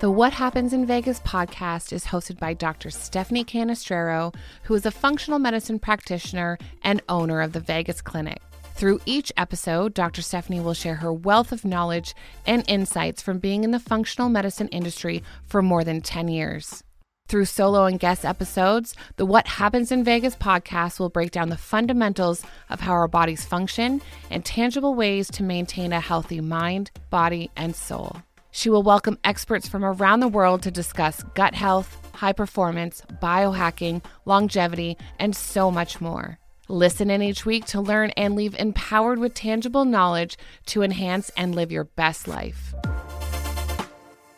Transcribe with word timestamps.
The 0.00 0.12
What 0.12 0.32
Happens 0.32 0.72
in 0.72 0.86
Vegas 0.86 1.18
podcast 1.18 1.92
is 1.92 2.04
hosted 2.04 2.38
by 2.38 2.54
Dr. 2.54 2.88
Stephanie 2.88 3.44
Canestraro, 3.44 4.32
who 4.62 4.74
is 4.74 4.86
a 4.86 4.92
functional 4.92 5.40
medicine 5.40 5.80
practitioner 5.80 6.56
and 6.84 7.02
owner 7.08 7.40
of 7.40 7.52
the 7.52 7.58
Vegas 7.58 8.00
Clinic. 8.00 8.38
Through 8.76 9.00
each 9.06 9.32
episode, 9.36 9.94
Dr. 9.94 10.22
Stephanie 10.22 10.60
will 10.60 10.72
share 10.72 10.94
her 10.94 11.12
wealth 11.12 11.50
of 11.50 11.64
knowledge 11.64 12.14
and 12.46 12.62
insights 12.68 13.20
from 13.20 13.40
being 13.40 13.64
in 13.64 13.72
the 13.72 13.80
functional 13.80 14.28
medicine 14.28 14.68
industry 14.68 15.24
for 15.42 15.62
more 15.62 15.82
than 15.82 16.00
10 16.00 16.28
years. 16.28 16.84
Through 17.26 17.46
solo 17.46 17.86
and 17.86 17.98
guest 17.98 18.24
episodes, 18.24 18.94
the 19.16 19.26
What 19.26 19.48
Happens 19.48 19.90
in 19.90 20.04
Vegas 20.04 20.36
podcast 20.36 21.00
will 21.00 21.10
break 21.10 21.32
down 21.32 21.48
the 21.48 21.56
fundamentals 21.56 22.44
of 22.70 22.78
how 22.78 22.92
our 22.92 23.08
bodies 23.08 23.44
function 23.44 24.00
and 24.30 24.44
tangible 24.44 24.94
ways 24.94 25.28
to 25.32 25.42
maintain 25.42 25.92
a 25.92 25.98
healthy 25.98 26.40
mind, 26.40 26.92
body, 27.10 27.50
and 27.56 27.74
soul. 27.74 28.22
She 28.50 28.70
will 28.70 28.82
welcome 28.82 29.18
experts 29.24 29.68
from 29.68 29.84
around 29.84 30.20
the 30.20 30.28
world 30.28 30.62
to 30.62 30.70
discuss 30.70 31.22
gut 31.34 31.54
health, 31.54 31.96
high 32.14 32.32
performance, 32.32 33.02
biohacking, 33.22 34.02
longevity, 34.24 34.96
and 35.18 35.36
so 35.36 35.70
much 35.70 36.00
more. 36.00 36.38
Listen 36.68 37.10
in 37.10 37.22
each 37.22 37.46
week 37.46 37.66
to 37.66 37.80
learn 37.80 38.10
and 38.10 38.34
leave 38.34 38.54
empowered 38.54 39.18
with 39.18 39.34
tangible 39.34 39.84
knowledge 39.84 40.36
to 40.66 40.82
enhance 40.82 41.30
and 41.36 41.54
live 41.54 41.70
your 41.70 41.84
best 41.84 42.26
life. 42.26 42.74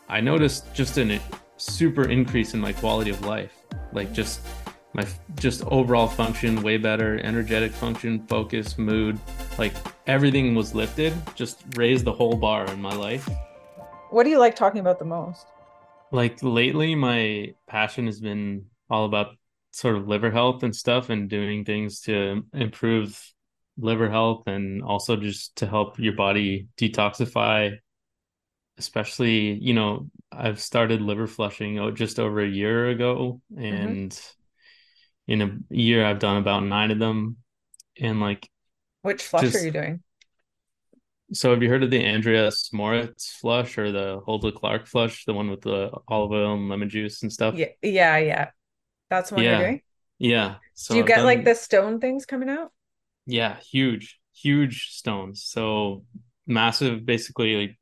I 0.07 0.21
noticed 0.21 0.73
just 0.73 0.97
a 0.97 1.19
super 1.57 2.09
increase 2.09 2.53
in 2.53 2.59
my 2.59 2.73
quality 2.73 3.09
of 3.09 3.25
life. 3.25 3.65
Like 3.93 4.13
just 4.13 4.41
my 4.93 5.05
just 5.35 5.63
overall 5.65 6.07
function 6.07 6.61
way 6.61 6.77
better, 6.77 7.17
energetic 7.19 7.71
function, 7.71 8.25
focus, 8.27 8.77
mood, 8.77 9.19
like 9.57 9.73
everything 10.07 10.53
was 10.53 10.75
lifted, 10.75 11.13
just 11.35 11.63
raised 11.75 12.03
the 12.03 12.11
whole 12.11 12.35
bar 12.35 12.65
in 12.65 12.81
my 12.81 12.93
life. 12.93 13.29
What 14.11 14.23
do 14.23 14.29
you 14.29 14.39
like 14.39 14.55
talking 14.55 14.81
about 14.81 14.99
the 14.99 15.05
most? 15.05 15.47
Like 16.11 16.43
lately, 16.43 16.95
my 16.95 17.53
passion 17.67 18.05
has 18.07 18.19
been 18.19 18.65
all 18.89 19.05
about 19.05 19.37
sort 19.71 19.95
of 19.95 20.07
liver 20.07 20.29
health 20.29 20.63
and 20.63 20.75
stuff 20.75 21.09
and 21.09 21.29
doing 21.29 21.63
things 21.63 22.01
to 22.01 22.43
improve 22.53 23.17
liver 23.77 24.09
health 24.09 24.43
and 24.47 24.83
also 24.83 25.15
just 25.15 25.55
to 25.55 25.65
help 25.65 25.97
your 25.97 26.13
body 26.13 26.67
detoxify 26.77 27.77
especially 28.77 29.53
you 29.53 29.73
know 29.73 30.09
i've 30.31 30.59
started 30.59 31.01
liver 31.01 31.25
flushing 31.25 31.95
just 31.95 32.19
over 32.19 32.41
a 32.41 32.47
year 32.47 32.89
ago 32.89 33.41
mm-hmm. 33.53 33.63
and 33.63 34.11
mm-hmm. 34.11 35.31
in 35.31 35.41
a 35.41 35.73
year 35.73 36.05
i've 36.05 36.19
done 36.19 36.37
about 36.37 36.63
nine 36.63 36.91
of 36.91 36.99
them 36.99 37.37
and 37.99 38.19
like 38.19 38.49
which 39.03 39.23
flush 39.23 39.43
just, 39.43 39.55
are 39.55 39.65
you 39.65 39.71
doing 39.71 40.03
so 41.33 41.51
have 41.51 41.63
you 41.63 41.69
heard 41.69 41.83
of 41.83 41.91
the 41.91 42.05
Andreas 42.05 42.71
Moritz 42.73 43.31
flush 43.31 43.77
or 43.77 43.91
the 43.91 44.21
Hulda 44.25 44.51
Clark 44.51 44.87
flush, 44.87 45.25
the 45.25 45.33
one 45.33 45.49
with 45.49 45.61
the 45.61 45.91
olive 46.07 46.31
oil 46.31 46.53
and 46.53 46.69
lemon 46.69 46.89
juice 46.89 47.21
and 47.23 47.31
stuff? 47.31 47.55
Yeah, 47.55 47.67
yeah, 47.81 48.17
yeah. 48.17 48.49
That's 49.09 49.31
what 49.31 49.41
yeah. 49.41 49.51
you're 49.51 49.67
doing. 49.67 49.81
Yeah. 50.19 50.55
So 50.73 50.93
Do 50.93 50.97
you 50.97 51.03
I've 51.03 51.07
get 51.07 51.15
done... 51.17 51.25
like 51.25 51.45
the 51.45 51.55
stone 51.55 51.99
things 51.99 52.25
coming 52.25 52.49
out? 52.49 52.71
Yeah, 53.25 53.57
huge, 53.59 54.19
huge 54.33 54.89
stones. 54.91 55.43
So 55.43 56.03
massive, 56.47 57.05
basically 57.05 57.55
like 57.55 57.77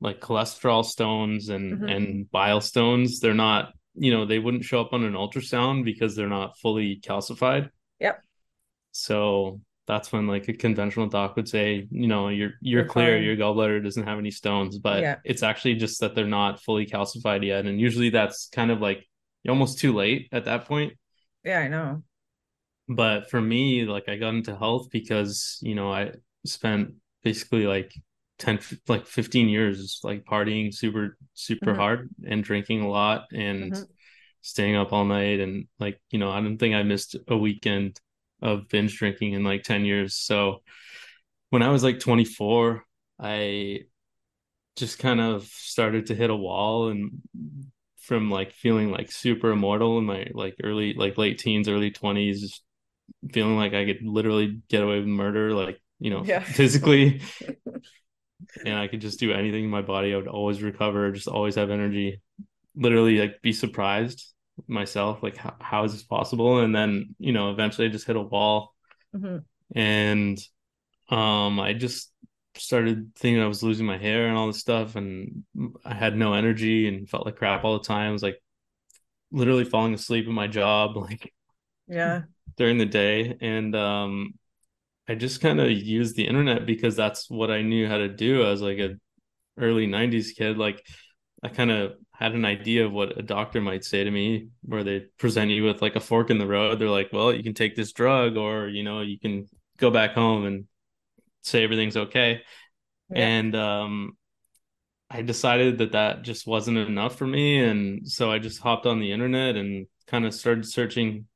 like 0.00 0.20
cholesterol 0.20 0.84
stones 0.84 1.48
and 1.48 1.74
mm-hmm. 1.74 1.88
and 1.88 2.30
bile 2.30 2.60
stones. 2.60 3.20
They're 3.20 3.34
not, 3.34 3.72
you 3.94 4.12
know, 4.12 4.26
they 4.26 4.38
wouldn't 4.38 4.64
show 4.64 4.80
up 4.80 4.92
on 4.92 5.04
an 5.04 5.14
ultrasound 5.14 5.84
because 5.84 6.16
they're 6.16 6.28
not 6.28 6.58
fully 6.58 7.00
calcified. 7.00 7.70
Yep. 8.00 8.22
So 8.90 9.60
that's 9.86 10.12
when 10.12 10.26
like 10.26 10.48
a 10.48 10.52
conventional 10.52 11.08
doc 11.08 11.36
would 11.36 11.48
say, 11.48 11.86
you 11.90 12.06
know, 12.06 12.28
you're 12.28 12.52
you're, 12.60 12.80
you're 12.80 12.84
clear, 12.84 13.16
fine. 13.16 13.24
your 13.24 13.36
gallbladder 13.36 13.82
doesn't 13.82 14.06
have 14.06 14.18
any 14.18 14.30
stones, 14.30 14.78
but 14.78 15.02
yeah. 15.02 15.16
it's 15.24 15.42
actually 15.42 15.74
just 15.74 16.00
that 16.00 16.14
they're 16.14 16.26
not 16.26 16.62
fully 16.62 16.86
calcified 16.86 17.44
yet. 17.44 17.66
And 17.66 17.80
usually 17.80 18.10
that's 18.10 18.48
kind 18.48 18.70
of 18.70 18.80
like 18.80 19.06
almost 19.48 19.78
too 19.78 19.92
late 19.92 20.28
at 20.32 20.44
that 20.44 20.66
point. 20.66 20.94
Yeah, 21.44 21.58
I 21.58 21.68
know. 21.68 22.04
But 22.88 23.30
for 23.30 23.40
me, 23.40 23.84
like 23.84 24.08
I 24.08 24.16
got 24.16 24.34
into 24.34 24.56
health 24.56 24.88
because, 24.90 25.58
you 25.62 25.74
know, 25.74 25.92
I 25.92 26.12
spent 26.46 26.94
basically 27.22 27.66
like 27.66 27.92
10 28.38 28.60
like 28.88 29.06
15 29.06 29.48
years 29.48 30.00
like 30.02 30.24
partying 30.24 30.74
super 30.74 31.16
super 31.34 31.66
mm-hmm. 31.66 31.80
hard 31.80 32.10
and 32.26 32.42
drinking 32.42 32.82
a 32.82 32.88
lot 32.88 33.26
and 33.32 33.72
mm-hmm. 33.72 33.82
staying 34.40 34.76
up 34.76 34.92
all 34.92 35.04
night 35.04 35.40
and 35.40 35.66
like, 35.78 36.00
you 36.10 36.18
know, 36.18 36.30
I 36.30 36.40
don't 36.40 36.58
think 36.58 36.74
I 36.74 36.82
missed 36.82 37.16
a 37.28 37.36
weekend 37.36 38.00
of 38.42 38.68
binge 38.68 38.98
drinking 38.98 39.32
in 39.32 39.44
like 39.44 39.62
10 39.62 39.84
years. 39.84 40.14
So 40.16 40.62
when 41.50 41.62
I 41.62 41.68
was 41.68 41.84
like 41.84 42.00
24, 42.00 42.84
I 43.20 43.80
just 44.76 44.98
kind 44.98 45.20
of 45.20 45.44
started 45.44 46.06
to 46.06 46.14
hit 46.14 46.30
a 46.30 46.36
wall 46.36 46.88
and 46.88 47.10
from 48.00 48.30
like 48.30 48.52
feeling 48.52 48.90
like 48.90 49.12
super 49.12 49.50
immortal 49.50 49.98
in 49.98 50.04
my 50.04 50.26
like 50.32 50.56
early 50.62 50.94
like 50.94 51.18
late 51.18 51.38
teens 51.38 51.68
early 51.68 51.90
20s 51.90 52.60
feeling 53.32 53.56
like 53.56 53.74
i 53.74 53.84
could 53.84 54.02
literally 54.02 54.60
get 54.68 54.82
away 54.82 54.98
with 54.98 55.06
murder 55.06 55.54
like 55.54 55.80
you 56.00 56.10
know 56.10 56.24
yeah. 56.24 56.40
physically 56.42 57.20
and 58.64 58.74
i 58.76 58.88
could 58.88 59.00
just 59.00 59.20
do 59.20 59.32
anything 59.32 59.64
in 59.64 59.70
my 59.70 59.82
body 59.82 60.12
i 60.12 60.16
would 60.16 60.26
always 60.26 60.62
recover 60.62 61.12
just 61.12 61.28
always 61.28 61.54
have 61.54 61.70
energy 61.70 62.20
literally 62.74 63.18
like 63.18 63.40
be 63.42 63.52
surprised 63.52 64.32
myself 64.66 65.22
like 65.22 65.36
how, 65.36 65.54
how 65.60 65.84
is 65.84 65.92
this 65.92 66.02
possible? 66.02 66.60
And 66.60 66.74
then 66.74 67.14
you 67.18 67.32
know 67.32 67.50
eventually 67.50 67.86
i 67.86 67.90
just 67.90 68.06
hit 68.06 68.16
a 68.16 68.20
wall. 68.20 68.74
Mm-hmm. 69.14 69.38
and 69.78 70.38
um 71.10 71.60
i 71.60 71.74
just 71.74 72.10
started 72.56 73.14
thinking 73.14 73.42
i 73.42 73.46
was 73.46 73.62
losing 73.62 73.84
my 73.84 73.98
hair 73.98 74.26
and 74.26 74.38
all 74.38 74.46
this 74.46 74.58
stuff 74.58 74.96
and 74.96 75.44
i 75.84 75.92
had 75.92 76.16
no 76.16 76.32
energy 76.32 76.88
and 76.88 77.06
felt 77.10 77.26
like 77.26 77.36
crap 77.36 77.62
all 77.64 77.78
the 77.78 77.84
time. 77.84 78.08
I 78.08 78.12
was 78.12 78.22
like 78.22 78.42
literally 79.30 79.64
falling 79.64 79.92
asleep 79.92 80.26
in 80.26 80.32
my 80.32 80.46
job 80.46 80.96
like 81.08 81.30
yeah. 81.88 82.22
during 82.56 82.78
the 82.78 82.86
day. 82.86 83.36
And 83.40 83.76
um 83.76 84.34
i 85.08 85.14
just 85.14 85.40
kind 85.40 85.60
of 85.60 85.70
used 85.70 86.16
the 86.16 86.26
internet 86.26 86.64
because 86.64 86.94
that's 86.96 87.28
what 87.28 87.50
i 87.50 87.60
knew 87.60 87.88
how 87.88 87.98
to 87.98 88.08
do 88.08 88.46
as 88.46 88.62
like 88.62 88.78
a 88.78 88.96
early 89.58 89.86
90s 89.86 90.34
kid. 90.36 90.58
Like 90.58 90.84
i 91.42 91.48
kind 91.48 91.70
of 91.70 91.92
had 92.12 92.34
an 92.34 92.44
idea 92.44 92.86
of 92.86 92.92
what 92.92 93.18
a 93.18 93.22
doctor 93.22 93.60
might 93.60 93.84
say 93.84 94.04
to 94.04 94.10
me 94.10 94.48
where 94.62 94.84
they 94.84 95.00
present 95.18 95.50
you 95.50 95.64
with 95.64 95.82
like 95.82 95.96
a 95.96 96.00
fork 96.00 96.30
in 96.30 96.38
the 96.38 96.46
road 96.46 96.78
they're 96.78 96.88
like 96.88 97.12
well 97.12 97.32
you 97.32 97.42
can 97.42 97.54
take 97.54 97.74
this 97.74 97.92
drug 97.92 98.36
or 98.36 98.68
you 98.68 98.82
know 98.82 99.00
you 99.00 99.18
can 99.18 99.48
go 99.76 99.90
back 99.90 100.12
home 100.12 100.44
and 100.44 100.66
say 101.42 101.64
everything's 101.64 101.96
okay 101.96 102.42
yeah. 103.10 103.18
and 103.18 103.56
um 103.56 104.12
i 105.10 105.22
decided 105.22 105.78
that 105.78 105.92
that 105.92 106.22
just 106.22 106.46
wasn't 106.46 106.76
enough 106.78 107.16
for 107.16 107.26
me 107.26 107.58
and 107.58 108.08
so 108.08 108.30
i 108.30 108.38
just 108.38 108.60
hopped 108.60 108.86
on 108.86 109.00
the 109.00 109.10
internet 109.10 109.56
and 109.56 109.86
kind 110.06 110.24
of 110.24 110.32
started 110.34 110.64
searching 110.66 111.26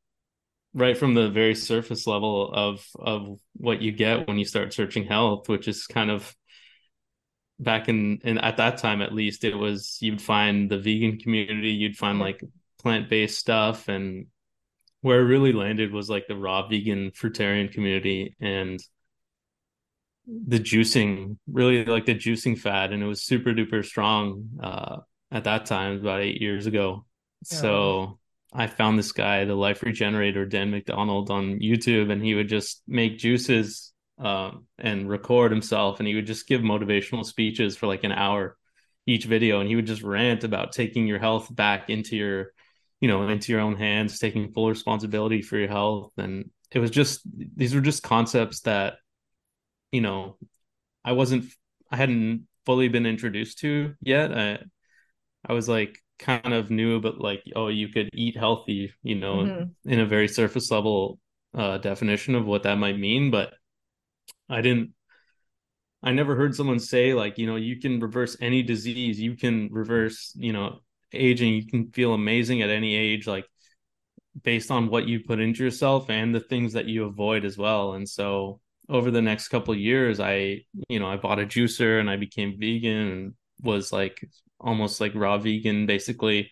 right 0.75 0.99
from 0.99 1.15
the 1.15 1.31
very 1.31 1.55
surface 1.55 2.07
level 2.07 2.53
of 2.53 2.87
of 2.99 3.41
what 3.55 3.81
you 3.81 3.91
get 3.91 4.29
when 4.29 4.39
you 4.39 4.45
start 4.45 4.73
searching 4.73 5.05
health 5.05 5.49
which 5.49 5.67
is 5.67 5.87
kind 5.87 6.11
of 6.11 6.37
back 7.59 7.89
in 7.89 8.21
and 8.25 8.43
at 8.43 8.59
that 8.59 8.79
time 8.79 9.01
at 9.01 9.15
least 9.15 9.45
it 9.45 9.55
was 9.55 9.99
you'd 10.01 10.21
find 10.21 10.71
the 10.71 10.79
vegan 10.79 11.19
community 11.19 11.71
you'd 11.71 11.97
find 11.97 12.19
like 12.19 12.43
plant-based 12.79 13.39
stuff 13.39 13.89
and 13.89 14.27
where 15.01 15.21
it 15.21 15.25
really 15.25 15.53
landed 15.53 15.93
was 15.93 16.11
like 16.11 16.27
the 16.27 16.37
raw 16.37 16.67
vegan 16.69 17.11
fruitarian 17.13 17.73
community 17.73 18.37
and 18.41 18.81
the 20.27 20.59
juicing 20.59 21.39
really 21.51 21.85
like 21.85 22.05
the 22.05 22.15
juicing 22.15 22.59
fad 22.59 22.93
and 22.93 23.03
it 23.03 23.07
was 23.07 23.23
super 23.23 23.53
duper 23.53 23.85
strong 23.85 24.49
uh 24.63 24.97
at 25.31 25.45
that 25.45 25.65
time 25.65 26.01
about 26.01 26.21
eight 26.21 26.41
years 26.41 26.67
ago 26.67 27.07
yeah. 27.51 27.59
so 27.59 28.19
i 28.53 28.67
found 28.67 28.99
this 28.99 29.13
guy 29.13 29.45
the 29.47 29.55
life 29.55 29.81
regenerator 29.81 30.45
dan 30.45 30.71
mcdonald 30.71 31.31
on 31.31 31.59
youtube 31.61 32.11
and 32.11 32.23
he 32.23 32.35
would 32.35 32.49
just 32.49 32.83
make 32.87 33.17
juices 33.17 33.95
um, 34.19 34.67
and 34.79 35.09
record 35.09 35.51
himself 35.53 35.99
and 35.99 36.09
he 36.09 36.15
would 36.15 36.27
just 36.27 36.49
give 36.49 36.63
motivational 36.63 37.25
speeches 37.25 37.77
for 37.77 37.87
like 37.87 38.05
an 38.05 38.13
hour 38.13 38.57
each 39.07 39.25
video 39.25 39.61
and 39.61 39.69
he 39.69 39.77
would 39.77 39.87
just 39.87 40.03
rant 40.03 40.43
about 40.43 40.73
taking 40.73 41.07
your 41.07 41.19
health 41.19 41.55
back 41.55 41.91
into 41.91 42.17
your 42.17 42.53
you 43.01 43.09
know 43.09 43.29
into 43.29 43.53
your 43.53 43.61
own 43.61 43.77
hands 43.77 44.19
taking 44.19 44.53
full 44.53 44.69
responsibility 44.69 45.43
for 45.43 45.57
your 45.59 45.69
health. 45.69 46.13
And 46.17 46.51
it 46.73 46.79
was 46.79 46.91
just 46.91 47.21
these 47.57 47.75
were 47.75 47.81
just 47.81 48.03
concepts 48.03 48.61
that 48.63 48.95
you 49.93 50.01
know 50.01 50.37
i 51.05 51.13
wasn't 51.13 51.45
i 51.91 51.97
hadn't 51.97 52.47
fully 52.65 52.89
been 52.89 53.07
introduced 53.07 53.59
to 53.61 53.95
yet. 54.01 54.37
I 54.37 54.59
i 55.49 55.53
was 55.53 55.69
like 55.69 55.99
kind 56.19 56.55
of 56.55 56.71
new 56.71 57.01
but 57.01 57.21
like 57.21 57.43
oh 57.55 57.69
you 57.69 57.89
could 57.89 58.09
eat 58.15 58.37
healthy 58.37 58.93
you 59.03 59.15
know 59.15 59.37
mm-hmm. 59.37 59.91
in 59.91 60.01
a 60.01 60.07
very 60.07 60.27
surface 60.27 60.71
level 60.71 61.19
uh 61.55 61.77
definition 61.79 62.35
of 62.35 62.47
what 62.47 62.65
that 62.65 62.79
might 62.79 62.99
mean. 62.99 63.31
But 63.31 63.53
I 64.49 64.61
didn't 64.61 64.93
I 66.03 66.13
never 66.13 66.37
heard 66.37 66.55
someone 66.55 66.79
say 66.79 67.15
like, 67.15 67.39
you 67.39 67.47
know, 67.47 67.57
you 67.57 67.81
can 67.81 68.01
reverse 68.01 68.37
any 68.41 68.63
disease, 68.63 69.19
you 69.19 69.37
can 69.37 69.69
reverse, 69.73 70.33
you 70.37 70.53
know, 70.53 70.81
aging, 71.13 71.55
you 71.55 71.67
can 71.67 71.91
feel 71.91 72.15
amazing 72.15 72.63
at 72.63 72.71
any 72.71 72.95
age 72.95 73.27
like 73.27 73.47
based 74.43 74.71
on 74.71 74.89
what 74.89 75.07
you 75.09 75.21
put 75.21 75.41
into 75.41 75.65
yourself 75.65 76.11
and 76.11 76.35
the 76.35 76.41
things 76.41 76.75
that 76.75 76.87
you 76.87 77.05
avoid 77.05 77.45
as 77.45 77.57
well. 77.57 77.95
And 77.95 78.09
so 78.09 78.61
over 78.89 79.11
the 79.11 79.23
next 79.23 79.49
couple 79.49 79.75
years, 79.75 80.21
I, 80.21 80.63
you 80.89 81.01
know, 81.01 81.09
I 81.09 81.17
bought 81.17 81.41
a 81.41 81.47
juicer 81.47 81.99
and 81.99 82.11
I 82.11 82.17
became 82.17 82.59
vegan 82.59 83.09
and 83.09 83.35
was 83.63 83.93
like 83.93 84.21
almost 84.61 85.01
like 85.01 85.15
raw 85.15 85.39
vegan, 85.39 85.87
basically. 85.87 86.51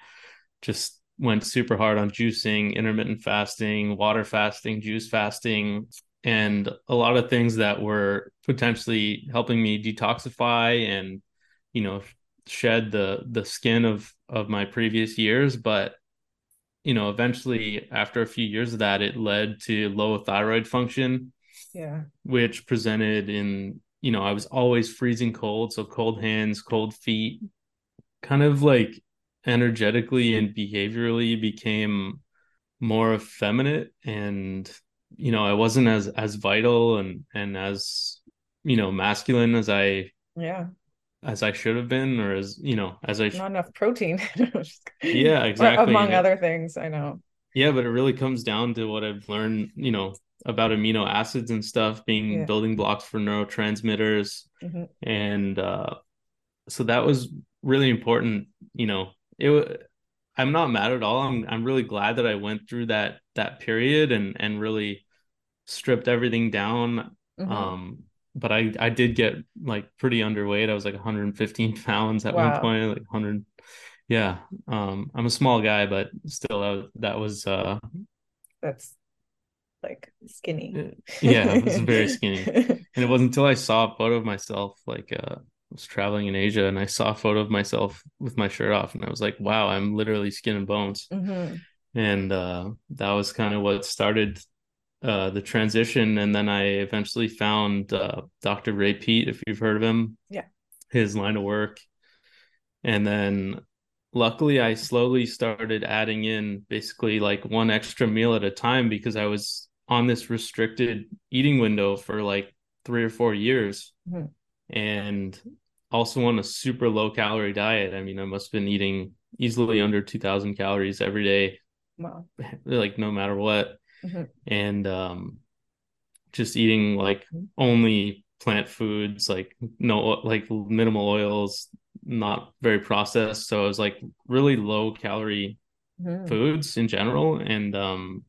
Just 0.62 1.00
went 1.18 1.44
super 1.44 1.76
hard 1.76 1.98
on 1.98 2.10
juicing, 2.10 2.74
intermittent 2.74 3.22
fasting, 3.22 3.96
water 3.96 4.24
fasting, 4.24 4.80
juice 4.80 5.08
fasting, 5.08 5.86
and 6.24 6.68
a 6.88 6.94
lot 6.94 7.16
of 7.16 7.30
things 7.30 7.56
that 7.56 7.80
were 7.80 8.32
potentially 8.46 9.28
helping 9.30 9.62
me 9.62 9.82
detoxify 9.82 10.88
and 10.88 11.22
you 11.72 11.82
know 11.82 12.02
shed 12.46 12.90
the 12.90 13.24
the 13.30 13.44
skin 13.44 13.84
of 13.84 14.12
of 14.28 14.48
my 14.48 14.64
previous 14.64 15.18
years. 15.18 15.56
But 15.56 15.94
you 16.82 16.94
know 16.94 17.10
eventually 17.10 17.88
after 17.90 18.22
a 18.22 18.26
few 18.26 18.46
years 18.46 18.72
of 18.72 18.80
that 18.80 19.02
it 19.02 19.16
led 19.16 19.60
to 19.62 19.88
low 19.90 20.18
thyroid 20.18 20.68
function 20.68 21.32
yeah. 21.72 22.02
which 22.24 22.66
presented 22.66 23.30
in 23.30 23.80
you 24.02 24.10
know 24.10 24.22
i 24.22 24.32
was 24.32 24.44
always 24.46 24.92
freezing 24.92 25.32
cold. 25.32 25.72
So 25.72 25.84
cold 25.84 26.20
hands 26.20 26.60
cold 26.60 26.94
feet 26.94 27.40
kind 28.22 28.42
of 28.42 28.62
like 28.62 29.02
energetically 29.46 30.36
and 30.36 30.54
behaviorally 30.54 31.40
became 31.40 32.20
more 32.80 33.14
effeminate. 33.14 33.92
And 34.04 34.70
you 35.16 35.32
know 35.32 35.44
i 35.44 35.52
wasn't 35.52 35.86
as 35.86 36.08
as 36.08 36.34
vital 36.34 36.98
and 36.98 37.24
and 37.34 37.56
as 37.56 38.20
you 38.64 38.76
know 38.76 38.90
masculine 38.90 39.54
as 39.54 39.68
i 39.68 40.10
yeah. 40.36 40.66
as 41.22 41.42
i 41.42 41.52
should 41.52 41.76
have 41.76 41.88
been 41.88 42.20
or 42.20 42.34
as 42.34 42.58
you 42.62 42.76
know 42.76 42.96
as 43.04 43.20
i 43.20 43.28
not 43.28 43.50
enough 43.50 43.72
protein. 43.74 44.20
Yeah 45.02 45.44
exactly. 45.44 45.90
among 45.90 46.12
other 46.12 46.36
things 46.36 46.76
i 46.76 46.88
know. 46.88 47.20
Yeah 47.54 47.70
but 47.70 47.84
it 47.84 47.90
really 47.90 48.14
comes 48.14 48.42
down 48.42 48.74
to 48.74 48.86
what 48.86 49.04
i've 49.04 49.28
learned 49.28 49.70
you 49.76 49.92
know 49.92 50.14
about 50.46 50.70
amino 50.70 51.08
acids 51.08 51.50
and 51.50 51.64
stuff 51.64 52.04
being 52.04 52.32
yeah. 52.32 52.44
building 52.44 52.76
blocks 52.76 53.04
for 53.04 53.18
neurotransmitters. 53.18 54.42
Mm-hmm. 54.62 54.84
and 55.02 55.58
uh 55.58 55.94
so 56.68 56.84
that 56.84 57.04
was 57.04 57.28
really 57.62 57.90
important 57.90 58.48
you 58.74 58.86
know. 58.86 59.10
It 59.38 59.88
i'm 60.36 60.52
not 60.52 60.70
mad 60.70 60.92
at 60.92 61.02
all. 61.02 61.20
I'm 61.20 61.46
i'm 61.48 61.64
really 61.64 61.82
glad 61.82 62.16
that 62.16 62.26
i 62.26 62.34
went 62.34 62.68
through 62.68 62.86
that 62.86 63.18
that 63.34 63.60
period 63.60 64.12
and 64.12 64.36
and 64.38 64.60
really 64.60 65.04
stripped 65.66 66.08
everything 66.08 66.50
down. 66.50 67.16
Mm-hmm. 67.38 67.50
um 67.50 67.98
but 68.36 68.52
i 68.52 68.72
i 68.78 68.88
did 68.90 69.16
get 69.16 69.34
like 69.62 69.88
pretty 69.98 70.20
underweight. 70.20 70.70
I 70.70 70.74
was 70.74 70.84
like 70.84 70.94
115 70.94 71.82
pounds 71.84 72.24
at 72.26 72.34
wow. 72.34 72.52
one 72.52 72.60
point 72.60 72.88
like 72.88 73.12
100 73.12 73.44
yeah. 74.08 74.38
Um 74.68 75.10
i'm 75.14 75.26
a 75.26 75.30
small 75.30 75.60
guy 75.60 75.86
but 75.86 76.10
still 76.26 76.60
that, 76.60 76.90
that 76.96 77.18
was 77.18 77.46
uh 77.46 77.78
that's 78.62 78.94
like 79.82 80.12
skinny. 80.26 80.96
Yeah 81.20 81.54
it 81.54 81.64
was 81.64 81.78
very 81.78 82.08
skinny. 82.16 82.42
And 82.42 83.04
it 83.04 83.08
wasn't 83.08 83.30
until 83.30 83.46
i 83.46 83.54
saw 83.54 83.92
a 83.92 83.96
photo 83.96 84.16
of 84.16 84.24
myself 84.24 84.80
like 84.86 85.12
uh 85.12 85.36
was 85.74 85.84
traveling 85.84 86.28
in 86.28 86.36
Asia 86.36 86.66
and 86.66 86.78
I 86.78 86.86
saw 86.86 87.10
a 87.10 87.14
photo 87.14 87.40
of 87.40 87.50
myself 87.50 88.02
with 88.20 88.38
my 88.38 88.48
shirt 88.48 88.72
off 88.72 88.94
and 88.94 89.04
I 89.04 89.10
was 89.10 89.20
like, 89.20 89.36
wow, 89.40 89.68
I'm 89.68 89.94
literally 89.94 90.30
skin 90.30 90.56
and 90.56 90.66
bones. 90.66 91.08
Mm-hmm. 91.12 91.56
And 91.96 92.32
uh, 92.32 92.70
that 92.90 93.10
was 93.10 93.32
kind 93.32 93.54
of 93.54 93.62
what 93.62 93.84
started 93.84 94.38
uh, 95.02 95.30
the 95.30 95.42
transition. 95.42 96.16
And 96.18 96.34
then 96.34 96.48
I 96.48 96.64
eventually 96.78 97.28
found 97.28 97.92
uh, 97.92 98.22
Dr. 98.40 98.72
Ray 98.72 98.94
Peat, 98.94 99.28
if 99.28 99.42
you've 99.46 99.58
heard 99.58 99.76
of 99.76 99.82
him. 99.82 100.16
Yeah. 100.30 100.44
His 100.90 101.16
line 101.16 101.36
of 101.36 101.42
work. 101.42 101.78
And 102.84 103.06
then 103.06 103.60
luckily 104.12 104.60
I 104.60 104.74
slowly 104.74 105.26
started 105.26 105.82
adding 105.82 106.24
in 106.24 106.64
basically 106.68 107.18
like 107.18 107.44
one 107.44 107.70
extra 107.70 108.06
meal 108.06 108.34
at 108.34 108.44
a 108.44 108.50
time 108.50 108.88
because 108.88 109.16
I 109.16 109.26
was 109.26 109.68
on 109.88 110.06
this 110.06 110.30
restricted 110.30 111.06
eating 111.30 111.58
window 111.58 111.96
for 111.96 112.22
like 112.22 112.54
three 112.84 113.04
or 113.04 113.10
four 113.10 113.34
years. 113.34 113.92
Mm-hmm. 114.08 114.26
And 114.70 115.40
also 115.94 116.26
on 116.26 116.40
a 116.40 116.42
super 116.42 116.88
low 116.88 117.08
calorie 117.08 117.52
diet. 117.52 117.94
I 117.94 118.02
mean, 118.02 118.18
I 118.18 118.24
must 118.24 118.46
have 118.46 118.52
been 118.52 118.66
eating 118.66 119.12
easily 119.38 119.80
under 119.80 120.02
2000 120.02 120.56
calories 120.56 121.00
every 121.00 121.22
day. 121.22 121.60
Wow. 121.96 122.26
Like 122.64 122.98
no 122.98 123.12
matter 123.12 123.36
what. 123.36 123.76
Mm-hmm. 124.04 124.24
And 124.48 124.86
um 124.88 125.38
just 126.32 126.56
eating 126.56 126.96
like 126.96 127.24
only 127.56 128.24
plant 128.40 128.68
foods, 128.68 129.28
like 129.28 129.56
no 129.78 130.00
like 130.00 130.50
minimal 130.50 131.08
oils, 131.08 131.68
not 132.04 132.52
very 132.60 132.80
processed. 132.80 133.46
So 133.46 133.64
it 133.64 133.68
was 133.68 133.78
like 133.78 134.02
really 134.26 134.56
low 134.56 134.92
calorie 134.92 135.58
mm-hmm. 136.02 136.26
foods 136.26 136.76
in 136.76 136.88
general. 136.88 137.38
And 137.38 137.76
um 137.76 138.24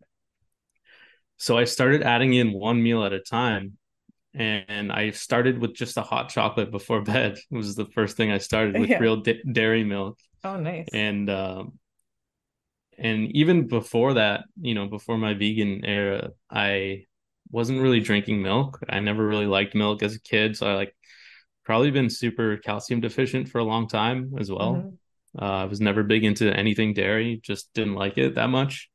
so 1.37 1.57
I 1.57 1.63
started 1.63 2.03
adding 2.03 2.35
in 2.35 2.53
one 2.53 2.81
meal 2.83 3.03
at 3.03 3.11
a 3.11 3.19
time 3.19 3.77
and 4.35 4.91
I 4.91 5.11
started 5.11 5.59
with 5.59 5.73
just 5.73 5.97
a 5.97 6.01
hot 6.01 6.29
chocolate 6.29 6.71
before 6.71 7.01
bed. 7.13 7.37
It 7.37 7.55
was 7.55 7.75
the 7.75 7.85
first 7.85 8.17
thing 8.17 8.31
I 8.31 8.37
started 8.37 8.77
with 8.77 8.89
yeah. 8.89 8.99
real 8.99 9.17
d- 9.17 9.41
dairy 9.51 9.83
milk. 9.83 10.19
Oh, 10.43 10.57
nice. 10.57 10.87
And 10.93 11.29
um, 11.29 11.79
and 12.97 13.35
even 13.35 13.67
before 13.67 14.15
that, 14.15 14.45
you 14.59 14.73
know, 14.73 14.87
before 14.87 15.17
my 15.17 15.33
vegan 15.33 15.83
era, 15.85 16.29
I 16.49 17.05
wasn't 17.49 17.81
really 17.81 17.99
drinking 17.99 18.41
milk. 18.41 18.79
I 18.89 18.99
never 18.99 19.25
really 19.25 19.47
liked 19.47 19.75
milk 19.75 20.03
as 20.03 20.15
a 20.15 20.21
kid, 20.21 20.57
so 20.57 20.67
I 20.67 20.75
like 20.75 20.95
probably 21.63 21.91
been 21.91 22.09
super 22.09 22.57
calcium 22.57 23.01
deficient 23.01 23.49
for 23.49 23.59
a 23.59 23.63
long 23.63 23.87
time 23.87 24.33
as 24.39 24.51
well. 24.51 24.75
Mm-hmm. 24.75 25.43
Uh, 25.43 25.63
I 25.63 25.65
was 25.65 25.81
never 25.81 26.03
big 26.03 26.23
into 26.23 26.55
anything 26.55 26.93
dairy, 26.93 27.41
just 27.43 27.73
didn't 27.73 27.95
like 27.95 28.17
it 28.17 28.35
that 28.35 28.49
much. 28.49 28.89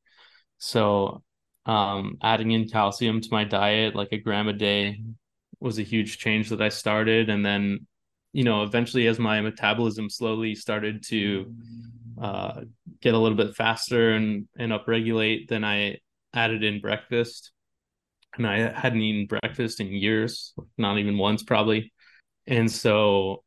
So 0.58 1.22
um, 1.66 2.16
adding 2.22 2.52
in 2.52 2.68
calcium 2.68 3.20
to 3.20 3.28
my 3.30 3.44
diet, 3.44 3.94
like 3.94 4.12
a 4.12 4.18
gram 4.18 4.48
a 4.48 4.52
day, 4.52 5.02
was 5.60 5.78
a 5.78 5.82
huge 5.82 6.18
change 6.18 6.48
that 6.48 6.62
I 6.62 6.70
started. 6.70 7.28
And 7.28 7.44
then, 7.44 7.86
you 8.32 8.44
know, 8.44 8.62
eventually 8.62 9.06
as 9.06 9.18
my 9.18 9.40
metabolism 9.40 10.08
slowly 10.08 10.54
started 10.54 11.04
to 11.08 11.54
uh, 12.20 12.62
get 13.00 13.14
a 13.14 13.18
little 13.18 13.36
bit 13.36 13.54
faster 13.54 14.12
and, 14.12 14.48
and 14.58 14.72
upregulate, 14.72 15.48
then 15.48 15.64
I 15.64 15.98
added 16.32 16.64
in 16.64 16.80
breakfast. 16.80 17.52
And 18.36 18.46
I 18.46 18.72
hadn't 18.72 19.00
eaten 19.00 19.26
breakfast 19.26 19.80
in 19.80 19.88
years, 19.88 20.54
not 20.78 20.98
even 20.98 21.18
once 21.18 21.42
probably. 21.42 21.92
And 22.46 22.70
so 22.70 23.42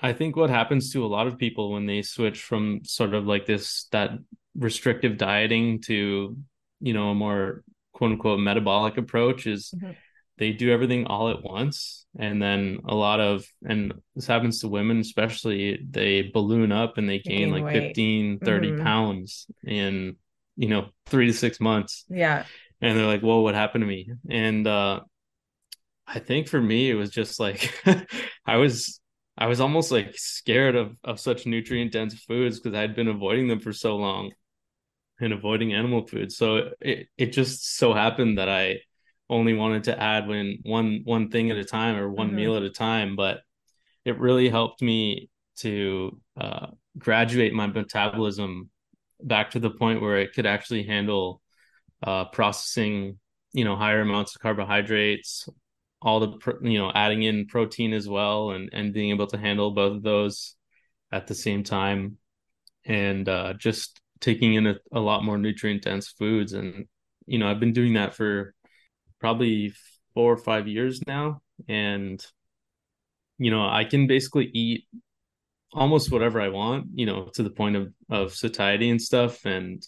I 0.00 0.12
think 0.12 0.36
what 0.36 0.50
happens 0.50 0.92
to 0.92 1.04
a 1.04 1.08
lot 1.08 1.26
of 1.26 1.36
people 1.36 1.72
when 1.72 1.86
they 1.86 2.02
switch 2.02 2.42
from 2.42 2.84
sort 2.84 3.12
of 3.12 3.26
like 3.26 3.44
this, 3.44 3.88
that 3.90 4.12
restrictive 4.54 5.18
dieting 5.18 5.80
to, 5.82 6.36
you 6.80 6.92
know, 6.92 7.10
a 7.10 7.14
more 7.14 7.64
quote 7.92 8.12
unquote 8.12 8.40
metabolic 8.40 8.98
approach 8.98 9.46
is 9.48 9.74
mm-hmm 9.76 9.90
they 10.38 10.52
do 10.52 10.72
everything 10.72 11.06
all 11.06 11.28
at 11.28 11.42
once. 11.42 12.06
And 12.18 12.42
then 12.42 12.80
a 12.84 12.94
lot 12.94 13.20
of 13.20 13.46
and 13.64 13.94
this 14.14 14.26
happens 14.26 14.60
to 14.60 14.68
women 14.68 15.00
especially 15.00 15.78
they 15.88 16.22
balloon 16.22 16.72
up 16.72 16.98
and 16.98 17.08
they 17.08 17.20
gain, 17.20 17.50
gain 17.50 17.50
like 17.52 17.64
weight. 17.64 17.80
15 17.88 18.40
30 18.40 18.68
mm-hmm. 18.68 18.82
pounds 18.82 19.46
in 19.64 20.16
you 20.56 20.68
know 20.68 20.88
three 21.06 21.26
to 21.26 21.32
six 21.32 21.60
months. 21.60 22.04
Yeah. 22.08 22.44
And 22.80 22.98
they're 22.98 23.06
like 23.06 23.22
whoa 23.22 23.40
what 23.40 23.54
happened 23.54 23.82
to 23.82 23.88
me? 23.88 24.10
And 24.28 24.66
uh 24.66 25.00
i 26.04 26.18
think 26.18 26.48
for 26.48 26.60
me 26.60 26.90
it 26.90 26.94
was 26.94 27.10
just 27.10 27.38
like 27.38 27.72
i 28.44 28.56
was 28.56 29.00
i 29.38 29.46
was 29.46 29.60
almost 29.60 29.92
like 29.92 30.18
scared 30.18 30.74
of 30.74 30.96
of 31.04 31.20
such 31.20 31.46
nutrient 31.46 31.92
dense 31.92 32.12
foods 32.24 32.58
because 32.58 32.76
i'd 32.76 32.96
been 32.96 33.06
avoiding 33.06 33.46
them 33.46 33.60
for 33.60 33.72
so 33.72 33.94
long 33.94 34.32
and 35.22 35.32
avoiding 35.32 35.72
animal 35.72 36.06
food. 36.06 36.32
So 36.32 36.70
it, 36.80 37.08
it 37.16 37.26
just 37.32 37.76
so 37.76 37.94
happened 37.94 38.38
that 38.38 38.48
i 38.48 38.80
only 39.30 39.54
wanted 39.54 39.84
to 39.84 40.02
add 40.02 40.28
when 40.28 40.58
one 40.62 41.00
one 41.04 41.30
thing 41.30 41.50
at 41.50 41.56
a 41.56 41.64
time 41.64 41.96
or 41.96 42.08
one 42.10 42.28
mm-hmm. 42.28 42.36
meal 42.36 42.56
at 42.56 42.62
a 42.62 42.70
time 42.70 43.16
but 43.16 43.40
it 44.04 44.18
really 44.18 44.48
helped 44.48 44.82
me 44.82 45.30
to 45.56 46.20
uh, 46.40 46.66
graduate 46.98 47.52
my 47.52 47.66
metabolism 47.66 48.68
back 49.22 49.50
to 49.50 49.60
the 49.60 49.70
point 49.70 50.02
where 50.02 50.18
it 50.18 50.32
could 50.34 50.46
actually 50.46 50.82
handle 50.82 51.40
uh, 52.02 52.24
processing 52.26 53.18
you 53.52 53.64
know 53.64 53.76
higher 53.76 54.00
amounts 54.00 54.34
of 54.34 54.42
carbohydrates 54.42 55.48
all 56.00 56.20
the 56.20 56.58
you 56.62 56.78
know 56.78 56.90
adding 56.94 57.22
in 57.22 57.46
protein 57.46 57.92
as 57.92 58.08
well 58.08 58.50
and 58.50 58.70
and 58.72 58.92
being 58.92 59.10
able 59.10 59.26
to 59.26 59.38
handle 59.38 59.70
both 59.70 59.96
of 59.96 60.02
those 60.02 60.56
at 61.12 61.26
the 61.26 61.34
same 61.34 61.62
time 61.62 62.16
and 62.84 63.28
uh, 63.28 63.52
just 63.54 64.00
taking 64.20 64.54
in 64.54 64.66
a, 64.66 64.76
a 64.92 65.00
lot 65.00 65.24
more 65.24 65.38
nutrient 65.38 65.82
dense 65.82 66.08
foods 66.08 66.52
and 66.52 66.86
you 67.26 67.38
know 67.38 67.48
i've 67.48 67.60
been 67.60 67.72
doing 67.72 67.94
that 67.94 68.14
for 68.14 68.54
probably 69.22 69.72
four 70.12 70.30
or 70.30 70.36
five 70.36 70.68
years 70.68 71.00
now. 71.06 71.40
And 71.68 72.22
you 73.42 73.50
know 73.50 73.66
i 73.66 73.84
can 73.84 74.06
basically 74.06 74.50
eat 74.54 74.84
almost 75.72 76.12
whatever 76.12 76.40
i 76.40 76.48
want 76.48 76.86
you 76.94 77.06
know 77.06 77.28
to 77.34 77.42
the 77.42 77.50
point 77.50 77.76
of 77.76 77.92
of 78.08 78.32
satiety 78.32 78.88
and 78.88 79.02
stuff 79.02 79.44
and 79.44 79.82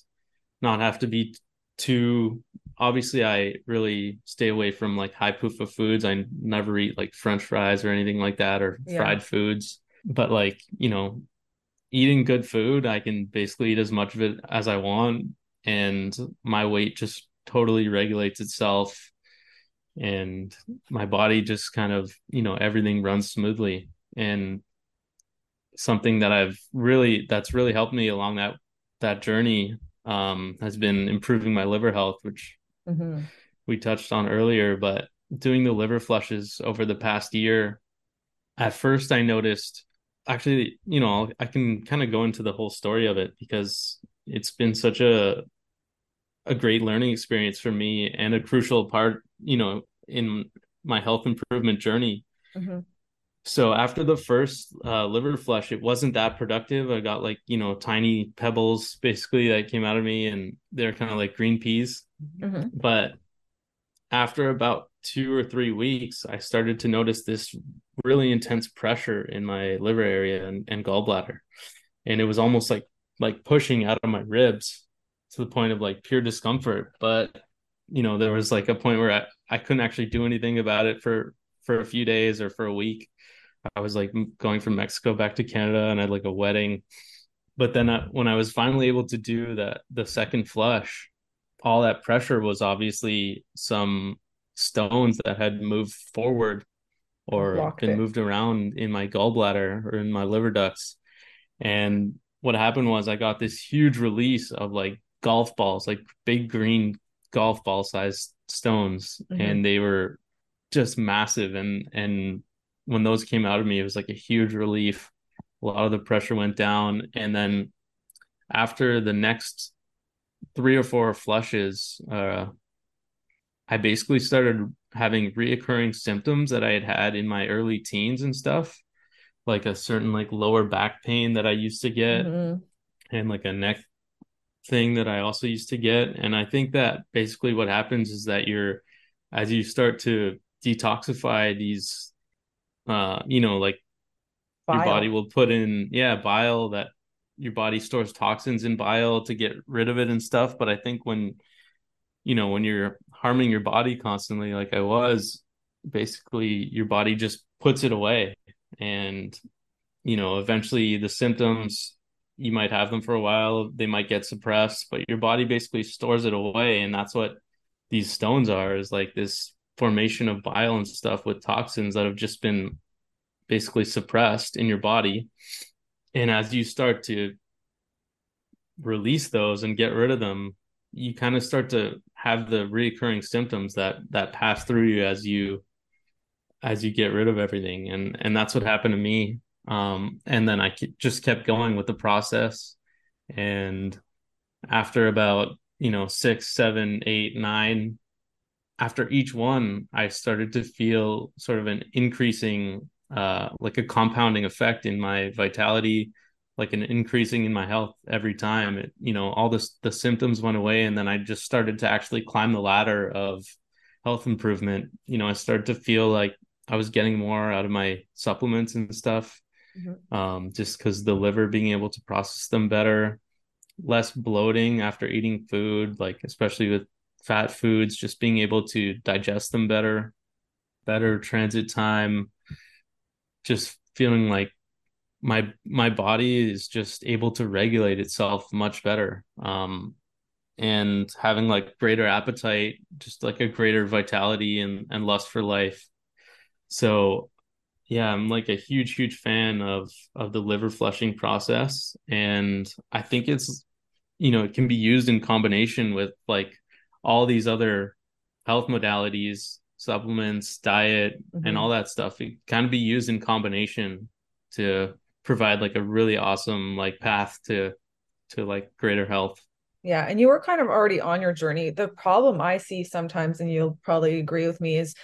not 0.61 0.81
have 0.81 0.99
to 0.99 1.07
be 1.07 1.37
too 1.79 2.43
obviously 2.79 3.25
i 3.25 3.55
really 3.67 4.19
stay 4.25 4.49
away 4.49 4.73
from 4.73 4.97
like 4.97 5.15
high 5.15 5.31
PUFA 5.31 5.69
foods. 5.69 6.05
I 6.05 6.25
never 6.41 6.77
eat 6.77 6.99
like 6.99 7.15
french 7.15 7.45
fries 7.45 7.85
or 7.85 7.91
anything 7.91 8.19
like 8.19 8.39
that 8.39 8.63
or 8.63 8.81
yeah. 8.85 8.97
fried 8.97 9.23
foods. 9.23 9.81
But 10.05 10.33
like 10.33 10.61
you 10.77 10.89
know 10.89 11.23
eating 11.93 12.25
good 12.25 12.45
food 12.45 12.87
i 12.87 12.99
can 12.99 13.27
basically 13.27 13.71
eat 13.71 13.79
as 13.79 13.93
much 13.93 14.17
of 14.17 14.23
it 14.23 14.41
as 14.49 14.67
i 14.67 14.77
want. 14.77 15.27
And 15.65 16.17
my 16.43 16.67
weight 16.67 16.97
just 16.97 17.29
totally 17.47 17.89
regulates 17.89 18.41
itself 18.41 19.13
and 20.01 20.55
my 20.91 21.07
body 21.07 21.41
just 21.41 21.73
kind 21.73 21.93
of 21.93 22.13
you 22.29 22.43
know 22.43 22.55
everything 22.55 23.03
runs 23.03 23.31
smoothly 23.31 23.89
and 24.17 24.63
something 25.77 26.21
that 26.21 26.33
I've 26.33 26.59
really 26.73 27.27
that's 27.29 27.55
really 27.55 27.73
helped 27.73 27.93
me 27.93 28.09
along 28.09 28.37
that 28.37 28.55
that 29.01 29.23
journey 29.23 29.77
um, 30.05 30.57
has 30.61 30.77
been 30.77 31.09
improving 31.09 31.55
my 31.55 31.65
liver 31.65 31.93
health, 31.93 32.17
which 32.23 32.57
mm-hmm. 32.89 33.21
we 33.67 33.79
touched 33.79 34.13
on 34.13 34.29
earlier. 34.29 34.77
But 34.77 35.09
doing 35.37 35.65
the 35.65 35.73
liver 35.73 36.01
flushes 36.01 36.61
over 36.63 36.85
the 36.85 36.95
past 36.95 37.35
year, 37.35 37.81
at 38.59 38.75
first 38.75 39.13
I 39.13 39.23
noticed 39.23 39.85
actually, 40.27 40.79
you 40.87 41.01
know, 41.01 41.31
I 41.39 41.47
can 41.47 41.85
kind 41.85 42.03
of 42.03 42.11
go 42.11 42.25
into 42.25 42.43
the 42.43 42.53
whole 42.53 42.71
story 42.71 43.07
of 43.07 43.19
it 43.19 43.33
because 43.39 43.99
it's 44.27 44.53
been 44.53 44.75
such 44.75 45.01
a 45.01 45.43
a 46.47 46.55
great 46.55 46.83
learning 46.83 47.11
experience 47.11 47.59
for 47.59 47.73
me 47.73 48.11
and 48.11 48.35
a 48.35 48.41
crucial 48.41 48.87
part, 48.91 49.23
you 49.43 49.57
know, 49.57 49.83
in 50.09 50.51
my 50.85 51.01
health 51.01 51.27
improvement 51.27 51.81
journey. 51.81 52.25
Mm-hmm. 52.57 52.81
So 53.47 53.75
after 53.75 54.05
the 54.05 54.17
first 54.17 54.75
uh, 54.85 55.07
liver 55.07 55.37
flush, 55.37 55.71
it 55.71 55.83
wasn't 55.83 56.15
that 56.15 56.39
productive. 56.39 56.91
I 56.91 57.01
got 57.01 57.23
like 57.23 57.39
you 57.47 57.59
know 57.59 57.75
tiny 57.75 58.33
pebbles 58.37 58.97
basically 58.97 59.49
that 59.49 59.69
came 59.69 59.85
out 59.85 59.99
of 59.99 60.05
me, 60.05 60.27
and 60.29 60.57
they're 60.73 60.95
kind 60.95 61.11
of 61.11 61.19
like 61.19 61.37
green 61.37 61.61
peas. 61.61 62.05
Mm-hmm. 62.41 62.69
But 62.73 63.13
after 64.11 64.49
about 64.49 64.91
two 65.03 65.35
or 65.35 65.45
three 65.45 65.73
weeks, 65.73 66.25
I 66.25 66.39
started 66.39 66.81
to 66.81 66.89
notice 66.89 67.25
this 67.25 67.55
really 68.03 68.33
intense 68.33 68.69
pressure 68.69 69.23
in 69.23 69.45
my 69.45 69.77
liver 69.77 70.03
area 70.03 70.47
and, 70.47 70.65
and 70.69 70.85
gallbladder, 70.85 71.39
and 72.07 72.21
it 72.21 72.25
was 72.25 72.39
almost 72.39 72.71
like 72.71 72.85
like 73.21 73.45
pushing 73.45 73.85
out 73.85 73.99
of 74.03 74.09
my 74.09 74.23
ribs 74.27 74.84
to 75.35 75.45
the 75.45 75.51
point 75.51 75.73
of 75.73 75.81
like 75.81 76.03
pure 76.03 76.21
discomfort. 76.21 76.93
But 77.01 77.37
you 77.89 78.03
know, 78.03 78.19
there 78.19 78.33
was 78.33 78.51
like 78.51 78.69
a 78.69 78.75
point 78.75 78.99
where 78.99 79.13
I, 79.13 79.25
I 79.51 79.59
couldn't 79.59 79.83
actually 79.83 80.07
do 80.07 80.27
anything 80.27 80.59
about 80.59 80.87
it 80.87 81.03
for 81.03 81.35
for 81.65 81.81
a 81.81 81.85
few 81.85 82.05
days 82.05 82.41
or 82.41 82.51
for 82.51 82.67
a 82.67 82.75
week. 82.75 83.09
I 83.75 83.81
was 83.81 83.97
like 83.97 84.13
going 84.39 84.61
from 84.61 84.77
Mexico 84.77 85.15
back 85.15 85.37
to 85.37 85.45
Canada 85.45 85.87
and 85.87 85.99
I 85.99 86.05
had 86.05 86.11
like 86.11 86.25
a 86.25 86.33
wedding. 86.33 86.83
But 87.57 87.73
then 87.73 87.89
I, 87.89 88.07
when 88.11 88.29
I 88.29 88.35
was 88.35 88.53
finally 88.53 88.89
able 88.89 89.07
to 89.09 89.19
do 89.19 89.55
that, 89.55 89.83
the 89.91 90.07
second 90.07 90.49
flush, 90.49 91.11
all 91.63 91.83
that 91.83 92.03
pressure 92.03 92.41
was 92.41 92.61
obviously 92.61 93.45
some 93.57 94.17
stones 94.55 95.21
that 95.25 95.39
had 95.39 95.63
moved 95.63 95.95
forward 96.13 96.65
or 97.27 97.55
Blocked 97.55 97.81
been 97.81 97.91
it. 97.91 97.97
moved 97.97 98.19
around 98.19 98.75
in 98.77 98.91
my 98.91 99.09
gallbladder 99.09 99.85
or 99.87 99.97
in 99.97 100.13
my 100.13 100.25
liver 100.25 100.51
ducts. 100.51 100.97
And 101.61 102.17
what 102.41 102.55
happened 102.55 102.91
was 102.91 103.09
I 103.09 103.17
got 103.17 103.39
this 103.39 103.59
huge 103.59 103.97
release 103.97 104.51
of 104.51 104.73
like 104.73 105.01
golf 105.25 105.57
balls, 105.57 105.87
like 105.89 106.01
big 106.27 106.51
green 106.51 106.99
golf 107.33 107.65
ball 107.65 107.83
sized 107.83 108.35
stones. 108.47 109.23
Mm-hmm. 109.33 109.41
And 109.41 109.65
they 109.65 109.79
were 109.79 110.21
just 110.71 110.99
massive. 110.99 111.55
And, 111.55 111.89
and 111.93 112.43
when 112.85 113.03
those 113.03 113.25
came 113.25 113.47
out 113.47 113.59
of 113.59 113.67
me, 113.67 113.81
it 113.81 113.83
was 113.83 113.97
like 113.97 114.11
a 114.11 114.15
huge 114.29 114.53
relief. 114.53 115.11
A 115.63 115.67
lot 115.67 115.87
of 115.87 115.93
the 115.93 115.99
pressure 115.99 116.35
went 116.35 116.57
down. 116.57 117.09
And 117.15 117.35
then 117.35 117.73
after 118.53 119.01
the 119.01 119.15
next 119.15 119.73
three 120.55 120.77
or 120.77 120.83
four 120.83 121.15
flushes, 121.15 122.01
uh, 122.11 122.47
I 123.67 123.79
basically 123.79 124.21
started 124.21 124.75
having 124.93 125.33
reoccurring 125.33 125.95
symptoms 125.95 126.51
that 126.51 126.63
I 126.63 126.73
had 126.73 126.85
had 126.85 127.17
in 127.17 127.27
my 127.27 127.47
early 127.47 127.79
teens 127.79 128.21
and 128.21 128.37
stuff, 128.37 128.79
like 129.47 129.65
a 129.65 129.75
certain 129.75 130.13
like 130.13 130.33
lower 130.33 130.65
back 130.65 131.03
pain 131.03 131.33
that 131.33 131.47
I 131.47 131.53
used 131.53 131.81
to 131.81 131.91
get, 131.91 132.27
mm-hmm. 132.27 133.17
and 133.17 133.29
like 133.31 133.47
a 133.47 133.55
neck 133.55 133.83
thing 134.67 134.95
that 134.95 135.09
I 135.09 135.21
also 135.21 135.47
used 135.47 135.71
to 135.71 135.79
get. 135.79 136.17
And 136.17 136.35
I 136.35 136.45
think 136.45 136.73
that 136.73 137.01
basically 137.13 137.55
what 137.55 137.69
happens 137.69 138.11
is 138.11 138.25
that 138.25 138.49
you're 138.49 138.83
as 139.33 139.51
you 139.51 139.63
start 139.63 139.99
to 140.01 140.39
detoxify 140.65 141.57
these 141.57 142.13
uh 142.89 143.21
you 143.27 143.41
know 143.41 143.59
like 143.59 143.79
bile. 144.67 144.77
your 144.77 144.85
body 144.87 145.09
will 145.09 145.27
put 145.27 145.51
in 145.51 145.89
yeah 145.93 146.17
bile 146.17 146.71
that 146.71 146.89
your 147.37 147.53
body 147.53 147.81
stores 147.81 148.13
toxins 148.13 148.65
in 148.65 148.77
bile 148.77 149.25
to 149.25 149.35
get 149.35 149.53
rid 149.67 149.89
of 149.89 149.99
it 149.99 150.09
and 150.09 150.23
stuff 150.23 150.57
but 150.59 150.69
i 150.69 150.77
think 150.77 151.05
when 151.05 151.35
you 152.23 152.35
know 152.35 152.49
when 152.49 152.65
you're 152.65 152.99
harming 153.11 153.51
your 153.51 153.61
body 153.61 153.97
constantly 153.97 154.55
like 154.55 154.73
i 154.73 154.81
was 154.81 155.43
basically 155.89 156.47
your 156.47 156.87
body 156.87 157.15
just 157.15 157.45
puts 157.61 157.85
it 157.85 157.93
away 157.93 158.35
and 158.79 159.39
you 160.03 160.17
know 160.17 160.39
eventually 160.39 160.97
the 160.97 161.09
symptoms 161.09 161.95
you 162.37 162.53
might 162.53 162.73
have 162.73 162.91
them 162.91 163.01
for 163.01 163.15
a 163.15 163.21
while 163.21 163.71
they 163.75 163.87
might 163.87 164.09
get 164.09 164.27
suppressed 164.27 164.87
but 164.91 165.09
your 165.09 165.19
body 165.19 165.45
basically 165.45 165.83
stores 165.83 166.25
it 166.25 166.33
away 166.33 166.81
and 166.81 166.95
that's 166.95 167.15
what 167.15 167.37
these 167.91 168.11
stones 168.11 168.49
are 168.49 168.77
is 168.77 168.91
like 168.91 169.15
this 169.15 169.53
formation 169.77 170.29
of 170.29 170.43
bile 170.43 170.77
and 170.77 170.87
stuff 170.87 171.25
with 171.25 171.45
toxins 171.45 171.95
that 171.95 172.07
have 172.07 172.17
just 172.17 172.41
been 172.43 172.79
basically 173.49 173.85
suppressed 173.85 174.57
in 174.57 174.67
your 174.67 174.79
body. 174.79 175.29
And 176.15 176.31
as 176.31 176.55
you 176.55 176.65
start 176.65 177.05
to 177.05 177.35
release 178.81 179.29
those 179.29 179.63
and 179.63 179.77
get 179.77 179.93
rid 179.93 180.11
of 180.11 180.21
them, 180.21 180.57
you 180.93 181.15
kind 181.15 181.37
of 181.37 181.43
start 181.43 181.71
to 181.71 182.01
have 182.15 182.49
the 182.49 182.67
recurring 182.67 183.21
symptoms 183.21 183.75
that 183.75 183.97
that 184.11 184.33
pass 184.33 184.65
through 184.65 184.87
you 184.87 185.05
as 185.05 185.27
you 185.27 185.65
as 186.63 186.85
you 186.85 186.93
get 186.93 187.09
rid 187.09 187.29
of 187.29 187.37
everything 187.37 187.91
and 187.91 188.17
and 188.21 188.35
that's 188.35 188.55
what 188.55 188.63
happened 188.63 188.93
to 188.93 188.99
me 188.99 189.41
um 189.69 190.19
and 190.27 190.49
then 190.49 190.61
i 190.61 190.75
just 190.99 191.23
kept 191.23 191.47
going 191.47 191.77
with 191.77 191.87
the 191.87 191.95
process 191.95 192.77
and 193.35 193.99
after 194.69 195.09
about 195.09 195.59
you 195.79 195.91
know 195.91 196.07
six 196.07 196.55
seven 196.55 197.01
eight 197.07 197.37
nine 197.37 197.99
after 198.79 199.09
each 199.11 199.35
one, 199.35 199.89
I 199.93 200.09
started 200.09 200.53
to 200.55 200.65
feel 200.65 201.33
sort 201.39 201.59
of 201.59 201.67
an 201.67 201.85
increasing, 201.93 202.91
uh, 203.15 203.51
like 203.61 203.79
a 203.79 203.85
compounding 203.85 204.45
effect 204.45 204.87
in 204.87 204.99
my 204.99 205.31
vitality, 205.31 206.13
like 206.59 206.73
an 206.73 206.83
increasing 206.83 207.45
in 207.45 207.53
my 207.53 207.67
health 207.67 207.95
every 208.09 208.35
time. 208.35 208.79
It, 208.79 208.93
you 209.01 209.13
know, 209.13 209.31
all 209.31 209.49
this 209.49 209.79
the 209.83 209.93
symptoms 209.93 210.41
went 210.41 210.57
away, 210.57 210.85
and 210.85 210.99
then 210.99 211.09
I 211.09 211.19
just 211.19 211.45
started 211.45 211.81
to 211.81 211.89
actually 211.89 212.23
climb 212.23 212.53
the 212.53 212.61
ladder 212.61 213.09
of 213.09 213.45
health 214.05 214.27
improvement. 214.27 214.91
You 215.07 215.19
know, 215.19 215.29
I 215.29 215.35
started 215.35 215.67
to 215.67 215.75
feel 215.75 216.09
like 216.09 216.35
I 216.67 216.77
was 216.77 216.91
getting 216.91 217.19
more 217.19 217.53
out 217.53 217.65
of 217.65 217.71
my 217.71 218.03
supplements 218.15 218.75
and 218.75 218.95
stuff, 218.95 219.41
mm-hmm. 219.79 220.15
um, 220.15 220.53
just 220.53 220.79
because 220.79 221.05
the 221.05 221.15
liver 221.15 221.47
being 221.47 221.73
able 221.73 221.91
to 221.91 222.01
process 222.03 222.49
them 222.49 222.69
better, 222.69 223.19
less 223.83 224.11
bloating 224.11 224.81
after 224.81 225.07
eating 225.07 225.47
food, 225.51 225.99
like 225.99 226.21
especially 226.25 226.71
with 226.71 226.83
fat 227.25 227.51
foods, 227.51 227.97
just 227.97 228.21
being 228.21 228.39
able 228.39 228.65
to 228.69 228.95
digest 228.95 229.53
them 229.53 229.69
better, 229.69 230.13
better 230.85 231.19
transit 231.19 231.71
time, 231.71 232.31
just 233.45 233.77
feeling 233.95 234.29
like 234.29 234.53
my 235.23 235.53
my 235.65 235.89
body 235.89 236.51
is 236.51 236.69
just 236.69 237.05
able 237.07 237.31
to 237.31 237.49
regulate 237.49 237.99
itself 237.99 238.53
much 238.53 238.83
better. 238.83 239.25
Um 239.43 239.95
and 240.57 241.09
having 241.21 241.49
like 241.49 241.79
greater 241.79 242.07
appetite, 242.07 242.77
just 242.99 243.23
like 243.23 243.41
a 243.41 243.49
greater 243.49 243.87
vitality 243.87 244.61
and, 244.61 244.87
and 244.91 245.05
lust 245.05 245.29
for 245.29 245.43
life. 245.43 245.89
So 246.69 247.31
yeah, 247.87 248.11
I'm 248.11 248.29
like 248.29 248.49
a 248.49 248.57
huge, 248.57 248.95
huge 248.95 249.17
fan 249.19 249.61
of 249.61 249.91
of 250.15 250.33
the 250.33 250.41
liver 250.41 250.71
flushing 250.71 251.15
process. 251.15 251.97
And 252.09 252.73
I 252.91 253.03
think 253.03 253.29
it's 253.29 253.65
you 254.19 254.31
know, 254.31 254.45
it 254.45 254.55
can 254.55 254.69
be 254.69 254.77
used 254.77 255.09
in 255.09 255.21
combination 255.21 255.95
with 255.95 256.11
like 256.29 256.57
all 257.03 257.27
these 257.27 257.47
other 257.47 257.97
health 258.47 258.69
modalities, 258.69 259.59
supplements, 259.77 260.59
diet, 260.59 261.23
mm-hmm. 261.35 261.47
and 261.47 261.59
all 261.59 261.71
that 261.71 261.89
stuff. 261.89 262.21
It 262.21 262.35
kind 262.47 262.65
of 262.65 262.71
be 262.71 262.79
used 262.79 263.09
in 263.09 263.21
combination 263.21 264.09
to 264.53 264.95
provide 265.25 265.61
like 265.61 265.75
a 265.75 265.83
really 265.83 266.17
awesome 266.17 266.77
like 266.77 267.01
path 267.01 267.39
to 267.47 267.73
to 268.31 268.45
like 268.45 268.71
greater 268.79 269.07
health. 269.07 269.41
Yeah, 269.83 270.07
and 270.09 270.19
you 270.19 270.29
were 270.29 270.41
kind 270.41 270.63
of 270.63 270.69
already 270.69 271.01
on 271.01 271.21
your 271.21 271.35
journey. 271.35 271.69
The 271.69 271.89
problem 271.89 272.41
I 272.41 272.57
see 272.57 272.85
sometimes, 272.85 273.41
and 273.41 273.53
you'll 273.53 273.79
probably 273.83 274.19
agree 274.19 274.47
with 274.47 274.59
me, 274.59 274.79
is 274.79 274.95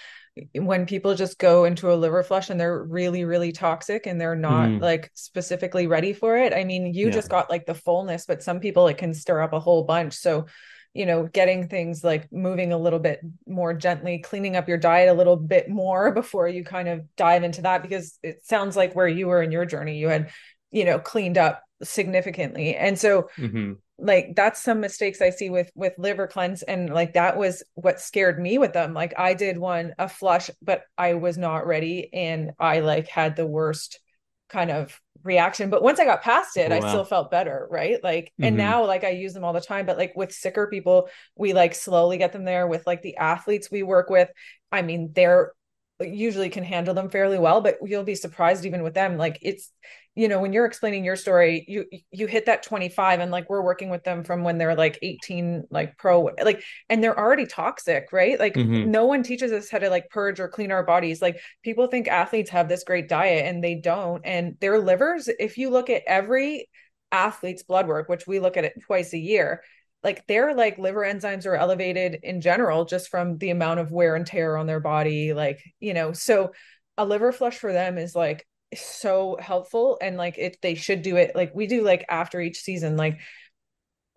when 0.54 0.86
people 0.86 1.14
just 1.14 1.38
go 1.38 1.64
into 1.64 1.92
a 1.92 1.96
liver 1.96 2.22
flush 2.22 2.50
and 2.50 2.60
they're 2.60 2.82
really 2.84 3.24
really 3.24 3.52
toxic 3.52 4.06
and 4.06 4.20
they're 4.20 4.36
not 4.36 4.68
mm. 4.68 4.80
like 4.80 5.10
specifically 5.14 5.86
ready 5.86 6.12
for 6.12 6.36
it 6.36 6.52
i 6.52 6.64
mean 6.64 6.94
you 6.94 7.06
yeah. 7.06 7.12
just 7.12 7.28
got 7.28 7.50
like 7.50 7.66
the 7.66 7.74
fullness 7.74 8.26
but 8.26 8.42
some 8.42 8.60
people 8.60 8.86
it 8.86 8.96
can 8.96 9.12
stir 9.12 9.40
up 9.40 9.52
a 9.52 9.60
whole 9.60 9.82
bunch 9.84 10.14
so 10.14 10.46
you 10.94 11.06
know 11.06 11.26
getting 11.26 11.68
things 11.68 12.02
like 12.02 12.30
moving 12.32 12.72
a 12.72 12.78
little 12.78 12.98
bit 12.98 13.20
more 13.46 13.74
gently 13.74 14.18
cleaning 14.18 14.56
up 14.56 14.68
your 14.68 14.78
diet 14.78 15.08
a 15.08 15.14
little 15.14 15.36
bit 15.36 15.68
more 15.68 16.12
before 16.14 16.48
you 16.48 16.64
kind 16.64 16.88
of 16.88 17.04
dive 17.16 17.42
into 17.42 17.62
that 17.62 17.82
because 17.82 18.18
it 18.22 18.44
sounds 18.44 18.76
like 18.76 18.94
where 18.94 19.08
you 19.08 19.26
were 19.26 19.42
in 19.42 19.52
your 19.52 19.64
journey 19.64 19.98
you 19.98 20.08
had 20.08 20.30
you 20.70 20.84
know 20.84 20.98
cleaned 20.98 21.38
up 21.38 21.62
significantly. 21.82 22.76
And 22.76 22.98
so 22.98 23.28
mm-hmm. 23.36 23.72
like 23.98 24.34
that's 24.34 24.62
some 24.62 24.80
mistakes 24.80 25.20
i 25.20 25.30
see 25.30 25.50
with 25.50 25.70
with 25.74 25.92
liver 25.98 26.26
cleanse 26.26 26.62
and 26.62 26.90
like 26.90 27.14
that 27.14 27.36
was 27.36 27.62
what 27.74 28.00
scared 28.00 28.40
me 28.40 28.58
with 28.58 28.72
them. 28.72 28.94
Like 28.94 29.14
i 29.18 29.34
did 29.34 29.58
one 29.58 29.94
a 29.98 30.08
flush 30.08 30.50
but 30.62 30.82
i 30.98 31.14
was 31.14 31.38
not 31.38 31.66
ready 31.66 32.10
and 32.12 32.52
i 32.58 32.80
like 32.80 33.08
had 33.08 33.36
the 33.36 33.46
worst 33.46 34.00
kind 34.48 34.70
of 34.70 35.00
reaction. 35.22 35.70
But 35.70 35.82
once 35.82 36.00
i 36.00 36.04
got 36.04 36.22
past 36.22 36.56
it 36.56 36.72
oh, 36.72 36.76
i 36.76 36.78
still 36.80 37.04
felt 37.04 37.30
better 37.30 37.66
right? 37.70 38.02
Like 38.02 38.26
mm-hmm. 38.26 38.44
and 38.44 38.56
now 38.56 38.86
like 38.86 39.04
i 39.04 39.10
use 39.10 39.32
them 39.32 39.44
all 39.44 39.52
the 39.52 39.60
time 39.60 39.86
but 39.86 39.98
like 39.98 40.14
with 40.16 40.32
sicker 40.32 40.66
people 40.66 41.08
we 41.36 41.52
like 41.52 41.74
slowly 41.74 42.18
get 42.18 42.32
them 42.32 42.44
there. 42.44 42.66
With 42.66 42.86
like 42.86 43.02
the 43.02 43.16
athletes 43.16 43.70
we 43.70 43.82
work 43.82 44.10
with 44.10 44.28
i 44.72 44.82
mean 44.82 45.10
they're 45.14 45.52
usually 46.00 46.48
can 46.48 46.64
handle 46.64 46.94
them 46.94 47.10
fairly 47.10 47.38
well 47.38 47.60
but 47.60 47.76
you'll 47.82 48.04
be 48.04 48.14
surprised 48.14 48.64
even 48.64 48.82
with 48.82 48.94
them. 48.94 49.16
Like 49.16 49.38
it's 49.42 49.70
you 50.16 50.28
know 50.28 50.40
when 50.40 50.52
you're 50.52 50.66
explaining 50.66 51.04
your 51.04 51.14
story 51.14 51.64
you 51.68 51.84
you 52.10 52.26
hit 52.26 52.46
that 52.46 52.64
25 52.64 53.20
and 53.20 53.30
like 53.30 53.48
we're 53.48 53.62
working 53.62 53.90
with 53.90 54.02
them 54.02 54.24
from 54.24 54.42
when 54.42 54.58
they're 54.58 54.74
like 54.74 54.98
18 55.02 55.68
like 55.70 55.96
pro 55.98 56.30
like 56.42 56.62
and 56.88 57.02
they're 57.02 57.18
already 57.18 57.46
toxic 57.46 58.08
right? 58.12 58.38
Like 58.38 58.54
mm-hmm. 58.54 58.90
no 58.90 59.06
one 59.06 59.22
teaches 59.22 59.52
us 59.52 59.70
how 59.70 59.78
to 59.78 59.90
like 59.90 60.10
purge 60.10 60.40
or 60.40 60.48
clean 60.48 60.72
our 60.72 60.82
bodies. 60.84 61.22
Like 61.22 61.40
people 61.62 61.86
think 61.86 62.08
athletes 62.08 62.50
have 62.50 62.68
this 62.68 62.84
great 62.84 63.08
diet 63.08 63.46
and 63.46 63.62
they 63.62 63.76
don't 63.76 64.22
and 64.24 64.56
their 64.60 64.78
livers 64.78 65.28
if 65.38 65.58
you 65.58 65.70
look 65.70 65.90
at 65.90 66.02
every 66.06 66.68
athlete's 67.12 67.64
blood 67.64 67.88
work 67.88 68.08
which 68.08 68.26
we 68.26 68.38
look 68.38 68.56
at 68.56 68.64
it 68.64 68.74
twice 68.86 69.12
a 69.12 69.18
year 69.18 69.62
like 70.02 70.26
their 70.26 70.54
like 70.54 70.78
liver 70.78 71.02
enzymes 71.02 71.46
are 71.46 71.54
elevated 71.54 72.18
in 72.22 72.40
general 72.40 72.84
just 72.84 73.08
from 73.08 73.38
the 73.38 73.50
amount 73.50 73.80
of 73.80 73.92
wear 73.92 74.16
and 74.16 74.26
tear 74.26 74.56
on 74.56 74.66
their 74.66 74.80
body 74.80 75.32
like 75.32 75.62
you 75.78 75.94
know 75.94 76.12
so 76.12 76.52
a 76.96 77.04
liver 77.04 77.32
flush 77.32 77.56
for 77.56 77.72
them 77.72 77.98
is 77.98 78.14
like 78.14 78.46
so 78.74 79.36
helpful 79.40 79.98
and 80.00 80.16
like 80.16 80.38
it 80.38 80.56
they 80.62 80.74
should 80.74 81.02
do 81.02 81.16
it 81.16 81.34
like 81.34 81.54
we 81.54 81.66
do 81.66 81.82
like 81.82 82.04
after 82.08 82.40
each 82.40 82.60
season 82.60 82.96
like 82.96 83.18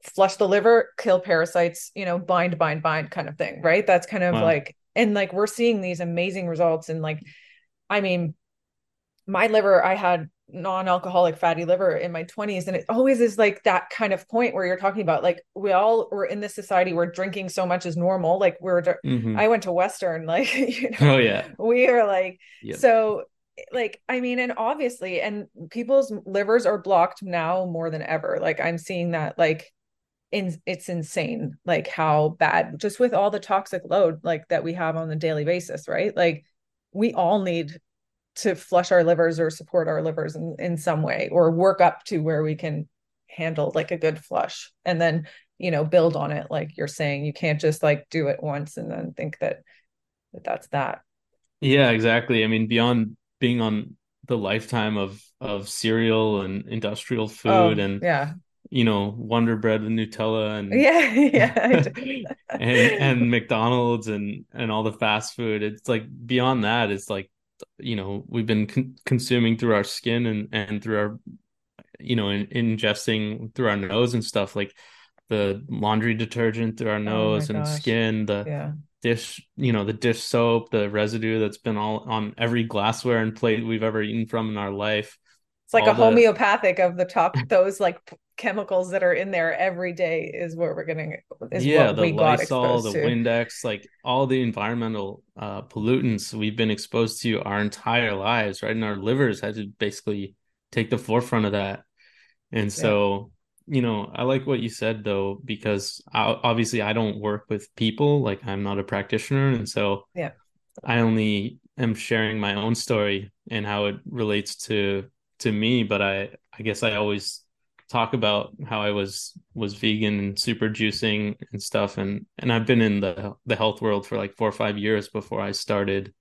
flush 0.04 0.36
the 0.36 0.48
liver 0.48 0.90
kill 0.98 1.20
parasites 1.20 1.92
you 1.96 2.06
know 2.06 2.20
bind 2.20 2.58
bind 2.58 2.84
bind 2.84 3.10
kind 3.10 3.28
of 3.28 3.38
thing 3.38 3.62
right 3.62 3.88
that's 3.88 4.06
kind 4.06 4.24
of 4.24 4.36
wow. 4.36 4.44
like 4.44 4.76
and 4.96 5.14
like 5.14 5.34
we're 5.34 5.48
seeing 5.48 5.82
these 5.82 6.02
amazing 6.02 6.48
results 6.48 6.90
and 6.90 7.02
like 7.02 7.24
i 7.90 8.02
mean 8.02 8.36
my 9.26 9.48
liver 9.48 9.84
i 9.84 9.96
had 9.96 10.30
non-alcoholic 10.54 11.36
fatty 11.36 11.66
liver 11.66 11.96
in 11.96 12.12
my 12.12 12.24
20s 12.24 12.68
and 12.68 12.76
it 12.76 12.86
always 12.88 13.20
is 13.20 13.38
like 13.38 13.64
that 13.64 13.90
kind 13.90 14.14
of 14.14 14.28
point 14.30 14.54
where 14.54 14.66
you're 14.66 14.78
talking 14.78 15.02
about 15.02 15.24
like 15.24 15.42
we 15.56 15.72
all 15.72 16.08
were 16.12 16.26
in 16.26 16.40
this 16.40 16.54
society 16.54 16.94
where 16.94 17.06
drinking 17.06 17.50
so 17.50 17.66
much 17.66 17.86
is 17.86 17.98
normal 17.98 18.40
like 18.40 18.58
we're 18.62 18.82
mm-hmm. 18.82 19.38
i 19.38 19.48
went 19.48 19.64
to 19.64 19.72
western 19.72 20.26
like 20.34 20.54
you 20.56 20.90
know 20.92 20.98
oh 21.14 21.18
yeah 21.18 21.48
we 21.58 21.88
are 21.88 22.06
like 22.08 22.40
yep. 22.62 22.78
so 22.78 23.24
like 23.72 24.02
i 24.08 24.20
mean 24.20 24.40
and 24.40 24.54
obviously 24.58 25.22
and 25.22 25.48
people's 25.70 26.14
livers 26.26 26.66
are 26.66 26.78
blocked 26.78 27.24
now 27.24 27.66
more 27.66 27.90
than 27.90 28.02
ever 28.02 28.40
like 28.42 28.60
i'm 28.60 28.78
seeing 28.78 29.12
that 29.12 29.38
like 29.38 29.72
in 30.32 30.60
it's 30.66 30.90
insane 30.90 31.56
like 31.66 31.88
how 31.88 32.30
bad 32.40 32.80
just 32.80 33.00
with 33.00 33.14
all 33.14 33.30
the 33.30 33.40
toxic 33.40 33.84
load 33.86 34.20
like 34.24 34.48
that 34.50 34.64
we 34.64 34.74
have 34.74 34.96
on 34.96 35.10
a 35.12 35.16
daily 35.16 35.46
basis 35.46 35.88
right 35.88 36.16
like 36.18 36.44
we 36.92 37.14
all 37.14 37.42
need 37.42 37.80
to 38.36 38.56
flush 38.56 38.92
our 38.92 39.04
livers 39.04 39.40
or 39.40 39.50
support 39.50 39.88
our 39.88 40.02
livers 40.02 40.36
in, 40.36 40.56
in 40.60 40.78
some 40.78 41.02
way 41.02 41.30
or 41.32 41.52
work 41.52 41.82
up 41.82 42.04
to 42.06 42.20
where 42.20 42.44
we 42.44 42.56
can 42.56 42.88
handle 43.28 43.72
like 43.74 43.92
a 43.92 43.98
good 43.98 44.24
flush 44.24 44.72
and 44.86 45.02
then 45.02 45.28
you 45.58 45.72
know 45.72 45.84
build 45.86 46.16
on 46.16 46.32
it 46.32 46.48
like 46.50 46.78
you're 46.78 46.88
saying. 46.88 47.26
You 47.26 47.34
can't 47.34 47.60
just 47.60 47.84
like 47.84 48.08
do 48.10 48.28
it 48.28 48.42
once 48.42 48.78
and 48.78 48.92
then 48.92 49.14
think 49.16 49.40
that, 49.40 49.62
that 50.34 50.44
that's 50.44 50.68
that. 50.70 51.02
Yeah 51.62 51.90
exactly. 51.90 52.44
I 52.44 52.48
mean 52.48 52.68
beyond 52.68 53.18
being 53.40 53.62
on 53.62 53.96
the 54.28 54.38
lifetime 54.38 54.98
of 54.98 55.24
of 55.42 55.70
cereal 55.70 56.42
and 56.42 56.68
industrial 56.68 57.26
oh, 57.26 57.28
food 57.28 57.80
oh, 57.80 57.84
and 57.84 58.02
yeah. 58.02 58.34
you 58.70 58.84
know 58.84 59.14
wonder 59.18 59.56
bread 59.58 59.82
with 59.82 59.92
nutella 59.92 60.60
and 60.60 60.74
yeah 60.80 61.14
yeah 61.14 61.84
and, 62.50 62.68
and 62.70 63.32
mcdonald's 63.32 64.08
and 64.08 64.46
and 64.54 64.72
all 64.72 64.84
the 64.84 64.94
fast 64.94 65.36
food. 65.36 65.64
It's 65.64 65.88
like 65.88 66.06
beyond 66.26 66.64
that 66.64 66.92
it's 66.92 67.10
like 67.10 67.30
you 67.78 67.96
know 67.96 68.24
we've 68.28 68.46
been 68.46 68.68
con- 68.68 68.96
consuming 69.06 69.58
through 69.58 69.74
our 69.74 69.84
skin 69.84 70.26
and 70.26 70.50
and 70.52 70.84
through 70.84 70.98
our 70.98 71.20
you 72.00 72.16
know 72.16 72.30
in, 72.30 72.48
ingesting 72.48 73.54
through 73.56 73.70
our 73.70 73.78
nose 73.78 74.14
and 74.14 74.24
stuff 74.24 74.56
like 74.56 74.74
the 75.30 75.64
laundry 75.70 76.14
detergent 76.14 76.78
through 76.78 76.90
our 76.90 76.96
oh 76.96 77.00
nose 77.00 77.50
oh 77.50 77.56
and 77.56 77.64
gosh. 77.64 77.78
skin 77.78 78.26
the 78.26 78.44
yeah. 78.46 78.72
dish 79.02 79.46
you 79.56 79.74
know 79.74 79.84
the 79.86 79.94
dish 79.94 80.22
soap 80.22 80.70
the 80.70 80.90
residue 80.90 81.40
that's 81.40 81.58
been 81.58 81.78
all 81.78 82.00
on 82.08 82.34
every 82.38 82.64
glassware 82.64 83.20
and 83.20 83.36
plate 83.36 83.66
we've 83.66 83.84
ever 83.84 84.02
eaten 84.02 84.28
from 84.28 84.50
in 84.50 84.58
our 84.58 84.72
life 84.72 85.18
it's 85.66 85.74
like 85.74 85.84
a 85.84 85.88
the... 85.88 85.94
homeopathic 85.94 86.80
of 86.80 86.98
the 86.98 87.06
top 87.06 87.36
those 87.48 87.80
like 87.80 88.00
chemicals 88.36 88.92
that 88.92 89.04
are 89.04 89.14
in 89.14 89.32
there 89.32 89.56
every 89.56 89.94
day 89.94 90.32
is 90.34 90.56
what 90.56 90.76
we're 90.76 90.84
getting 90.86 91.18
is 91.52 91.64
yeah 91.64 91.92
the 91.92 92.12
lysol 92.14 92.82
the 92.82 92.92
to. 92.92 92.98
windex 92.98 93.64
like 93.64 93.88
all 94.04 94.26
the 94.26 94.42
environmental 94.42 95.22
uh, 95.38 95.62
pollutants 95.62 96.34
we've 96.34 96.58
been 96.58 96.72
exposed 96.72 97.22
to 97.22 97.40
our 97.42 97.60
entire 97.60 98.14
lives 98.16 98.64
right? 98.64 98.72
And 98.72 98.84
our 98.84 98.96
livers 98.96 99.40
had 99.40 99.56
to 99.56 99.68
basically 99.78 100.36
take 100.72 100.90
the 100.90 100.98
forefront 100.98 101.46
of 101.46 101.52
that. 101.52 101.84
And 102.52 102.74
so 102.74 103.32
yeah. 103.68 103.76
you 103.76 103.82
know 103.84 104.12
i 104.16 104.24
like 104.24 104.48
what 104.48 104.60
you 104.60 104.70
said 104.70 105.04
though 105.04 105.40
because 105.46 106.02
I, 106.12 106.24
obviously 106.44 106.82
i 106.82 106.94
don't 106.94 107.20
work 107.20 107.46
with 107.50 107.74
people 107.76 108.22
like 108.22 108.46
i'm 108.46 108.64
not 108.64 108.80
a 108.80 108.84
practitioner. 108.84 109.50
And 109.50 109.70
so 109.70 110.06
yeah. 110.16 110.32
I 110.84 111.00
only 111.00 111.60
am 111.78 111.94
sharing 111.94 112.40
my 112.40 112.56
own 112.56 112.74
story 112.74 113.32
and 113.52 113.64
how 113.64 113.86
it 113.86 113.98
relates 114.10 114.56
to 114.68 115.06
to 115.40 115.52
me. 115.52 115.84
But 115.84 116.02
i 116.02 116.30
i 116.58 116.64
guess 116.64 116.82
i 116.82 116.96
always 116.96 117.44
talk 117.90 118.14
about 118.14 118.54
how 118.66 118.82
I 118.82 118.92
was 118.92 119.34
was 119.54 119.76
vegan 119.76 120.20
and 120.20 120.40
super 120.40 120.70
juicing 120.70 121.36
and 121.52 121.62
stuff. 121.62 121.98
And 121.98 122.26
and 122.38 122.52
I've 122.52 122.66
been 122.66 122.82
in 122.82 123.00
the 123.00 123.34
the 123.46 123.56
health 123.56 123.82
world 123.82 124.08
for 124.08 124.18
like 124.18 124.36
4 124.36 124.50
or 124.50 124.52
5 124.52 124.78
years 124.78 125.10
before 125.10 125.42
I 125.42 125.52
started 125.52 126.14